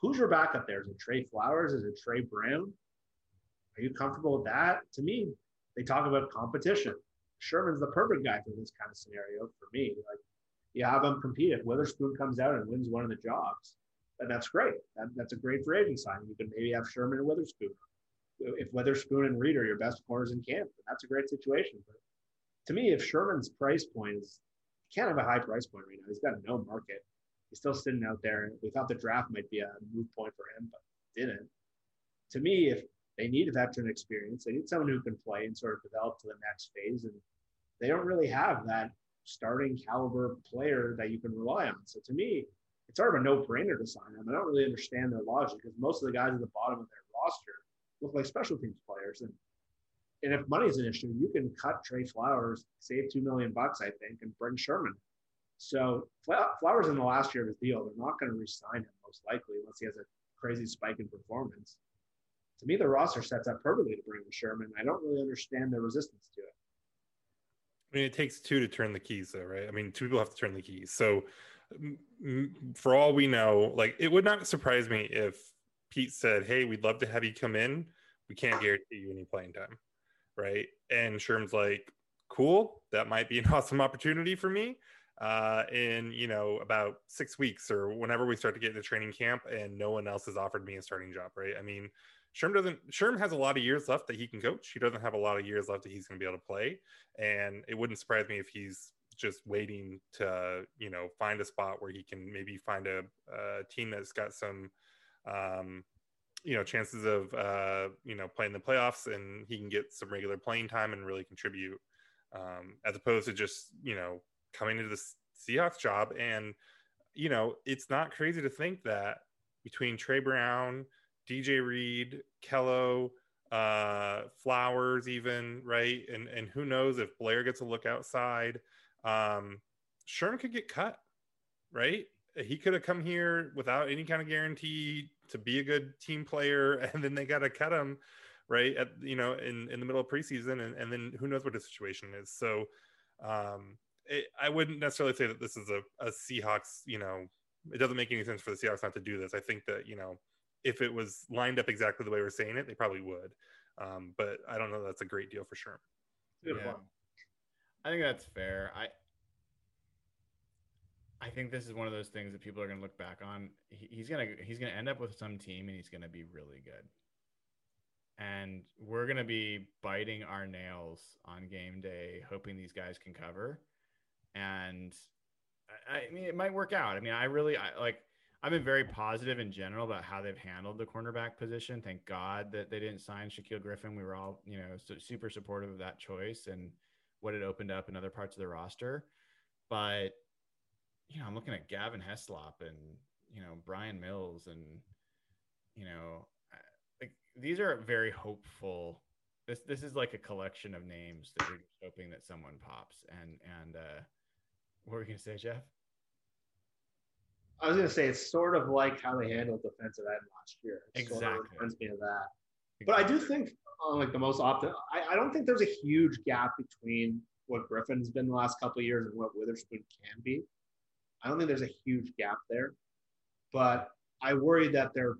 who's 0.00 0.18
your 0.18 0.28
backup 0.28 0.66
there? 0.66 0.82
Is 0.82 0.88
it 0.88 0.98
Tre 0.98 1.24
Flowers? 1.24 1.72
Is 1.72 1.84
it 1.84 1.98
Tre 2.02 2.20
Brown? 2.20 2.72
Are 3.76 3.82
you 3.82 3.90
comfortable 3.94 4.36
with 4.36 4.44
that? 4.46 4.80
To 4.94 5.02
me, 5.02 5.28
they 5.76 5.84
talk 5.84 6.06
about 6.06 6.30
competition. 6.30 6.94
Sherman's 7.38 7.80
the 7.80 7.86
perfect 7.86 8.24
guy 8.24 8.38
for 8.44 8.50
this 8.58 8.72
kind 8.78 8.90
of 8.90 8.96
scenario 8.96 9.46
for 9.58 9.68
me. 9.72 9.94
Like 9.96 10.18
you 10.74 10.84
have 10.84 11.04
him 11.04 11.20
compete. 11.20 11.52
If 11.52 11.64
Witherspoon 11.64 12.14
comes 12.16 12.40
out 12.40 12.54
and 12.54 12.68
wins 12.68 12.88
one 12.88 13.04
of 13.04 13.10
the 13.10 13.16
jobs, 13.16 13.74
then 14.18 14.28
that's 14.28 14.48
great. 14.48 14.74
That, 14.96 15.08
that's 15.16 15.32
a 15.32 15.36
great 15.36 15.64
free 15.64 15.80
agent. 15.80 16.00
You 16.28 16.34
can 16.34 16.50
maybe 16.56 16.72
have 16.72 16.88
Sherman 16.88 17.18
and 17.18 17.26
Witherspoon. 17.26 17.70
If 18.40 18.72
Witherspoon 18.72 19.26
and 19.26 19.40
Reed 19.40 19.56
are 19.56 19.64
your 19.64 19.78
best 19.78 20.02
corners 20.06 20.32
in 20.32 20.42
camp, 20.42 20.68
that's 20.88 21.04
a 21.04 21.08
great 21.08 21.28
situation. 21.28 21.78
But 21.86 21.96
to 22.66 22.72
me, 22.72 22.92
if 22.92 23.04
Sherman's 23.04 23.48
price 23.48 23.84
point 23.84 24.16
is, 24.22 24.40
he 24.88 25.00
can't 25.00 25.08
have 25.08 25.18
a 25.18 25.28
high 25.28 25.38
price 25.38 25.66
point 25.66 25.86
right 25.88 25.98
now. 26.00 26.08
He's 26.08 26.20
got 26.20 26.34
no 26.46 26.64
market. 26.68 27.04
He's 27.50 27.58
still 27.58 27.74
sitting 27.74 28.04
out 28.08 28.20
there. 28.22 28.50
We 28.62 28.70
thought 28.70 28.88
the 28.88 28.94
draft 28.94 29.30
might 29.30 29.50
be 29.50 29.60
a 29.60 29.70
move 29.94 30.06
point 30.16 30.34
for 30.36 30.44
him, 30.56 30.68
but 30.70 30.80
didn't. 31.16 31.48
To 32.32 32.40
me, 32.40 32.70
if 32.70 32.84
they 33.16 33.28
need 33.28 33.48
a 33.48 33.52
veteran 33.52 33.88
experience, 33.88 34.44
they 34.44 34.52
need 34.52 34.68
someone 34.68 34.88
who 34.88 35.00
can 35.00 35.16
play 35.24 35.46
and 35.46 35.56
sort 35.56 35.74
of 35.74 35.90
develop 35.90 36.18
to 36.20 36.28
the 36.28 36.34
next 36.46 36.70
phase. 36.74 37.04
And 37.04 37.14
they 37.80 37.88
don't 37.88 38.06
really 38.06 38.28
have 38.28 38.66
that 38.66 38.90
starting 39.24 39.78
caliber 39.78 40.36
player 40.50 40.94
that 40.98 41.10
you 41.10 41.18
can 41.18 41.36
rely 41.36 41.66
on. 41.66 41.76
So 41.84 42.00
to 42.04 42.12
me, 42.12 42.44
it's 42.88 42.96
sort 42.96 43.14
of 43.14 43.20
a 43.20 43.24
no-brainer 43.24 43.78
to 43.78 43.86
sign 43.86 44.12
them. 44.16 44.26
I 44.28 44.32
don't 44.32 44.46
really 44.46 44.64
understand 44.64 45.12
their 45.12 45.22
logic 45.22 45.58
because 45.62 45.76
most 45.78 46.02
of 46.02 46.06
the 46.06 46.12
guys 46.12 46.32
at 46.32 46.40
the 46.40 46.48
bottom 46.54 46.80
of 46.80 46.86
their 46.88 47.04
roster 47.14 47.52
look 48.00 48.14
like 48.14 48.26
special 48.26 48.56
teams 48.56 48.76
players. 48.86 49.20
And 49.20 49.32
and 50.22 50.34
if 50.34 50.48
money 50.48 50.66
is 50.66 50.78
an 50.78 50.86
issue, 50.86 51.14
you 51.16 51.28
can 51.28 51.50
cut 51.60 51.84
Tre 51.84 52.04
Flowers, 52.04 52.64
save 52.80 53.04
two 53.12 53.20
million 53.20 53.52
bucks, 53.52 53.80
I 53.80 53.90
think, 54.00 54.18
and 54.22 54.36
bring 54.38 54.56
Sherman. 54.56 54.94
So 55.58 56.08
Flowers 56.24 56.88
in 56.88 56.96
the 56.96 57.04
last 57.04 57.34
year 57.34 57.44
of 57.44 57.48
his 57.48 57.56
deal, 57.62 57.84
they're 57.84 58.04
not 58.04 58.18
going 58.18 58.32
to 58.32 58.38
re-sign 58.38 58.80
him 58.80 58.90
most 59.06 59.22
likely 59.26 59.56
unless 59.60 59.78
he 59.78 59.86
has 59.86 59.96
a 59.96 60.02
crazy 60.40 60.66
spike 60.66 60.98
in 60.98 61.08
performance. 61.08 61.76
To 62.60 62.66
me, 62.66 62.74
the 62.74 62.88
roster 62.88 63.22
sets 63.22 63.46
up 63.46 63.62
perfectly 63.62 63.94
to 63.94 64.02
bring 64.06 64.22
in 64.24 64.30
Sherman. 64.32 64.72
I 64.78 64.82
don't 64.82 65.02
really 65.04 65.20
understand 65.20 65.72
their 65.72 65.82
resistance 65.82 66.28
to 66.34 66.40
it. 66.40 66.54
I 67.92 67.96
mean, 67.96 68.04
it 68.04 68.12
takes 68.12 68.40
two 68.40 68.58
to 68.58 68.68
turn 68.68 68.92
the 68.92 69.00
keys, 69.00 69.30
though, 69.32 69.44
right? 69.44 69.68
I 69.68 69.70
mean, 69.70 69.92
two 69.92 70.06
people 70.06 70.18
have 70.18 70.30
to 70.30 70.36
turn 70.36 70.54
the 70.54 70.62
keys. 70.62 70.92
So, 70.96 71.22
for 72.74 72.94
all 72.94 73.12
we 73.12 73.26
know, 73.26 73.72
like 73.76 73.96
it 73.98 74.10
would 74.10 74.24
not 74.24 74.46
surprise 74.46 74.88
me 74.88 75.08
if 75.10 75.36
Pete 75.90 76.12
said, 76.12 76.46
"Hey, 76.46 76.64
we'd 76.64 76.84
love 76.84 76.98
to 76.98 77.06
have 77.06 77.24
you 77.24 77.32
come 77.34 77.56
in. 77.56 77.86
We 78.28 78.34
can't 78.34 78.60
guarantee 78.60 78.96
you 78.96 79.12
any 79.12 79.24
playing 79.24 79.52
time." 79.52 79.78
Right? 80.36 80.66
And 80.90 81.20
Sherman's 81.20 81.52
like, 81.52 81.90
"Cool, 82.28 82.82
that 82.92 83.08
might 83.08 83.28
be 83.28 83.38
an 83.38 83.46
awesome 83.52 83.80
opportunity 83.80 84.34
for 84.34 84.50
me." 84.50 84.78
Uh, 85.20 85.64
in 85.72 86.12
you 86.12 86.28
know 86.28 86.58
about 86.58 86.98
six 87.08 87.40
weeks 87.40 87.72
or 87.72 87.92
whenever 87.92 88.24
we 88.24 88.36
start 88.36 88.54
to 88.54 88.60
get 88.60 88.70
into 88.70 88.82
training 88.82 89.12
camp, 89.12 89.42
and 89.50 89.76
no 89.76 89.90
one 89.90 90.06
else 90.06 90.26
has 90.26 90.36
offered 90.36 90.64
me 90.64 90.76
a 90.76 90.82
starting 90.82 91.12
job. 91.12 91.30
Right? 91.36 91.54
I 91.58 91.62
mean, 91.62 91.90
Sherm 92.34 92.54
doesn't. 92.54 92.78
Sherm 92.90 93.18
has 93.18 93.32
a 93.32 93.36
lot 93.36 93.56
of 93.56 93.64
years 93.64 93.88
left 93.88 94.06
that 94.08 94.16
he 94.16 94.26
can 94.26 94.40
coach. 94.40 94.70
He 94.72 94.78
doesn't 94.78 95.00
have 95.00 95.14
a 95.14 95.18
lot 95.18 95.38
of 95.38 95.46
years 95.46 95.68
left 95.68 95.82
that 95.84 95.92
he's 95.92 96.06
going 96.06 96.20
to 96.20 96.24
be 96.24 96.28
able 96.28 96.38
to 96.38 96.46
play, 96.46 96.78
and 97.18 97.64
it 97.68 97.76
wouldn't 97.76 97.98
surprise 97.98 98.28
me 98.28 98.38
if 98.38 98.48
he's 98.48 98.92
just 99.18 99.40
waiting 99.46 100.00
to 100.14 100.62
you 100.78 100.90
know 100.90 101.08
find 101.18 101.40
a 101.40 101.44
spot 101.44 101.76
where 101.80 101.90
he 101.90 102.02
can 102.02 102.32
maybe 102.32 102.58
find 102.58 102.86
a, 102.86 103.00
a 103.32 103.64
team 103.70 103.90
that's 103.90 104.12
got 104.12 104.32
some 104.32 104.70
um, 105.30 105.84
you 106.44 106.54
know 106.54 106.64
chances 106.64 107.04
of 107.04 107.32
uh, 107.34 107.88
you 108.04 108.14
know 108.14 108.28
playing 108.28 108.52
the 108.52 108.58
playoffs 108.58 109.12
and 109.12 109.44
he 109.48 109.58
can 109.58 109.68
get 109.68 109.92
some 109.92 110.10
regular 110.10 110.36
playing 110.36 110.68
time 110.68 110.92
and 110.92 111.04
really 111.04 111.24
contribute 111.24 111.78
um, 112.34 112.74
as 112.84 112.96
opposed 112.96 113.26
to 113.26 113.32
just 113.32 113.68
you 113.82 113.94
know 113.94 114.20
coming 114.52 114.78
into 114.78 114.88
the 114.88 115.00
Seahawks 115.48 115.78
job. 115.78 116.12
And 116.18 116.54
you 117.14 117.28
know 117.28 117.54
it's 117.66 117.90
not 117.90 118.10
crazy 118.10 118.42
to 118.42 118.50
think 118.50 118.82
that 118.84 119.18
between 119.64 119.96
Tre 119.96 120.20
Brown, 120.20 120.86
DJ 121.28 121.64
Reed, 121.64 122.20
Kello, 122.44 123.10
uh, 123.52 124.22
Flowers, 124.42 125.08
even 125.08 125.62
right, 125.64 126.02
and 126.12 126.28
and 126.28 126.48
who 126.48 126.64
knows 126.64 126.98
if 126.98 127.16
Blair 127.18 127.42
gets 127.42 127.60
a 127.60 127.64
look 127.64 127.86
outside, 127.86 128.60
um, 129.04 129.60
Sherman 130.04 130.38
could 130.38 130.52
get 130.52 130.68
cut, 130.68 130.98
right? 131.72 132.06
He 132.36 132.56
could 132.56 132.72
have 132.72 132.82
come 132.82 133.02
here 133.02 133.52
without 133.56 133.90
any 133.90 134.04
kind 134.04 134.22
of 134.22 134.28
guarantee 134.28 135.10
to 135.28 135.38
be 135.38 135.58
a 135.58 135.64
good 135.64 135.98
team 136.00 136.24
player, 136.24 136.74
and 136.94 137.02
then 137.02 137.14
they 137.14 137.24
got 137.24 137.40
to 137.40 137.50
cut 137.50 137.72
him, 137.72 137.98
right? 138.48 138.76
At 138.76 138.88
you 139.02 139.16
know, 139.16 139.34
in 139.34 139.68
in 139.70 139.80
the 139.80 139.86
middle 139.86 140.00
of 140.00 140.08
preseason, 140.08 140.64
and 140.64 140.74
and 140.76 140.92
then 140.92 141.12
who 141.18 141.28
knows 141.28 141.44
what 141.44 141.52
the 141.52 141.60
situation 141.60 142.10
is. 142.20 142.30
So, 142.30 142.66
um, 143.24 143.76
it, 144.06 144.26
I 144.40 144.48
wouldn't 144.48 144.78
necessarily 144.78 145.14
say 145.14 145.26
that 145.26 145.40
this 145.40 145.56
is 145.56 145.68
a, 145.70 145.80
a 146.04 146.10
Seahawks. 146.10 146.82
You 146.86 146.98
know, 146.98 147.26
it 147.72 147.78
doesn't 147.78 147.96
make 147.96 148.12
any 148.12 148.24
sense 148.24 148.40
for 148.40 148.50
the 148.50 148.56
Seahawks 148.56 148.82
not 148.82 148.94
to 148.94 149.00
do 149.00 149.18
this. 149.18 149.34
I 149.34 149.40
think 149.40 149.64
that 149.66 149.86
you 149.86 149.96
know, 149.96 150.18
if 150.64 150.80
it 150.80 150.92
was 150.92 151.24
lined 151.30 151.58
up 151.58 151.68
exactly 151.68 152.04
the 152.04 152.10
way 152.10 152.20
we're 152.20 152.30
saying 152.30 152.56
it, 152.56 152.66
they 152.66 152.74
probably 152.74 153.02
would. 153.02 153.32
Um, 153.80 154.14
but 154.16 154.38
I 154.48 154.58
don't 154.58 154.70
know. 154.70 154.84
That's 154.84 155.02
a 155.02 155.06
great 155.06 155.30
deal 155.30 155.44
for 155.44 155.56
sure. 155.56 155.80
Yeah. 156.44 156.72
I 157.88 157.90
think 157.90 158.02
that's 158.02 158.26
fair. 158.26 158.70
I 158.76 158.88
I 161.26 161.30
think 161.30 161.50
this 161.50 161.66
is 161.66 161.72
one 161.72 161.86
of 161.86 161.92
those 161.94 162.08
things 162.08 162.32
that 162.32 162.42
people 162.42 162.62
are 162.62 162.66
going 162.66 162.78
to 162.78 162.82
look 162.82 162.98
back 162.98 163.20
on. 163.24 163.48
He, 163.70 163.88
he's 163.90 164.10
gonna 164.10 164.26
he's 164.44 164.58
gonna 164.58 164.72
end 164.72 164.90
up 164.90 165.00
with 165.00 165.16
some 165.16 165.38
team, 165.38 165.68
and 165.68 165.76
he's 165.76 165.88
gonna 165.88 166.06
be 166.06 166.24
really 166.24 166.60
good. 166.62 166.86
And 168.18 168.60
we're 168.78 169.06
gonna 169.06 169.24
be 169.24 169.68
biting 169.82 170.22
our 170.22 170.46
nails 170.46 171.00
on 171.24 171.48
game 171.48 171.80
day, 171.80 172.20
hoping 172.28 172.58
these 172.58 172.74
guys 172.74 172.98
can 172.98 173.14
cover. 173.14 173.58
And 174.34 174.92
I, 175.90 176.10
I 176.10 176.14
mean, 176.14 176.24
it 176.24 176.36
might 176.36 176.52
work 176.52 176.74
out. 176.74 176.98
I 176.98 177.00
mean, 177.00 177.14
I 177.14 177.24
really 177.24 177.56
I, 177.56 177.70
like. 177.80 178.02
I've 178.40 178.52
been 178.52 178.62
very 178.62 178.84
positive 178.84 179.40
in 179.40 179.50
general 179.50 179.84
about 179.84 180.04
how 180.04 180.22
they've 180.22 180.38
handled 180.38 180.78
the 180.78 180.84
cornerback 180.84 181.38
position. 181.38 181.82
Thank 181.82 182.04
God 182.04 182.52
that 182.52 182.70
they 182.70 182.78
didn't 182.78 183.00
sign 183.00 183.30
Shaquill 183.30 183.60
Griffin. 183.60 183.96
We 183.96 184.04
were 184.04 184.14
all, 184.14 184.42
you 184.46 184.58
know, 184.58 184.76
super 184.98 185.28
supportive 185.28 185.70
of 185.70 185.78
that 185.78 185.98
choice 185.98 186.46
and 186.46 186.70
what 187.20 187.34
it 187.34 187.42
opened 187.42 187.70
up 187.70 187.88
in 187.88 187.96
other 187.96 188.10
parts 188.10 188.36
of 188.36 188.40
the 188.40 188.48
roster. 188.48 189.04
But 189.70 190.14
you 191.08 191.20
know, 191.20 191.26
I'm 191.26 191.34
looking 191.34 191.54
at 191.54 191.68
Gavin 191.68 192.02
Heslop 192.02 192.60
and 192.60 192.76
you 193.32 193.40
know 193.40 193.54
Bryan 193.64 194.00
Mills 194.00 194.46
and 194.46 194.62
you 195.76 195.84
know, 195.84 196.26
like 197.00 197.12
these 197.38 197.60
are 197.60 197.76
very 197.86 198.10
hopeful. 198.10 199.02
This 199.46 199.60
this 199.66 199.82
is 199.82 199.94
like 199.94 200.14
a 200.14 200.18
collection 200.18 200.74
of 200.74 200.84
names 200.84 201.32
that 201.36 201.48
you're 201.48 201.58
just 201.58 201.76
hoping 201.82 202.10
that 202.10 202.26
someone 202.26 202.54
pops. 202.60 203.04
And 203.20 203.38
and 203.62 203.76
uh, 203.76 204.00
what 204.84 204.94
were 204.94 205.00
you 205.00 205.06
gonna 205.06 205.18
say, 205.18 205.36
Jeff? 205.36 205.62
I 207.60 207.68
was 207.68 207.76
gonna 207.76 207.88
say 207.88 208.06
it's 208.06 208.30
sort 208.30 208.56
of 208.56 208.68
like 208.68 209.00
how 209.00 209.18
they 209.18 209.30
handled 209.30 209.62
defensive 209.62 210.04
end 210.08 210.20
last 210.36 210.58
year. 210.62 210.80
It 210.94 211.00
exactly. 211.00 211.26
Sort 211.26 211.38
of 211.38 211.46
reminds 211.52 211.80
me 211.80 211.86
of 211.86 211.98
that. 212.00 212.26
Exactly. 212.80 212.86
But 212.86 212.98
I 212.98 213.02
do 213.04 213.18
think 213.18 213.50
on 213.84 213.94
uh, 213.94 213.96
like 213.96 214.12
the 214.12 214.18
most 214.18 214.40
optimal, 214.40 214.74
I, 215.10 215.16
don't 215.16 215.32
think 215.32 215.46
there's 215.46 215.62
a 215.62 215.76
huge 215.82 216.18
gap 216.24 216.52
between 216.56 217.20
what 217.46 217.68
Griffin's 217.68 218.08
been 218.08 218.28
the 218.28 218.34
last 218.34 218.60
couple 218.60 218.80
of 218.80 218.86
years 218.86 219.06
and 219.06 219.16
what 219.16 219.30
Witherspoon 219.34 219.82
can 220.02 220.22
be. 220.22 220.42
I 221.22 221.28
don't 221.28 221.38
think 221.38 221.48
there's 221.48 221.62
a 221.62 221.74
huge 221.84 222.12
gap 222.16 222.38
there, 222.48 222.74
but 223.52 223.90
I 224.22 224.34
worry 224.34 224.68
that 224.68 224.92
they're 224.94 225.16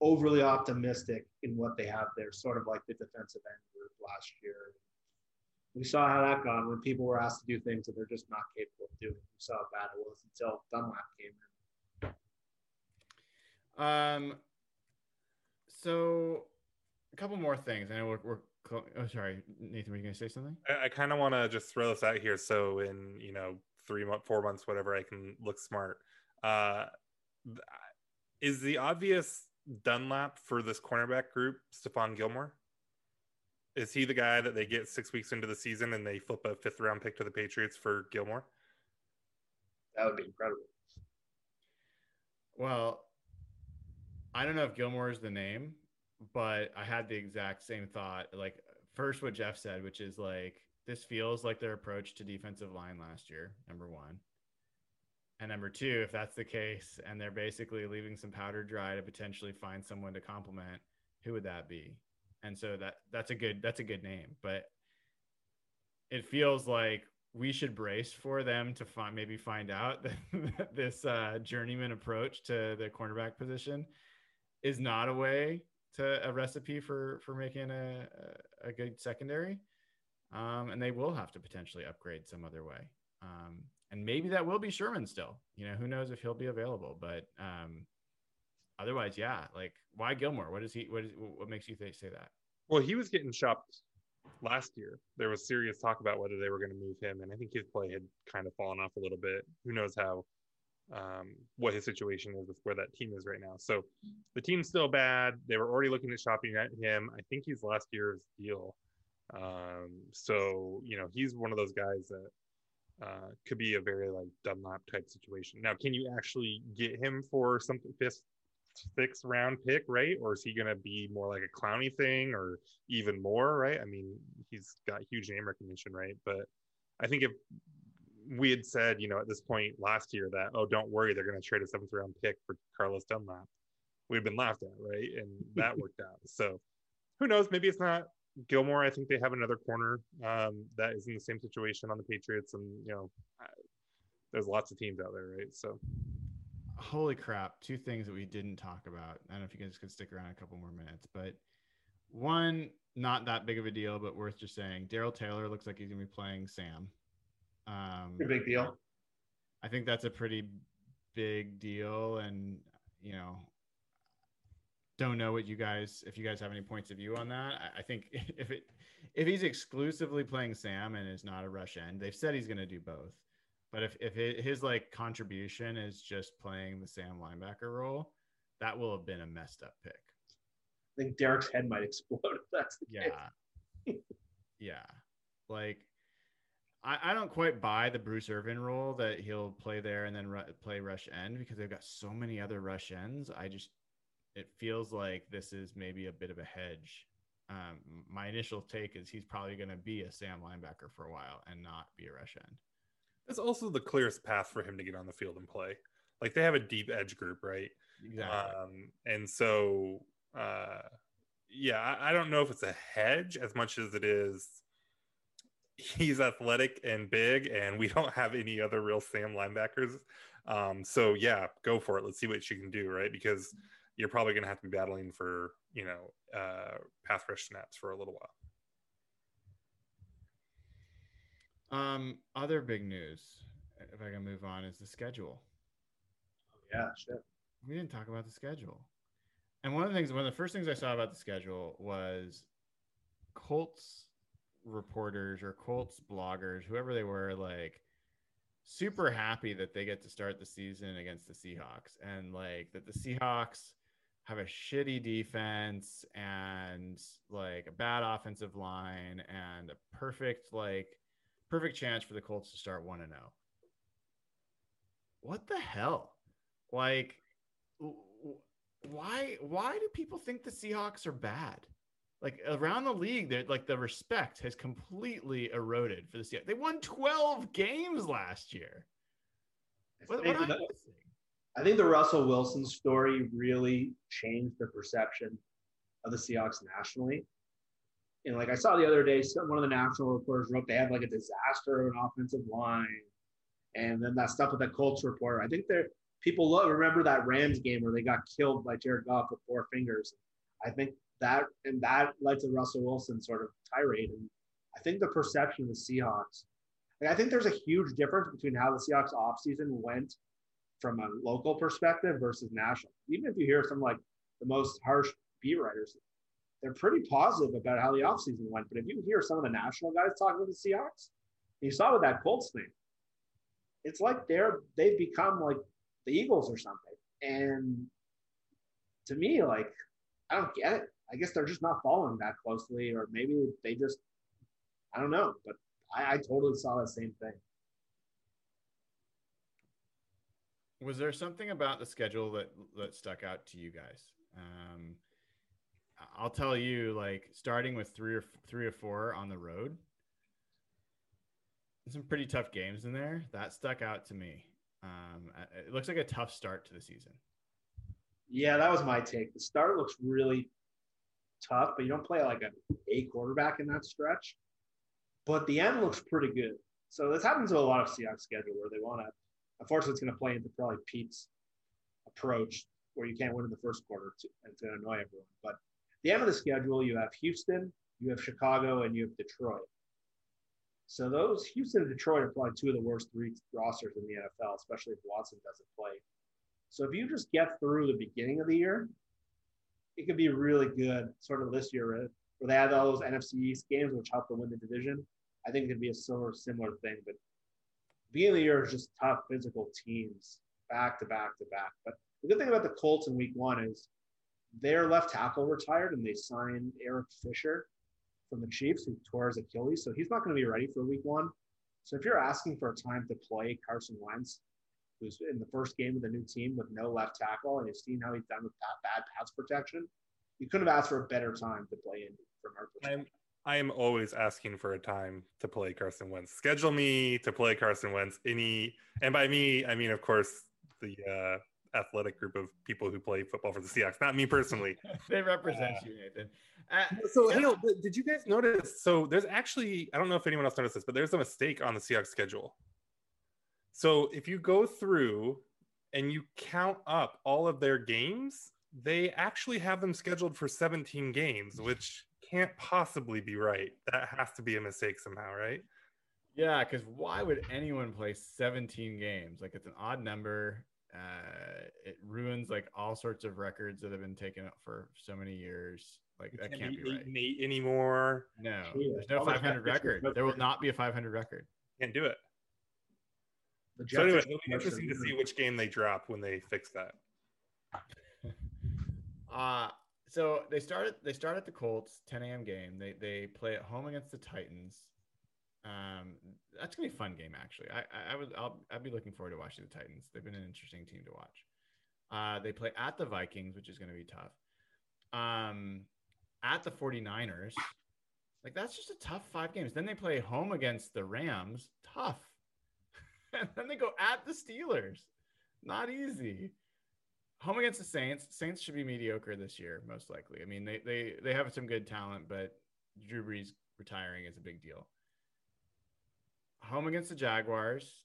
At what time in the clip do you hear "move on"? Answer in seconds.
234.24-234.64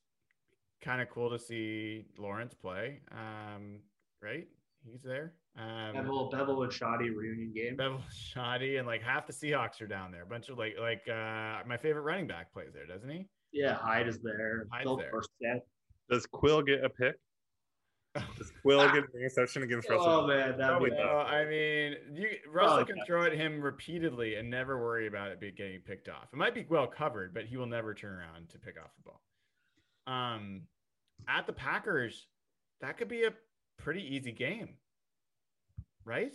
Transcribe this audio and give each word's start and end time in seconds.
kind 0.82 1.02
of 1.02 1.10
cool 1.10 1.30
to 1.30 1.40
see 1.40 2.06
Lawrence 2.18 2.54
play. 2.54 3.00
Um, 3.12 3.80
right, 4.22 4.48
he's 4.84 5.02
there. 5.02 5.34
Um, 5.58 5.96
Bevell, 5.96 6.32
Bevell 6.32 6.64
and 6.64 6.72
Schotty 6.72 7.14
reunion 7.14 7.52
game. 7.54 7.76
Bevell 7.76 8.02
Schotty 8.14 8.78
and 8.78 8.88
like 8.88 9.02
half 9.02 9.28
the 9.28 9.34
Seahawks 9.34 9.82
are 9.82 9.88
down 9.88 10.12
there. 10.12 10.24
A 10.24 10.28
bunch 10.28 10.50
of 10.50 10.58
like 10.58 10.76
like 10.80 11.08
uh, 11.08 11.64
my 11.66 11.78
favorite 11.78 12.04
running 12.04 12.28
back 12.28 12.54
plays 12.54 12.74
there, 12.74 12.86
doesn't 12.86 13.10
he? 13.10 13.28
Yeah, 13.52 13.76
Hyde 13.76 14.08
is 14.08 14.20
there. 14.22 14.68
Hyde's 14.72 14.84
Bill 14.84 14.98
there. 14.98 15.12
Burstead. 15.12 15.60
Does 16.10 16.26
Quill 16.26 16.62
get 16.62 16.84
a 16.84 16.90
pick? 16.90 17.16
Does 18.38 18.52
Quill 18.62 18.86
get 18.88 19.04
an 19.04 19.08
interception 19.16 19.64
against 19.64 19.90
Russell? 19.90 20.06
Oh 20.06 20.28
man, 20.28 20.58
that'd 20.58 20.60
Probably 20.60 20.90
be 20.90 20.98
not. 20.98 21.06
No, 21.06 21.18
I 21.20 21.46
mean, 21.46 21.96
you, 22.14 22.28
Russell 22.52 22.76
Probably 22.76 22.86
can 22.86 22.98
not. 22.98 23.08
throw 23.08 23.24
at 23.26 23.34
him 23.34 23.62
repeatedly 23.62 24.36
and 24.36 24.50
never 24.50 24.82
worry 24.82 25.08
about 25.08 25.32
it 25.32 25.40
be 25.40 25.52
getting 25.52 25.80
picked 25.80 26.10
off. 26.10 26.28
It 26.34 26.36
might 26.36 26.54
be 26.54 26.66
well 26.70 26.88
covered, 26.88 27.34
but 27.34 27.46
he 27.46 27.56
will 27.56 27.68
never 27.68 27.94
turn 27.94 28.14
around 28.14 28.50
to 28.50 28.60
pick 28.60 28.76
off 28.78 28.92
the 28.98 29.12
ball. 29.12 29.22
Um, 30.08 30.64
at 31.28 31.48
the 31.48 31.54
Packers, 31.54 32.28
that 32.82 32.98
could 32.98 33.08
be 33.08 33.24
a 33.24 33.34
pretty 33.78 34.04
easy 34.16 34.34
game, 34.34 34.76
right? 36.04 36.34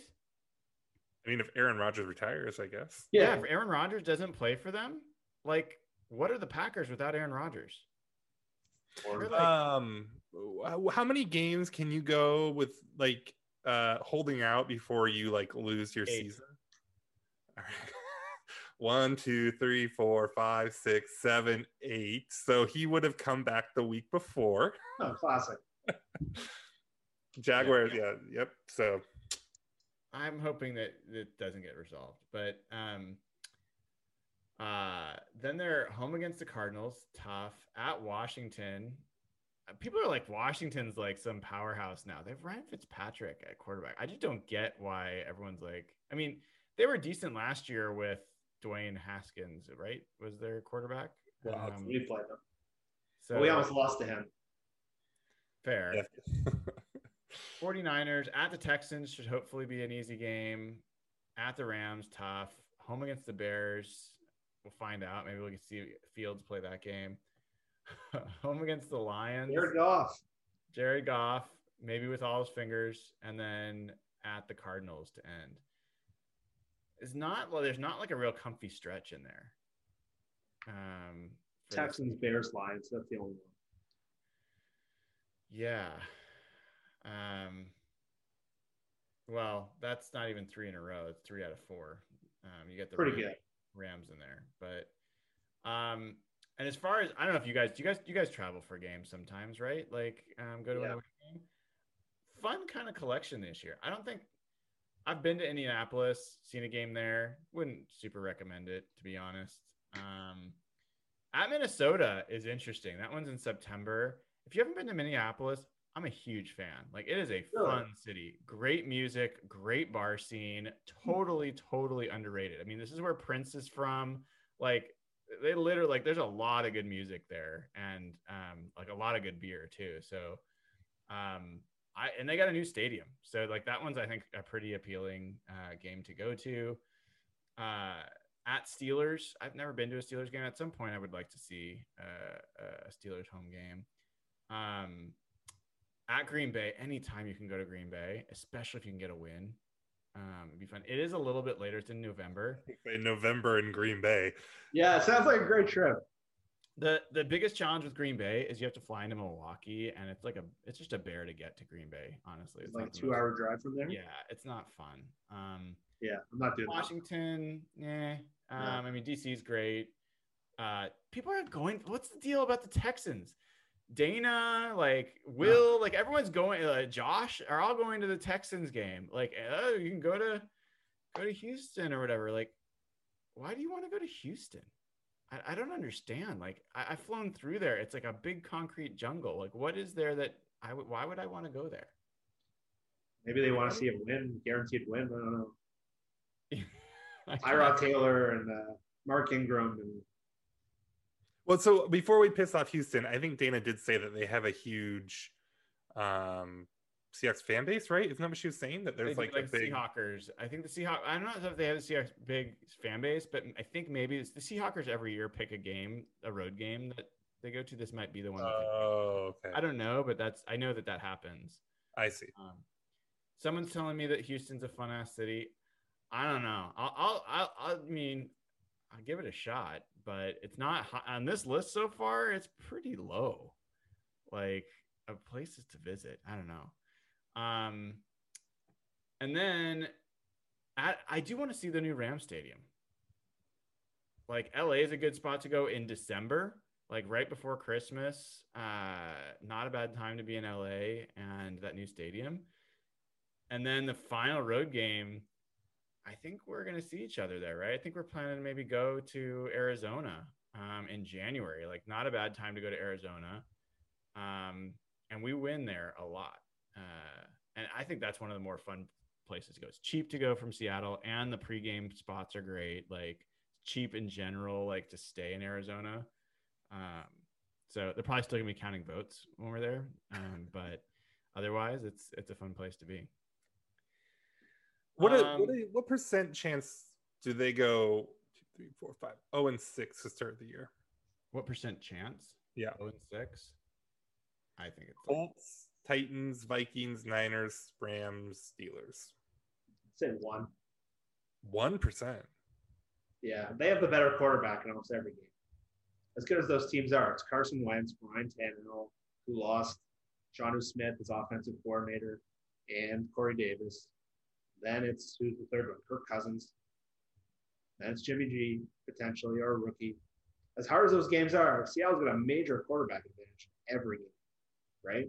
I 1.25 1.29
mean, 1.29 1.41
if 1.41 1.49
Aaron 1.55 1.77
Rodgers 1.77 2.07
retires, 2.07 2.59
I 2.59 2.67
guess. 2.67 3.07
yeah. 3.11 3.35
if 3.35 3.43
Aaron 3.47 3.67
Rodgers 3.67 4.03
doesn't 4.03 4.33
play 4.33 4.55
for 4.55 4.71
them, 4.71 5.01
like, 5.43 5.73
what 6.09 6.31
are 6.31 6.37
the 6.37 6.47
Packers 6.47 6.89
without 6.89 7.15
Aaron 7.15 7.31
Rodgers? 7.31 7.73
Like- 9.07 9.31
Um, 9.31 10.07
how 10.91 11.03
many 11.03 11.25
games 11.25 11.69
can 11.69 11.91
you 11.91 12.01
go 12.01 12.49
with 12.51 12.71
like 12.97 13.33
uh 13.65 13.97
holding 14.01 14.41
out 14.41 14.67
before 14.67 15.07
you 15.07 15.29
like 15.31 15.53
lose 15.55 15.95
your 15.95 16.05
Eight. 16.07 16.23
season? 16.23 16.45
All 17.57 17.63
right. 17.63 17.73
One, 18.79 19.15
two, 19.15 19.51
three, 19.53 19.87
four, 19.87 20.29
five, 20.35 20.71
six, 20.73 21.19
seven, 21.21 21.65
eight. 21.81 22.27
So 22.29 22.65
he 22.65 22.85
would 22.85 23.03
have 23.03 23.17
come 23.17 23.43
back 23.43 23.73
the 23.75 23.83
week 23.83 24.05
before. 24.11 24.73
Oh, 25.01 25.13
classic. 25.13 25.57
Jaguars, 27.39 27.91
yeah, 27.93 28.13
yep. 28.31 28.49
So 28.69 29.01
I'm 30.13 30.39
hoping 30.39 30.75
that 30.75 30.93
it 31.11 31.27
doesn't 31.39 31.61
get 31.61 31.75
resolved. 31.75 32.19
But 32.31 32.61
um 32.71 33.17
uh 34.59 35.13
then 35.39 35.57
they're 35.57 35.89
home 35.91 36.15
against 36.15 36.39
the 36.39 36.45
Cardinals, 36.45 36.95
tough 37.13 37.53
at 37.77 38.01
Washington. 38.01 38.93
Uh, 39.69 39.73
People 39.79 39.99
are 39.99 40.07
like 40.07 40.27
Washington's 40.29 40.97
like 40.97 41.17
some 41.17 41.39
powerhouse 41.41 42.05
now. 42.07 42.19
They've 42.25 42.41
Ryan 42.43 42.63
Fitzpatrick 42.69 43.43
at 43.49 43.57
quarterback. 43.59 43.95
I 43.99 44.05
just 44.05 44.21
don't 44.21 44.45
get 44.47 44.75
why 44.79 45.21
everyone's 45.27 45.61
like 45.61 45.93
I 46.11 46.15
mean, 46.15 46.37
they 46.77 46.85
were 46.85 46.97
decent 46.97 47.35
last 47.35 47.69
year 47.69 47.93
with 47.93 48.19
Dwayne 48.65 48.97
Haskins, 48.97 49.69
right? 49.77 50.01
Was 50.21 50.37
their 50.39 50.61
quarterback? 50.61 51.11
Wow, 51.43 51.71
Um, 51.75 51.85
We 51.85 51.99
played 51.99 52.21
them. 52.29 52.37
so 53.21 53.35
But 53.35 53.41
we 53.43 53.49
almost 53.49 53.71
lost 53.71 53.99
to 53.99 54.05
him. 54.05 54.25
fair. 55.63 55.93
yeah. 55.95 56.51
49ers 57.61 58.27
at 58.35 58.51
the 58.51 58.57
Texans 58.57 59.11
should 59.13 59.27
hopefully 59.27 59.65
be 59.65 59.83
an 59.83 59.91
easy 59.91 60.15
game. 60.17 60.77
At 61.37 61.55
the 61.57 61.65
Rams, 61.65 62.07
tough. 62.11 62.51
Home 62.79 63.03
against 63.03 63.25
the 63.25 63.33
Bears, 63.33 64.13
we'll 64.67 64.89
find 64.89 65.03
out. 65.03 65.25
Maybe 65.25 65.39
we 65.39 65.51
can 65.51 65.59
see 65.59 65.83
Fields 66.13 66.41
play 66.41 66.59
that 66.59 66.83
game. 66.83 67.17
Home 68.41 68.61
against 68.61 68.89
the 68.89 68.97
Lions, 68.97 69.53
Jared 69.53 69.75
Goff. 69.75 70.19
Jared 70.75 71.05
Goff, 71.05 71.45
maybe 71.81 72.07
with 72.07 72.21
all 72.21 72.41
his 72.41 72.49
fingers, 72.49 73.13
and 73.23 73.39
then 73.39 73.91
at 74.25 74.47
the 74.47 74.53
Cardinals 74.53 75.11
to 75.15 75.21
end. 75.25 75.59
It's 76.99 77.15
not 77.15 77.51
well. 77.51 77.61
There's 77.61 77.79
not 77.79 77.99
like 77.99 78.11
a 78.11 78.15
real 78.15 78.31
comfy 78.31 78.67
stretch 78.69 79.13
in 79.13 79.23
there. 79.23 79.51
Um, 80.67 81.29
Texans, 81.71 82.15
Bears, 82.15 82.51
Lions. 82.53 82.89
That's 82.91 83.07
the 83.09 83.17
only 83.17 83.31
one. 83.31 83.39
Yeah. 85.49 85.87
Um, 87.05 87.67
well, 89.29 89.69
that's 89.81 90.09
not 90.13 90.29
even 90.29 90.45
three 90.45 90.67
in 90.67 90.75
a 90.75 90.81
row. 90.81 91.05
It's 91.09 91.21
three 91.21 91.43
out 91.43 91.51
of 91.51 91.59
four. 91.67 91.99
Um, 92.43 92.69
you 92.69 92.75
get 92.75 92.89
the 92.89 92.97
Pretty 92.97 93.15
good. 93.15 93.35
Rams 93.77 94.09
in 94.09 94.19
there, 94.19 94.43
but 94.59 95.69
um, 95.69 96.15
and 96.59 96.67
as 96.67 96.75
far 96.75 97.01
as 97.01 97.11
I 97.17 97.25
don't 97.25 97.33
know 97.33 97.39
if 97.39 97.47
you 97.47 97.53
guys, 97.53 97.71
do 97.75 97.83
you 97.83 97.87
guys, 97.89 97.99
you 98.05 98.13
guys 98.15 98.29
travel 98.29 98.61
for 98.61 98.77
games 98.77 99.09
sometimes, 99.09 99.59
right? 99.59 99.85
Like, 99.91 100.23
um, 100.39 100.63
go 100.63 100.73
to 100.73 100.79
Yeah. 100.81 100.93
an 100.93 101.01
game. 101.33 101.41
Fun 102.41 102.67
kind 102.67 102.87
of 102.87 102.95
collection 102.95 103.41
this 103.41 103.63
year. 103.63 103.77
I 103.83 103.89
don't 103.89 104.05
think 104.05 104.21
I've 105.05 105.23
been 105.23 105.37
to 105.39 105.49
Indianapolis, 105.49 106.37
seen 106.43 106.63
a 106.63 106.67
game 106.67 106.93
there. 106.93 107.37
Wouldn't 107.53 107.89
super 107.89 108.21
recommend 108.21 108.67
it 108.69 108.85
to 108.95 109.01
be 109.03 109.17
honest. 109.17 109.59
Um, 109.93 110.53
at 111.33 111.49
Minnesota 111.49 112.25
is 112.29 112.45
interesting. 112.45 112.97
That 112.97 113.11
one's 113.11 113.27
in 113.27 113.37
September. 113.37 114.21
If 114.45 114.55
you 114.55 114.61
haven't 114.61 114.77
been 114.77 114.87
to 114.87 114.93
Minneapolis, 114.93 115.61
I'm 115.95 116.05
a 116.05 116.09
huge 116.09 116.51
fan. 116.55 116.85
Like 116.93 117.07
it 117.07 117.17
is 117.17 117.31
a 117.31 117.43
Really? 117.53 117.69
fun 117.69 117.93
city. 117.95 118.39
Great 118.45 118.87
music, 118.87 119.47
great 119.49 119.91
bar 119.91 120.17
scene. 120.17 120.69
Totally, 121.05 121.53
totally 121.71 122.09
underrated. 122.09 122.59
I 122.61 122.65
mean, 122.65 122.77
this 122.77 122.91
is 122.91 123.01
where 123.01 123.15
Prince 123.15 123.55
is 123.55 123.67
from. 123.67 124.19
Like 124.59 124.91
they 125.41 125.55
literally 125.55 125.89
like 125.89 126.03
there's 126.05 126.17
a 126.19 126.23
lot 126.25 126.65
of 126.65 126.73
good 126.73 126.85
music 126.85 127.23
there 127.29 127.69
and 127.75 128.13
um 128.29 128.71
like 128.77 128.89
a 128.89 128.93
lot 128.95 129.15
of 129.15 129.23
good 129.23 129.41
beer 129.41 129.67
too. 129.75 129.97
So 130.01 130.39
um 131.09 131.61
I 131.95 132.09
and 132.19 132.29
they 132.29 132.37
got 132.37 132.47
a 132.49 132.53
new 132.53 132.63
stadium. 132.65 133.07
So 133.23 133.45
like 133.49 133.65
that 133.65 133.81
one's 133.81 133.97
I 133.97 134.05
think 134.05 134.23
a 134.37 134.43
pretty 134.43 134.75
appealing 134.75 135.35
uh 135.49 135.75
game 135.81 136.03
to 136.03 136.13
go 136.13 136.35
to. 136.35 136.77
Uh 137.57 138.03
at 138.45 138.65
Steelers, 138.65 139.33
I've 139.41 139.55
never 139.55 139.73
been 139.73 139.89
to 139.89 139.97
a 139.97 140.01
Steelers 140.01 140.31
game. 140.31 140.41
At 140.41 140.57
some 140.57 140.71
point, 140.71 140.93
I 140.93 140.97
would 140.97 141.11
like 141.11 141.29
to 141.31 141.37
see 141.37 141.81
uh, 141.99 142.37
a 142.87 142.89
Steelers 142.89 143.27
home 143.27 143.47
game. 143.51 143.83
Um, 144.49 145.11
at 146.09 146.25
Green 146.27 146.51
Bay, 146.51 146.73
anytime 146.79 147.27
you 147.27 147.35
can 147.35 147.47
go 147.47 147.57
to 147.57 147.65
Green 147.65 147.89
Bay, 147.89 148.25
especially 148.31 148.79
if 148.79 148.85
you 148.85 148.91
can 148.91 148.99
get 148.99 149.09
a 149.09 149.15
win, 149.15 149.53
um, 150.15 150.45
it'd 150.47 150.59
be 150.59 150.65
fun. 150.65 150.81
It 150.87 150.99
is 150.99 151.13
a 151.13 151.17
little 151.17 151.41
bit 151.41 151.59
later; 151.59 151.77
it's 151.77 151.89
in 151.89 152.01
November. 152.01 152.63
in 152.93 153.03
November 153.03 153.59
in 153.59 153.71
Green 153.71 154.01
Bay. 154.01 154.33
Yeah, 154.73 154.97
it 154.97 155.03
sounds 155.03 155.25
like 155.25 155.41
a 155.41 155.45
great 155.45 155.67
trip. 155.67 155.97
the 156.77 157.01
The 157.11 157.23
biggest 157.23 157.55
challenge 157.55 157.83
with 157.83 157.93
Green 157.93 158.17
Bay 158.17 158.47
is 158.49 158.59
you 158.59 158.65
have 158.65 158.73
to 158.73 158.79
fly 158.81 159.03
into 159.03 159.15
Milwaukee, 159.15 159.91
and 159.95 160.09
it's 160.09 160.23
like 160.23 160.35
a 160.37 160.43
it's 160.65 160.77
just 160.77 160.93
a 160.93 160.97
bear 160.97 161.25
to 161.25 161.33
get 161.33 161.57
to 161.57 161.65
Green 161.65 161.89
Bay. 161.89 162.17
Honestly, 162.25 162.61
It's 162.63 162.67
it's 162.69 162.75
like 162.75 162.87
a 162.87 162.89
two 162.91 163.07
most- 163.07 163.15
hour 163.15 163.35
drive 163.35 163.61
from 163.61 163.75
there. 163.75 163.89
Yeah, 163.89 164.01
it's 164.29 164.45
not 164.45 164.71
fun. 164.75 165.03
Um, 165.29 165.75
Yeah, 166.01 166.17
I'm 166.31 166.39
not 166.39 166.55
doing. 166.57 166.69
Washington, 166.69 167.61
yeah. 167.75 168.17
Um, 168.49 168.59
No. 168.59 168.69
I 168.87 168.91
mean, 168.91 169.03
DC 169.03 169.31
is 169.33 169.41
great. 169.41 169.89
Uh, 170.57 170.87
people 171.11 171.31
are 171.31 171.43
going. 171.43 171.81
What's 171.85 172.09
the 172.09 172.19
deal 172.19 172.41
about 172.41 172.63
the 172.63 172.69
Texans? 172.79 173.35
Dana, 173.93 174.73
like 174.75 175.19
Will, 175.25 175.79
like 175.79 175.93
everyone's 175.93 176.29
going. 176.29 176.63
Uh, 176.63 176.85
Josh 176.85 177.41
are 177.49 177.61
all 177.61 177.75
going 177.75 178.01
to 178.01 178.07
the 178.07 178.17
Texans 178.17 178.69
game. 178.69 179.07
Like, 179.11 179.33
oh, 179.51 179.75
you 179.75 179.89
can 179.89 179.99
go 179.99 180.17
to 180.17 180.41
go 181.15 181.23
to 181.23 181.31
Houston 181.31 181.93
or 181.93 181.99
whatever. 181.99 182.31
Like, 182.31 182.51
why 183.35 183.53
do 183.53 183.61
you 183.61 183.71
want 183.71 183.85
to 183.85 183.89
go 183.89 183.99
to 183.99 184.05
Houston? 184.05 184.61
I, 185.31 185.51
I 185.51 185.55
don't 185.55 185.71
understand. 185.71 186.39
Like, 186.39 186.61
I, 186.75 186.85
I've 186.89 186.99
flown 186.99 187.31
through 187.31 187.59
there. 187.59 187.77
It's 187.77 187.93
like 187.93 188.03
a 188.03 188.13
big 188.13 188.43
concrete 188.43 188.97
jungle. 188.97 189.39
Like, 189.39 189.55
what 189.55 189.77
is 189.77 189.93
there 189.93 190.15
that 190.15 190.35
I 190.61 190.73
would? 190.73 190.87
Why 190.87 191.05
would 191.05 191.19
I 191.19 191.25
want 191.25 191.45
to 191.45 191.51
go 191.51 191.69
there? 191.69 191.87
Maybe 193.25 193.41
they 193.41 193.51
want 193.51 193.71
to 193.71 193.75
see 193.75 193.87
a 193.87 193.93
win, 194.05 194.39
guaranteed 194.45 194.83
win. 194.87 195.03
I 195.03 195.09
don't 195.09 195.37
know. 195.37 195.47
I 197.27 197.37
Tyrod 197.37 197.77
Taylor 197.79 198.31
and 198.31 198.49
uh, 198.49 198.73
Mark 199.05 199.33
Ingram 199.33 199.77
and 199.81 200.01
Well, 201.47 201.57
so 201.57 201.87
before 201.87 202.19
we 202.19 202.29
piss 202.29 202.53
off 202.53 202.69
Houston, 202.69 203.05
I 203.05 203.17
think 203.17 203.39
Dana 203.39 203.59
did 203.59 203.79
say 203.79 203.97
that 203.97 204.13
they 204.13 204.25
have 204.25 204.45
a 204.45 204.51
huge 204.51 205.31
um 205.95 206.67
Seahawks 207.15 207.41
fan 207.41 207.65
base, 207.65 207.89
right? 207.89 208.05
Isn't 208.05 208.19
that 208.19 208.29
what 208.29 208.37
she 208.37 208.47
was 208.47 208.59
saying? 208.59 208.83
That 208.83 208.95
there's 208.95 209.17
like, 209.17 209.33
like 209.33 209.45
a 209.45 209.47
big 209.47 209.73
Seahawkers. 209.73 210.29
I 210.39 210.47
think 210.47 210.61
the 210.61 210.69
Seahawks. 210.69 210.99
I 211.07 211.13
don't 211.13 211.23
know 211.23 211.49
if 211.49 211.57
they 211.57 211.65
have 211.65 211.77
the 211.77 211.93
Seahawks 211.93 212.11
big 212.27 212.55
fan 212.83 213.01
base, 213.01 213.25
but 213.25 213.43
I 213.57 213.63
think 213.63 213.89
maybe 213.89 214.17
it's 214.17 214.31
the 214.31 214.41
Seahawkers 214.41 214.87
every 214.87 215.13
year 215.13 215.29
pick 215.29 215.51
a 215.51 215.57
game, 215.57 216.03
a 216.23 216.31
road 216.31 216.57
game 216.57 216.89
that 216.89 217.09
they 217.41 217.49
go 217.49 217.63
to. 217.63 217.75
This 217.75 217.93
might 217.93 218.13
be 218.13 218.21
the 218.21 218.31
one. 218.31 218.41
That 218.41 218.49
they 218.49 218.65
pick. 218.65 218.71
Oh, 218.73 219.33
okay. 219.45 219.55
I 219.55 219.61
don't 219.61 219.77
know, 219.77 220.03
but 220.05 220.17
that's 220.17 220.43
I 220.47 220.57
know 220.57 220.73
that 220.73 220.85
that 220.85 220.99
happens. 220.99 221.61
I 221.97 222.09
see. 222.09 222.27
Um, 222.37 222.51
someone's 223.37 223.71
telling 223.71 223.97
me 223.97 224.05
that 224.07 224.21
Houston's 224.21 224.63
a 224.63 224.67
fun 224.67 224.91
ass 224.91 225.15
city. 225.15 225.47
I 226.11 226.31
don't 226.31 226.43
know. 226.43 226.67
I'll, 226.77 226.93
I'll, 226.95 227.23
I'll, 227.27 227.51
I 227.59 227.75
mean, 227.89 228.29
I'll 228.91 229.03
give 229.03 229.19
it 229.19 229.25
a 229.25 229.31
shot, 229.31 229.81
but 230.07 230.35
it's 230.41 230.57
not 230.57 230.85
high, 230.85 231.15
on 231.15 231.25
this 231.25 231.45
list 231.45 231.73
so 231.73 231.89
far. 231.89 232.31
It's 232.31 232.47
pretty 232.69 232.95
low, 232.95 233.51
like 234.31 234.65
places 235.29 235.65
to 235.71 235.77
visit. 235.77 236.19
I 236.25 236.35
don't 236.35 236.47
know. 236.47 237.41
Um, 237.41 237.95
and 239.19 239.35
then 239.35 239.89
at, 240.77 240.97
I 241.09 241.19
do 241.19 241.35
want 241.35 241.51
to 241.51 241.57
see 241.57 241.69
the 241.69 241.81
new 241.81 241.93
Ram 241.93 242.19
Stadium. 242.19 242.59
Like 244.29 244.53
LA 244.57 244.73
is 244.73 244.93
a 244.93 244.97
good 244.97 245.15
spot 245.15 245.41
to 245.41 245.49
go 245.49 245.67
in 245.67 245.85
December, 245.85 246.55
like 246.89 247.03
right 247.07 247.29
before 247.29 247.57
Christmas. 247.57 248.43
Uh, 248.55 249.13
not 249.45 249.67
a 249.67 249.69
bad 249.69 249.93
time 249.93 250.17
to 250.17 250.23
be 250.23 250.37
in 250.37 250.45
LA 250.45 251.03
and 251.17 251.59
that 251.61 251.75
new 251.75 251.85
stadium. 251.85 252.39
And 253.51 253.65
then 253.65 253.85
the 253.85 253.93
final 253.93 254.41
road 254.41 254.71
game, 254.71 255.21
I 256.07 256.15
think 256.15 256.41
we're 256.45 256.63
going 256.63 256.75
to 256.75 256.81
see 256.81 256.97
each 256.97 257.19
other 257.19 257.39
there, 257.39 257.57
right? 257.57 257.73
I 257.73 257.77
think 257.77 257.95
we're 257.95 258.03
planning 258.03 258.37
to 258.37 258.43
maybe 258.43 258.63
go 258.63 258.99
to 259.11 259.49
Arizona 259.53 260.25
um, 260.55 260.87
in 260.87 261.03
January. 261.03 261.65
Like, 261.65 261.83
not 261.87 262.07
a 262.07 262.11
bad 262.11 262.33
time 262.33 262.55
to 262.55 262.61
go 262.61 262.69
to 262.69 262.75
Arizona. 262.77 263.43
Um, 264.15 264.73
and 265.11 265.21
we 265.21 265.33
win 265.33 265.65
there 265.65 265.93
a 265.99 266.05
lot. 266.05 266.39
Uh, 266.75 267.25
and 267.55 267.67
I 267.77 267.83
think 267.83 267.99
that's 267.99 268.21
one 268.21 268.31
of 268.31 268.35
the 268.35 268.43
more 268.43 268.57
fun 268.57 268.85
places 269.27 269.55
to 269.55 269.61
go. 269.61 269.67
It's 269.67 269.79
cheap 269.79 270.09
to 270.11 270.17
go 270.17 270.35
from 270.35 270.53
Seattle, 270.53 270.99
and 271.03 271.31
the 271.31 271.37
pregame 271.37 271.95
spots 271.95 272.35
are 272.35 272.41
great. 272.41 272.85
Like, 272.89 273.25
cheap 273.65 273.93
in 273.93 274.07
general, 274.07 274.65
like 274.65 274.89
to 274.89 274.97
stay 274.97 275.33
in 275.33 275.41
Arizona. 275.41 276.05
Um, 276.71 277.07
so 277.67 277.91
they're 277.93 278.03
probably 278.03 278.23
still 278.23 278.39
gonna 278.39 278.47
be 278.47 278.59
counting 278.59 278.83
votes 278.83 279.27
when 279.35 279.49
we're 279.49 279.59
there. 279.59 279.87
Um, 280.13 280.47
but 280.53 280.83
otherwise, 281.35 281.83
it's 281.83 282.09
it's 282.17 282.29
a 282.29 282.35
fun 282.35 282.53
place 282.53 282.77
to 282.77 282.85
be. 282.85 283.07
What 284.97 285.13
a, 285.13 285.25
Um, 285.25 285.39
what, 285.41 285.49
a, 285.49 285.67
what 285.71 285.87
percent 285.87 286.33
chance 286.33 286.85
do 287.23 287.33
they 287.33 287.53
go 287.53 288.09
two, 288.35 288.45
three, 288.55 288.69
four, 288.79 288.95
five, 288.99 289.15
oh, 289.33 289.47
and 289.47 289.59
six 289.59 290.01
to 290.03 290.09
start 290.09 290.37
the 290.39 290.45
year? 290.45 290.71
What 291.31 291.45
percent 291.45 291.79
chance? 291.79 292.35
Yeah. 292.55 292.69
Oh 292.79 292.85
and 292.87 292.93
six. 293.11 293.51
I 294.57 294.63
think 294.63 294.89
it's 294.89 294.97
like, 295.07 295.17
Colts, 295.17 295.67
Titans, 295.87 296.43
Vikings, 296.43 297.05
Niners, 297.05 297.71
Rams, 297.79 298.53
Steelers. 298.59 299.13
Say 299.95 300.07
one. 300.19 300.47
One 301.51 301.77
percent. 301.77 302.25
Yeah, 303.21 303.49
they 303.57 303.67
have 303.67 303.81
the 303.81 303.87
better 303.87 304.15
quarterback 304.17 304.65
in 304.65 304.71
almost 304.71 304.91
every 304.91 305.11
game. 305.11 305.19
As 306.17 306.25
good 306.25 306.39
as 306.39 306.47
those 306.47 306.71
teams 306.71 306.93
are, 306.93 307.11
it's 307.11 307.23
Carson 307.29 307.63
Wentz, 307.63 307.93
Ryan 308.01 308.27
Tannehill, 308.27 308.89
who 309.27 309.39
lost 309.39 309.79
John 310.35 310.59
Smith, 310.61 310.97
his 310.97 311.11
offensive 311.11 311.53
coordinator, 311.63 312.21
and 312.69 313.07
Corey 313.15 313.35
Davis. 313.35 313.87
Then 314.61 314.83
it's 314.83 315.15
who's 315.19 315.37
the 315.37 315.45
third 315.51 315.67
one? 315.67 315.77
Kirk 315.87 316.07
Cousins. 316.09 316.51
Then 317.79 317.91
it's 317.91 318.01
Jimmy 318.01 318.25
G, 318.25 318.61
potentially, 318.89 319.39
or 319.41 319.53
a 319.53 319.57
rookie. 319.57 319.95
As 320.57 320.65
hard 320.65 320.85
as 320.85 320.91
those 320.91 321.07
games 321.07 321.35
are, 321.35 321.65
Seattle's 321.67 322.03
got 322.03 322.13
a 322.13 322.17
major 322.17 322.63
quarterback 322.65 323.03
advantage 323.05 323.49
every 323.69 323.97
game, 323.97 324.07
right? 324.83 325.05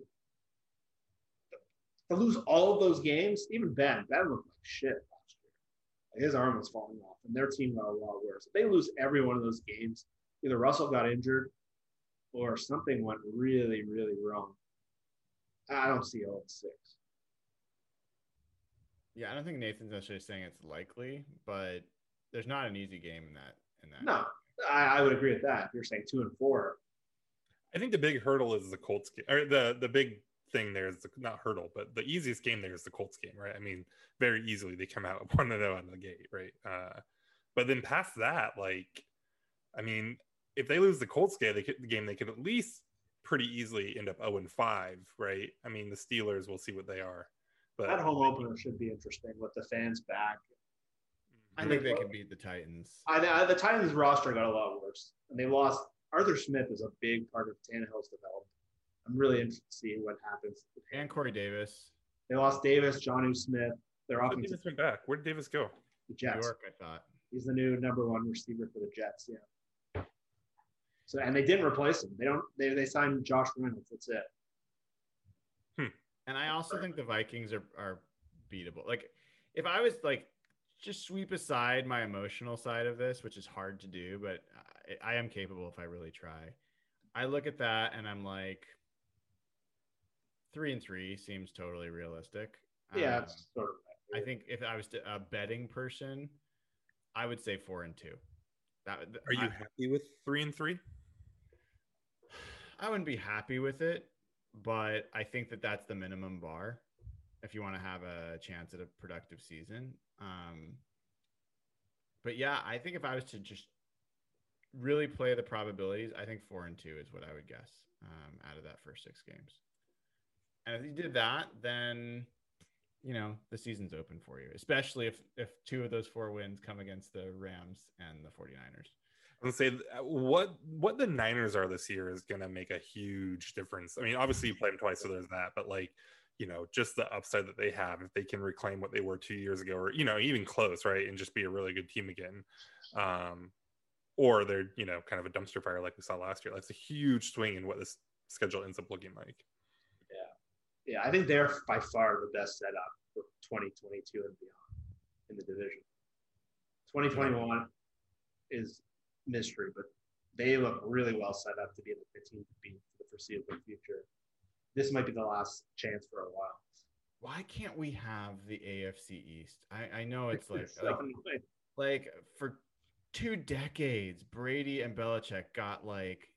To 2.11 2.17
lose 2.17 2.37
all 2.47 2.75
of 2.75 2.81
those 2.81 3.01
games, 3.01 3.47
even 3.51 3.73
Ben, 3.73 4.05
Ben 4.11 4.29
looked 4.29 4.47
like 4.47 4.55
shit 4.63 4.89
last 4.91 5.37
year. 6.15 6.27
His 6.27 6.35
arm 6.35 6.59
was 6.59 6.69
falling 6.69 6.99
off, 7.09 7.17
and 7.27 7.35
their 7.35 7.49
team 7.49 7.77
got 7.77 7.89
a 7.89 7.93
lot 7.93 8.25
worse. 8.27 8.47
If 8.47 8.53
they 8.53 8.65
lose 8.65 8.91
every 8.99 9.25
one 9.25 9.37
of 9.37 9.43
those 9.43 9.61
games, 9.61 10.07
either 10.45 10.59
Russell 10.59 10.91
got 10.91 11.11
injured 11.11 11.51
or 12.33 12.57
something 12.57 13.03
went 13.05 13.21
really, 13.35 13.85
really 13.85 14.17
wrong. 14.23 14.53
I 15.71 15.89
don't 15.89 16.05
see 16.05 16.21
0 16.21 16.41
6. 16.47 16.73
Yeah. 19.19 19.31
I 19.31 19.35
don't 19.35 19.45
think 19.45 19.59
Nathan's 19.59 19.93
necessarily 19.93 20.23
saying 20.23 20.43
it's 20.43 20.65
likely, 20.65 21.25
but 21.47 21.81
there's 22.33 22.47
not 22.47 22.67
an 22.67 22.77
easy 22.77 22.99
game 22.99 23.25
in 23.29 23.35
that. 23.35 23.57
In 23.83 23.91
that. 23.91 24.05
No, 24.05 24.25
I, 24.71 24.99
I 24.99 25.03
would 25.03 25.13
agree 25.13 25.33
with 25.33 25.43
that. 25.43 25.67
If 25.67 25.71
you're 25.75 25.85
saying 25.85 26.05
two 26.11 26.21
and 26.23 26.31
four, 26.39 26.77
I 27.75 27.79
think 27.79 27.93
the 27.93 27.99
big 27.99 28.23
hurdle 28.23 28.55
is 28.55 28.71
the 28.71 28.77
Colts 28.77 29.11
game, 29.11 29.25
or 29.29 29.45
the 29.45 29.77
the 29.79 29.89
big 29.89 30.21
thing 30.53 30.73
there 30.73 30.89
is 30.89 30.99
the, 30.99 31.11
not 31.17 31.39
hurdle, 31.43 31.71
but 31.75 31.95
the 31.95 32.03
easiest 32.03 32.43
game 32.43 32.63
there 32.63 32.75
is 32.75 32.83
the 32.83 32.91
Colts 32.91 33.19
game, 33.23 33.33
right? 33.37 33.55
I 33.55 33.59
mean, 33.59 33.85
very 34.21 34.43
easily 34.47 34.75
they 34.75 34.87
come 34.87 35.05
out 35.05 35.29
one 35.35 35.49
to 35.49 35.59
zero 35.59 35.77
out 35.77 35.85
of 35.85 35.91
the 35.91 35.97
gate, 35.97 36.29
right? 36.33 36.53
Uh, 36.65 37.01
but 37.55 37.67
then 37.67 37.83
past 37.83 38.13
that, 38.17 38.53
like, 38.59 39.05
I 39.77 39.83
mean, 39.83 40.17
if 40.57 40.69
they 40.69 40.79
lose 40.79 40.99
the 40.99 41.07
Colts 41.07 41.37
game, 41.37 41.55
they 41.55 41.63
could, 41.63 41.77
the 41.81 41.89
game 41.89 42.07
they 42.07 42.15
could 42.15 42.29
at 42.29 42.39
least 42.39 42.83
pretty 43.25 43.45
easily 43.45 43.97
end 43.99 44.09
up 44.09 44.19
zero 44.19 44.39
and 44.39 44.51
five, 44.51 44.99
right? 45.19 45.51
I 45.65 45.69
mean, 45.69 45.91
the 45.91 45.97
Steelers, 45.97 46.49
we'll 46.49 46.59
see 46.59 46.73
what 46.73 46.87
they 46.87 47.01
are, 47.01 47.27
but 47.79 47.87
that 47.87 48.01
home 48.01 48.19
opener 48.27 48.57
should 48.57 48.79
be 48.79 48.91
interesting 48.91 49.33
with 49.39 49.55
the 49.55 49.63
fans 49.63 50.01
back. 50.03 50.39
I 51.57 51.65
think 51.65 51.83
they 51.83 51.95
can 51.95 52.09
beat 52.11 52.29
the 52.29 52.37
Titans. 52.37 53.01
I, 53.07 53.27
I, 53.27 53.45
the 53.45 53.55
Titans 53.55 53.93
roster 53.93 54.33
got 54.33 54.45
a 54.45 54.51
lot 54.51 54.83
worse, 54.83 55.13
and 55.31 55.39
they 55.39 55.47
lost. 55.47 55.81
Arthur 56.13 56.37
Smith 56.37 56.67
is 56.71 56.83
a 56.83 56.89
big 57.01 57.31
part 57.31 57.49
of 57.49 57.57
Tannehill's 57.57 58.09
development. 58.09 58.47
I'm 59.07 59.17
really 59.17 59.41
interested 59.41 59.65
to 59.71 59.77
see 59.77 59.97
what 60.01 60.17
happens. 60.29 60.65
And 60.93 61.09
Corey 61.09 61.33
Davis, 61.33 61.91
They 62.31 62.37
lost 62.37 62.63
Davis, 62.63 63.01
Johnny 63.01 63.35
Smith. 63.35 63.73
Their 64.09 64.21
Where 64.21 64.31
did 64.31 64.43
Davis 64.43 64.65
went 64.65 64.77
back. 64.77 65.01
Where 65.07 65.17
did 65.19 65.25
Davis 65.25 65.49
go? 65.49 65.69
the 66.09 66.15
New 66.15 66.17
Jets. 66.17 66.47
York. 66.47 66.61
I 66.67 66.83
thought. 66.83 67.03
He's 67.31 67.45
the 67.45 67.53
new 67.53 67.79
number 67.79 68.09
one 68.09 68.29
receiver 68.29 68.71
for 68.73 68.79
the 68.79 68.91
Jets. 68.95 69.29
Yeah. 69.29 70.03
So 71.07 71.21
and 71.21 71.35
they 71.35 71.43
didn't 71.43 71.67
replace 71.67 72.03
him. 72.05 72.11
They 72.19 72.25
don't. 72.25 72.43
They 72.59 72.71
they 72.71 72.85
signed 72.87 73.25
Josh 73.25 73.49
Reynolds. 73.57 73.89
That's 73.91 74.09
it. 74.09 74.23
And 76.29 76.37
I 76.37 76.51
also 76.51 76.79
think 76.79 76.95
the 76.95 77.03
Vikings 77.03 77.53
are 77.55 77.65
are 77.77 78.01
beatable. 78.53 78.87
Like 78.87 79.11
if 79.55 79.67
I 79.67 79.81
was 79.81 79.95
like 80.05 80.27
just 80.81 81.05
sweep 81.05 81.33
aside 81.33 81.87
my 81.87 82.05
emotional 82.05 82.57
side 82.57 82.87
of 82.87 82.99
this, 82.99 83.25
which 83.25 83.37
is 83.37 83.47
hard 83.47 83.81
to 83.81 83.89
do, 83.89 84.21
but 84.23 84.45
I, 85.03 85.13
I 85.13 85.15
am 85.17 85.29
capable 85.29 85.67
if 85.69 85.79
I 85.79 85.85
really 85.85 86.13
try. 86.13 86.51
I 87.15 87.25
look 87.25 87.47
at 87.47 87.59
that 87.59 87.95
and 87.97 88.07
I'm 88.07 88.25
like, 88.25 88.67
three 90.53 90.73
and 90.73 90.81
three 90.81 91.17
seems 91.17 91.51
totally 91.51 91.89
realistic. 91.89 92.59
Yeah, 92.95 93.19
Um, 93.19 93.25
sort 93.55 93.71
of. 93.71 93.77
I 94.15 94.21
think 94.21 94.43
if 94.49 94.63
I 94.63 94.77
was 94.77 94.89
a 95.07 95.19
betting 95.19 95.67
person, 95.67 96.29
I 97.17 97.27
would 97.27 97.43
say 97.43 97.57
four 97.57 97.83
and 97.83 97.97
two. 97.97 98.15
That 98.87 99.01
Are 99.27 99.33
you 99.33 99.41
I, 99.41 99.51
happy 99.51 99.89
with 99.89 100.03
three 100.25 100.43
and 100.43 100.55
three? 100.55 100.79
I 102.81 102.89
wouldn't 102.89 103.07
be 103.07 103.17
happy 103.17 103.59
with 103.59 103.83
it, 103.83 104.09
but 104.55 105.09
I 105.15 105.25
think 105.25 105.51
that 105.51 105.63
that's 105.63 105.85
the 105.87 105.95
minimum 105.95 106.41
bar 106.41 106.81
if 107.43 107.55
you 107.55 107.63
want 107.63 107.75
to 107.75 107.81
have 107.81 108.03
a 108.03 108.39
chance 108.39 108.75
at 108.75 108.81
a 108.81 108.87
productive 109.01 109.41
season. 109.41 109.95
Um, 110.21 110.75
but 112.25 112.37
yeah, 112.37 112.59
I 112.67 112.79
think 112.79 112.97
if 112.97 113.05
I 113.05 113.15
was 113.15 113.25
to 113.27 113.39
just 113.39 113.67
really 114.79 115.07
play 115.07 115.35
the 115.35 115.43
probabilities, 115.43 116.11
I 116.21 116.25
think 116.25 116.43
four 116.49 116.67
and 116.67 116.77
two 116.77 116.97
is 117.01 117.13
what 117.13 117.23
I 117.23 117.33
would 117.33 117.47
guess 117.47 117.71
um, 118.03 118.39
out 118.51 118.59
of 118.59 118.65
that 118.65 118.81
first 118.85 119.05
six 119.05 119.23
games. 119.23 119.61
And 120.67 120.77
if 120.77 120.85
you 120.85 121.03
did 121.03 121.15
that, 121.15 121.47
then 121.63 122.27
you 123.03 123.15
know 123.15 123.37
the 123.51 123.59
season's 123.59 123.95
open 123.95 124.19
for 124.19 124.41
you, 124.41 124.49
especially 124.55 125.07
if 125.07 125.21
if 125.37 125.49
two 125.65 125.85
of 125.85 125.91
those 125.91 126.07
four 126.07 126.33
wins 126.33 126.61
come 126.61 126.81
against 126.81 127.13
the 127.13 127.33
Rams 127.39 127.87
and 127.99 128.25
the 128.25 128.31
49ers. 128.31 128.91
I 129.43 129.47
would 129.47 129.55
say 129.55 129.69
uh, 129.69 130.03
what 130.03 130.55
what 130.79 130.99
the 130.99 131.07
Niners 131.07 131.55
are 131.55 131.69
this 131.69 131.89
year 131.89 132.11
is 132.11 132.23
going 132.23 132.41
to 132.41 132.49
make 132.49 132.71
a 132.71 132.79
huge 132.79 133.55
difference. 133.55 133.97
I 133.99 134.05
mean, 134.05 134.17
obviously 134.17 134.49
you 134.49 134.55
play 134.55 134.71
them 134.71 134.79
twice, 134.79 135.01
so 135.03 135.09
there's 135.09 135.29
that, 135.29 135.51
but 135.55 135.69
like 135.69 135.91
you 136.39 136.47
know, 136.47 136.67
just 136.73 136.95
the 136.95 137.13
upside 137.13 137.47
that 137.47 137.57
they 137.57 137.71
have 137.73 138.01
if 138.01 138.13
they 138.15 138.23
can 138.23 138.41
reclaim 138.41 138.81
what 138.81 138.93
they 138.93 139.01
were 139.01 139.17
two 139.17 139.35
years 139.35 139.61
ago, 139.61 139.75
or 139.75 139.93
you 139.93 140.05
know, 140.05 140.19
even 140.19 140.45
close, 140.45 140.85
right, 140.85 141.07
and 141.07 141.19
just 141.19 141.35
be 141.35 141.45
a 141.45 141.51
really 141.51 141.73
good 141.73 141.89
team 141.89 142.09
again. 142.09 142.45
Um, 142.97 143.51
or 144.17 144.45
they're 144.45 144.71
you 144.77 144.87
know 144.87 145.01
kind 145.09 145.21
of 145.21 145.27
a 145.27 145.31
dumpster 145.31 145.63
fire 145.63 145.81
like 145.81 145.97
we 145.97 146.03
saw 146.03 146.17
last 146.17 146.45
year. 146.45 146.53
That's 146.55 146.71
a 146.71 146.75
huge 146.75 147.33
swing 147.33 147.55
in 147.55 147.67
what 147.67 147.79
this 147.79 147.97
schedule 148.29 148.65
ends 148.65 148.79
up 148.79 148.91
looking 148.91 149.13
like. 149.17 149.37
Yeah, 150.11 150.95
yeah, 150.95 151.01
I 151.05 151.11
think 151.11 151.27
they're 151.27 151.53
by 151.67 151.81
far 151.81 152.19
the 152.21 152.39
best 152.39 152.59
setup 152.59 152.93
for 153.15 153.23
2022 153.43 154.25
and 154.25 154.37
beyond 154.41 155.31
in 155.31 155.37
the 155.37 155.43
division. 155.43 155.81
2021 156.95 157.67
is 158.51 158.81
mystery, 159.29 159.71
but 159.75 159.85
they 160.37 160.57
look 160.57 160.81
really 160.85 161.19
well 161.19 161.35
set 161.35 161.55
up 161.63 161.75
to 161.77 161.83
be 161.83 161.93
the 162.15 162.21
team 162.21 162.41
to 162.41 162.55
beat 162.63 162.81
for 162.97 163.05
the 163.05 163.11
foreseeable 163.11 163.57
future. 163.67 164.05
This 164.75 164.93
might 164.93 165.07
be 165.07 165.13
the 165.13 165.25
last 165.25 165.65
chance 165.77 166.07
for 166.11 166.21
a 166.21 166.31
while. 166.31 166.61
Why 167.21 167.45
can't 167.49 167.77
we 167.77 167.91
have 167.93 168.35
the 168.47 168.59
AFC 168.59 169.11
East? 169.11 169.57
I, 169.71 170.01
I 170.01 170.05
know 170.05 170.29
it's 170.31 170.51
like, 170.51 170.69
So, 170.69 170.85
like 171.25 171.43
like 171.77 172.09
for 172.37 172.59
two 173.13 173.37
decades, 173.37 174.23
Brady 174.23 174.83
and 174.83 174.97
Belichick 174.97 175.45
got 175.55 175.87
like 175.87 176.33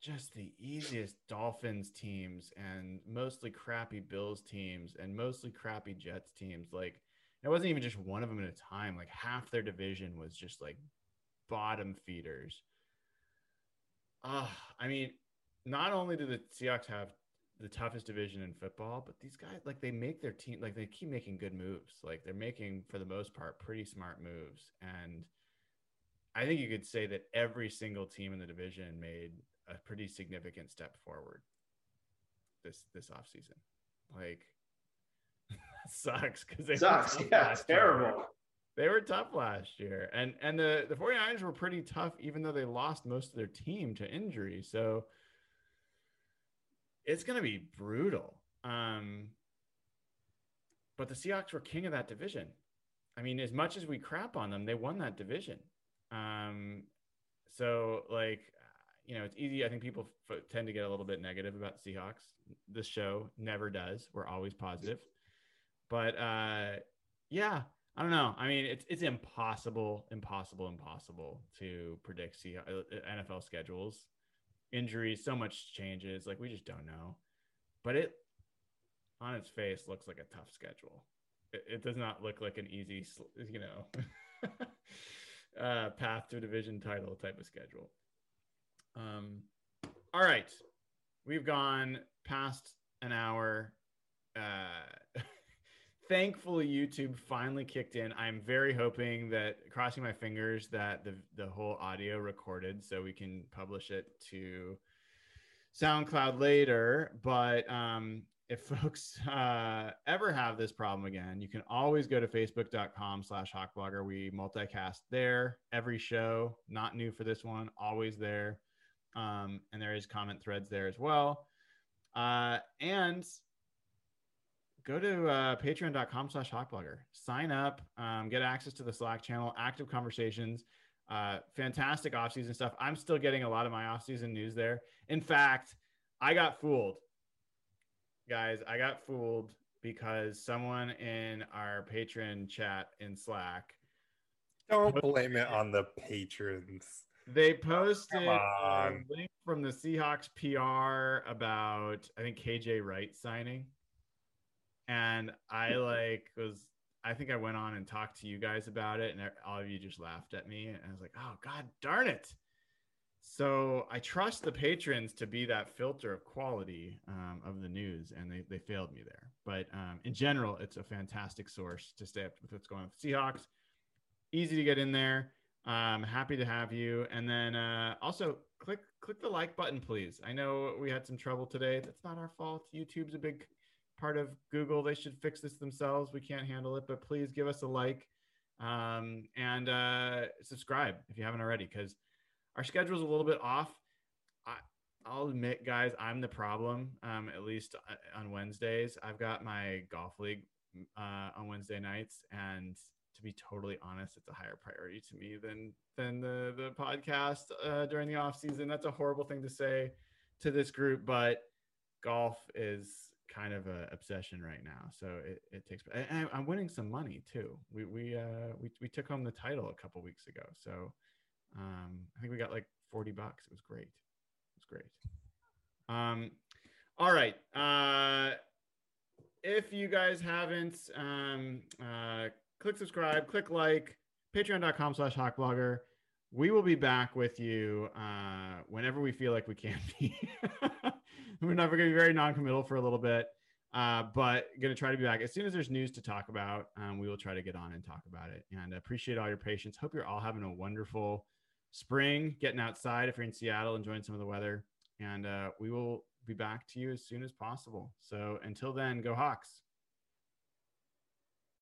just 0.00 0.34
the 0.34 0.52
easiest 0.58 1.16
Dolphins 1.28 1.90
teams 1.90 2.52
and 2.56 3.00
mostly 3.08 3.50
crappy 3.50 4.00
Bills 4.00 4.42
teams 4.42 4.96
and 5.00 5.16
mostly 5.16 5.50
crappy 5.50 5.94
Jets 5.94 6.30
teams. 6.38 6.72
Like 6.72 7.00
it 7.44 7.48
wasn't 7.48 7.70
even 7.70 7.82
just 7.82 7.98
one 7.98 8.22
of 8.22 8.28
them 8.28 8.42
at 8.42 8.48
a 8.48 8.52
time. 8.52 8.96
Like 8.96 9.08
half 9.08 9.50
their 9.50 9.62
division 9.62 10.18
was 10.18 10.34
just 10.34 10.60
like 10.60 10.76
bottom 11.48 11.94
feeders. 12.06 12.62
Uh, 14.24 14.46
I 14.78 14.88
mean, 14.88 15.10
not 15.64 15.92
only 15.92 16.16
do 16.16 16.26
the 16.26 16.40
Seahawks 16.58 16.86
have 16.86 17.08
the 17.60 17.68
toughest 17.68 18.06
division 18.06 18.42
in 18.42 18.52
football, 18.52 19.02
but 19.04 19.18
these 19.20 19.36
guys 19.36 19.60
like 19.64 19.80
they 19.80 19.90
make 19.90 20.20
their 20.20 20.32
team 20.32 20.58
like 20.60 20.74
they 20.74 20.86
keep 20.86 21.08
making 21.08 21.38
good 21.38 21.54
moves. 21.54 21.94
Like 22.02 22.22
they're 22.24 22.34
making 22.34 22.84
for 22.88 22.98
the 22.98 23.04
most 23.04 23.32
part 23.34 23.58
pretty 23.58 23.84
smart 23.84 24.22
moves. 24.22 24.72
And 24.82 25.24
I 26.34 26.44
think 26.44 26.60
you 26.60 26.68
could 26.68 26.84
say 26.84 27.06
that 27.06 27.22
every 27.34 27.70
single 27.70 28.06
team 28.06 28.32
in 28.32 28.38
the 28.38 28.46
division 28.46 29.00
made 29.00 29.32
a 29.68 29.74
pretty 29.74 30.06
significant 30.06 30.70
step 30.70 30.96
forward 31.04 31.42
this 32.62 32.82
this 32.94 33.10
offseason. 33.10 33.56
Like 34.14 34.46
sucks 35.88 36.44
because 36.44 36.66
they 36.66 36.76
sucks. 36.76 37.18
Yeah, 37.32 37.52
it's 37.52 37.64
terrible. 37.64 38.24
They 38.76 38.88
were 38.88 39.00
tough 39.00 39.34
last 39.34 39.80
year. 39.80 40.10
And 40.12 40.34
and 40.42 40.58
the, 40.58 40.86
the 40.88 40.94
49ers 40.94 41.42
were 41.42 41.52
pretty 41.52 41.82
tough, 41.82 42.12
even 42.20 42.42
though 42.42 42.52
they 42.52 42.64
lost 42.64 43.06
most 43.06 43.30
of 43.30 43.36
their 43.36 43.46
team 43.46 43.94
to 43.96 44.10
injury. 44.10 44.62
So 44.62 45.04
it's 47.04 47.24
going 47.24 47.36
to 47.36 47.42
be 47.42 47.68
brutal. 47.76 48.34
Um, 48.64 49.28
but 50.98 51.08
the 51.08 51.14
Seahawks 51.14 51.52
were 51.52 51.60
king 51.60 51.86
of 51.86 51.92
that 51.92 52.08
division. 52.08 52.48
I 53.16 53.22
mean, 53.22 53.40
as 53.40 53.52
much 53.52 53.76
as 53.76 53.86
we 53.86 53.98
crap 53.98 54.36
on 54.36 54.50
them, 54.50 54.66
they 54.66 54.74
won 54.74 54.98
that 54.98 55.16
division. 55.16 55.58
Um, 56.12 56.82
so 57.56 58.02
like, 58.10 58.40
you 59.06 59.16
know, 59.16 59.24
it's 59.24 59.36
easy. 59.38 59.64
I 59.64 59.68
think 59.68 59.82
people 59.82 60.08
f- 60.30 60.42
tend 60.50 60.66
to 60.66 60.72
get 60.72 60.84
a 60.84 60.88
little 60.88 61.04
bit 61.04 61.22
negative 61.22 61.54
about 61.54 61.76
Seahawks. 61.78 62.34
This 62.70 62.86
show 62.86 63.30
never 63.38 63.70
does. 63.70 64.08
We're 64.12 64.26
always 64.26 64.52
positive. 64.52 64.98
But 65.88 66.18
uh, 66.18 66.80
yeah, 67.30 67.62
I 67.96 68.02
don't 68.02 68.10
know. 68.10 68.34
I 68.38 68.46
mean, 68.46 68.66
it's 68.66 68.84
it's 68.88 69.02
impossible, 69.02 70.04
impossible, 70.10 70.68
impossible 70.68 71.40
to 71.58 71.98
predict 72.02 72.40
C- 72.40 72.56
uh, 72.58 72.82
NFL 73.10 73.42
schedules 73.42 74.06
injuries, 74.72 75.24
so 75.24 75.34
much 75.34 75.72
changes. 75.72 76.26
Like 76.26 76.40
we 76.40 76.48
just 76.48 76.66
don't 76.66 76.86
know. 76.86 77.16
But 77.82 77.96
it, 77.96 78.12
on 79.20 79.34
its 79.34 79.48
face, 79.48 79.84
looks 79.88 80.06
like 80.08 80.18
a 80.18 80.34
tough 80.34 80.50
schedule. 80.52 81.04
It, 81.52 81.64
it 81.74 81.82
does 81.82 81.96
not 81.96 82.22
look 82.22 82.40
like 82.40 82.58
an 82.58 82.66
easy, 82.66 83.06
you 83.50 83.60
know, 83.60 83.86
uh, 85.60 85.90
path 85.90 86.28
to 86.30 86.36
a 86.36 86.40
division 86.40 86.80
title 86.80 87.14
type 87.14 87.38
of 87.38 87.46
schedule. 87.46 87.90
Um, 88.96 89.42
all 90.12 90.22
right, 90.22 90.50
we've 91.26 91.46
gone 91.46 91.98
past 92.24 92.74
an 93.02 93.12
hour. 93.12 93.72
Uh, 94.34 95.20
thankfully 96.08 96.66
youtube 96.66 97.18
finally 97.18 97.64
kicked 97.64 97.96
in. 97.96 98.12
I'm 98.14 98.40
very 98.40 98.72
hoping 98.72 99.30
that 99.30 99.58
crossing 99.70 100.02
my 100.02 100.12
fingers 100.12 100.68
that 100.68 101.04
the, 101.04 101.14
the 101.36 101.46
whole 101.46 101.76
audio 101.80 102.18
recorded 102.18 102.84
so 102.84 103.02
we 103.02 103.12
can 103.12 103.44
publish 103.50 103.90
it 103.90 104.06
to 104.30 104.76
soundcloud 105.74 106.40
later. 106.40 107.18
But 107.22 107.70
um, 107.70 108.22
if 108.48 108.60
folks 108.82 109.18
uh, 109.28 109.90
ever 110.06 110.32
have 110.32 110.56
this 110.56 110.72
problem 110.72 111.06
again 111.06 111.40
you 111.40 111.48
can 111.48 111.62
always 111.68 112.06
go 112.06 112.20
to 112.20 112.26
facebook.com 112.26 113.22
slash 113.22 113.52
hawkblogger. 113.52 114.04
We 114.04 114.30
multicast 114.30 115.00
there 115.10 115.58
every 115.72 115.98
show. 115.98 116.56
Not 116.68 116.96
new 116.96 117.10
for 117.10 117.24
this 117.24 117.44
one 117.44 117.70
always 117.80 118.16
there. 118.16 118.58
Um, 119.14 119.60
and 119.72 119.80
there 119.80 119.94
is 119.94 120.06
comment 120.06 120.42
threads 120.42 120.68
there 120.68 120.86
as 120.86 120.98
well. 120.98 121.46
Uh, 122.14 122.58
and 122.80 123.24
go 124.86 124.98
to 124.98 125.28
uh, 125.28 125.56
patreon.com 125.56 126.30
slash 126.30 126.50
hawkblogger 126.50 126.98
sign 127.12 127.50
up 127.50 127.80
um, 127.98 128.28
get 128.28 128.42
access 128.42 128.72
to 128.72 128.82
the 128.82 128.92
slack 128.92 129.22
channel 129.22 129.54
active 129.58 129.88
conversations 129.88 130.64
uh, 131.08 131.38
fantastic 131.54 132.14
offseason 132.14 132.52
stuff. 132.52 132.74
I'm 132.80 132.96
still 132.96 133.18
getting 133.18 133.44
a 133.44 133.48
lot 133.48 133.64
of 133.64 133.70
my 133.70 133.84
offseason 133.84 134.32
news 134.32 134.54
there. 134.54 134.80
In 135.08 135.20
fact 135.20 135.74
i 136.20 136.32
got 136.34 136.60
fooled. 136.60 136.96
Guys 138.28 138.60
i 138.66 138.78
got 138.78 139.04
fooled 139.06 139.50
because 139.82 140.42
someone 140.42 140.90
in 140.90 141.44
our 141.54 141.82
patron 141.82 142.48
chat 142.48 142.88
in 143.00 143.16
slack 143.16 143.74
don't 144.68 145.00
blame 145.00 145.36
it 145.36 145.46
on 145.46 145.70
the 145.70 145.84
patrons. 145.96 147.04
They 147.28 147.54
posted 147.54 148.26
a 148.26 148.90
link 149.08 149.28
from 149.44 149.62
the 149.62 149.70
seahawks 149.70 150.28
pr 150.34 151.28
about 151.30 152.08
i 152.18 152.22
think 152.22 152.36
kj 152.36 152.84
wright 152.84 153.16
signing 153.16 153.64
and 154.88 155.32
I 155.50 155.74
like 155.74 156.30
was 156.36 156.66
I 157.04 157.14
think 157.14 157.30
I 157.30 157.36
went 157.36 157.56
on 157.56 157.74
and 157.74 157.86
talked 157.86 158.20
to 158.20 158.26
you 158.26 158.38
guys 158.38 158.66
about 158.66 159.00
it, 159.00 159.14
and 159.16 159.30
all 159.46 159.60
of 159.60 159.68
you 159.68 159.78
just 159.78 160.00
laughed 160.00 160.34
at 160.34 160.48
me, 160.48 160.66
and 160.68 160.78
I 160.86 160.90
was 160.90 161.00
like, 161.00 161.12
oh 161.16 161.36
god 161.42 161.64
darn 161.80 162.08
it. 162.08 162.34
So 163.20 163.86
I 163.90 163.98
trust 163.98 164.44
the 164.44 164.52
patrons 164.52 165.12
to 165.14 165.26
be 165.26 165.44
that 165.46 165.76
filter 165.76 166.12
of 166.12 166.24
quality 166.24 167.00
um, 167.08 167.40
of 167.44 167.60
the 167.60 167.68
news, 167.68 168.12
and 168.16 168.30
they, 168.30 168.44
they 168.48 168.58
failed 168.58 168.92
me 168.92 169.02
there. 169.04 169.30
But 169.44 169.66
um, 169.74 169.98
in 170.04 170.14
general, 170.14 170.56
it's 170.58 170.76
a 170.76 170.82
fantastic 170.82 171.48
source 171.48 171.92
to 171.98 172.06
stay 172.06 172.24
up 172.24 172.32
with 172.40 172.52
what's 172.52 172.68
going 172.68 172.82
on 172.82 172.90
with 172.90 173.12
Seahawks. 173.12 173.46
Easy 174.32 174.56
to 174.56 174.64
get 174.64 174.78
in 174.78 174.92
there. 174.92 175.32
Um, 175.66 176.04
happy 176.04 176.36
to 176.36 176.44
have 176.44 176.72
you. 176.72 177.06
And 177.10 177.28
then 177.28 177.56
uh, 177.56 177.96
also 178.00 178.36
click 178.60 178.78
click 179.00 179.20
the 179.20 179.28
like 179.28 179.56
button, 179.56 179.80
please. 179.80 180.20
I 180.24 180.32
know 180.32 180.74
we 180.80 180.90
had 180.90 181.04
some 181.06 181.16
trouble 181.16 181.46
today. 181.46 181.80
That's 181.80 182.04
not 182.04 182.18
our 182.18 182.30
fault. 182.38 182.64
YouTube's 182.74 183.14
a 183.14 183.18
big 183.18 183.46
part 183.96 184.16
of 184.16 184.28
Google. 184.50 184.82
They 184.82 184.94
should 184.94 185.16
fix 185.20 185.40
this 185.40 185.56
themselves. 185.56 186.10
We 186.12 186.20
can't 186.20 186.46
handle 186.46 186.76
it, 186.76 186.84
but 186.86 187.00
please 187.00 187.30
give 187.32 187.46
us 187.46 187.62
a 187.62 187.66
like 187.66 188.06
um, 188.60 189.24
and 189.36 189.68
uh, 189.68 190.22
subscribe 190.42 190.96
if 191.08 191.18
you 191.18 191.24
haven't 191.24 191.40
already, 191.40 191.68
because 191.70 191.94
our 192.56 192.64
schedule 192.64 192.96
is 192.96 193.02
a 193.02 193.06
little 193.06 193.24
bit 193.26 193.38
off. 193.42 193.70
I, 194.46 194.54
I'll 195.04 195.28
admit, 195.28 195.64
guys, 195.64 195.92
I'm 195.98 196.20
the 196.20 196.28
problem. 196.28 196.92
Um, 197.02 197.30
at 197.34 197.42
least 197.42 197.74
uh, 197.74 198.18
on 198.18 198.30
Wednesdays, 198.30 198.96
I've 199.02 199.18
got 199.18 199.44
my 199.44 199.82
golf 199.90 200.18
league 200.18 200.42
uh, 200.96 201.30
on 201.36 201.48
Wednesday 201.48 201.80
nights, 201.80 202.22
and 202.32 202.76
to 203.14 203.22
be 203.22 203.34
totally 203.50 203.78
honest, 203.82 204.16
it's 204.16 204.28
a 204.28 204.32
higher 204.32 204.58
priority 204.62 205.02
to 205.10 205.16
me 205.16 205.36
than 205.42 205.72
than 205.96 206.20
the 206.20 206.54
the 206.56 206.70
podcast 206.78 207.44
uh, 207.64 207.86
during 207.86 208.08
the 208.08 208.16
off 208.16 208.38
season. 208.38 208.68
That's 208.68 208.84
a 208.84 208.90
horrible 208.90 209.24
thing 209.24 209.42
to 209.42 209.50
say 209.50 209.92
to 210.40 210.50
this 210.50 210.70
group, 210.70 211.06
but 211.06 211.42
golf 212.02 212.38
is 212.54 213.05
kind 213.28 213.52
of 213.52 213.66
a 213.66 213.88
obsession 213.92 214.40
right 214.42 214.62
now. 214.64 214.90
So 214.98 215.06
it, 215.26 215.42
it 215.52 215.66
takes. 215.66 215.84
And 216.10 216.28
I'm 216.32 216.46
winning 216.46 216.68
some 216.68 216.90
money 216.90 217.22
too. 217.32 217.58
We 217.72 217.84
we 217.84 218.16
uh 218.16 218.52
we 218.60 218.70
we 218.80 218.88
took 218.88 219.08
home 219.08 219.24
the 219.24 219.30
title 219.32 219.68
a 219.70 219.74
couple 219.74 220.02
weeks 220.02 220.26
ago. 220.26 220.42
So 220.62 220.92
um 221.58 222.00
I 222.16 222.20
think 222.20 222.32
we 222.32 222.38
got 222.38 222.50
like 222.50 222.66
40 222.90 223.12
bucks. 223.12 223.46
It 223.46 223.52
was 223.52 223.60
great. 223.60 223.88
It 223.88 224.56
was 224.56 224.64
great. 224.68 224.84
Um 225.88 226.30
all 226.98 227.12
right. 227.12 227.36
Uh 227.54 228.34
if 229.42 229.72
you 229.72 229.88
guys 229.88 230.20
haven't 230.20 230.76
um 230.96 231.62
uh 231.80 232.28
click 232.58 232.76
subscribe, 232.76 233.26
click 233.26 233.50
like, 233.50 233.96
patreon.com 234.34 234.94
slash 234.94 235.14
hawkblogger. 235.14 235.78
We 236.32 236.50
will 236.50 236.62
be 236.62 236.74
back 236.74 237.14
with 237.14 237.38
you 237.38 237.88
uh 237.96 238.62
whenever 238.68 239.00
we 239.00 239.12
feel 239.12 239.32
like 239.32 239.46
we 239.46 239.54
can 239.54 239.78
be. 239.98 240.16
we're 241.40 241.54
never 241.54 241.76
going 241.76 241.88
to 241.88 241.94
be 241.94 241.98
very 241.98 242.12
non-committal 242.12 242.62
for 242.62 242.76
a 242.76 242.82
little 242.82 242.98
bit, 242.98 243.26
uh, 243.74 244.04
but 244.14 244.48
going 244.60 244.74
to 244.74 244.78
try 244.78 244.90
to 244.90 244.96
be 244.96 245.04
back 245.04 245.20
as 245.20 245.32
soon 245.32 245.46
as 245.46 245.52
there's 245.52 245.70
news 245.70 245.92
to 245.92 246.02
talk 246.02 246.28
about. 246.28 246.66
Um, 246.76 246.98
we 246.98 247.08
will 247.08 247.16
try 247.16 247.34
to 247.34 247.42
get 247.42 247.56
on 247.56 247.72
and 247.72 247.84
talk 247.84 248.02
about 248.08 248.30
it. 248.30 248.44
And 248.52 248.74
appreciate 248.74 249.18
all 249.18 249.28
your 249.28 249.36
patience. 249.36 249.76
Hope 249.76 249.94
you're 249.94 250.06
all 250.06 250.20
having 250.20 250.42
a 250.42 250.52
wonderful 250.52 251.26
spring, 251.72 252.36
getting 252.40 252.60
outside 252.60 253.08
if 253.08 253.16
you're 253.16 253.26
in 253.26 253.32
Seattle, 253.32 253.76
enjoying 253.76 254.02
some 254.02 254.14
of 254.14 254.20
the 254.20 254.26
weather. 254.26 254.64
And 255.00 255.26
uh, 255.26 255.50
we 255.60 255.70
will 255.70 256.04
be 256.26 256.34
back 256.34 256.66
to 256.68 256.80
you 256.80 256.90
as 256.90 257.04
soon 257.04 257.22
as 257.22 257.32
possible. 257.32 257.92
So 258.00 258.38
until 258.42 258.72
then, 258.72 259.02
go 259.02 259.14
Hawks. 259.14 259.62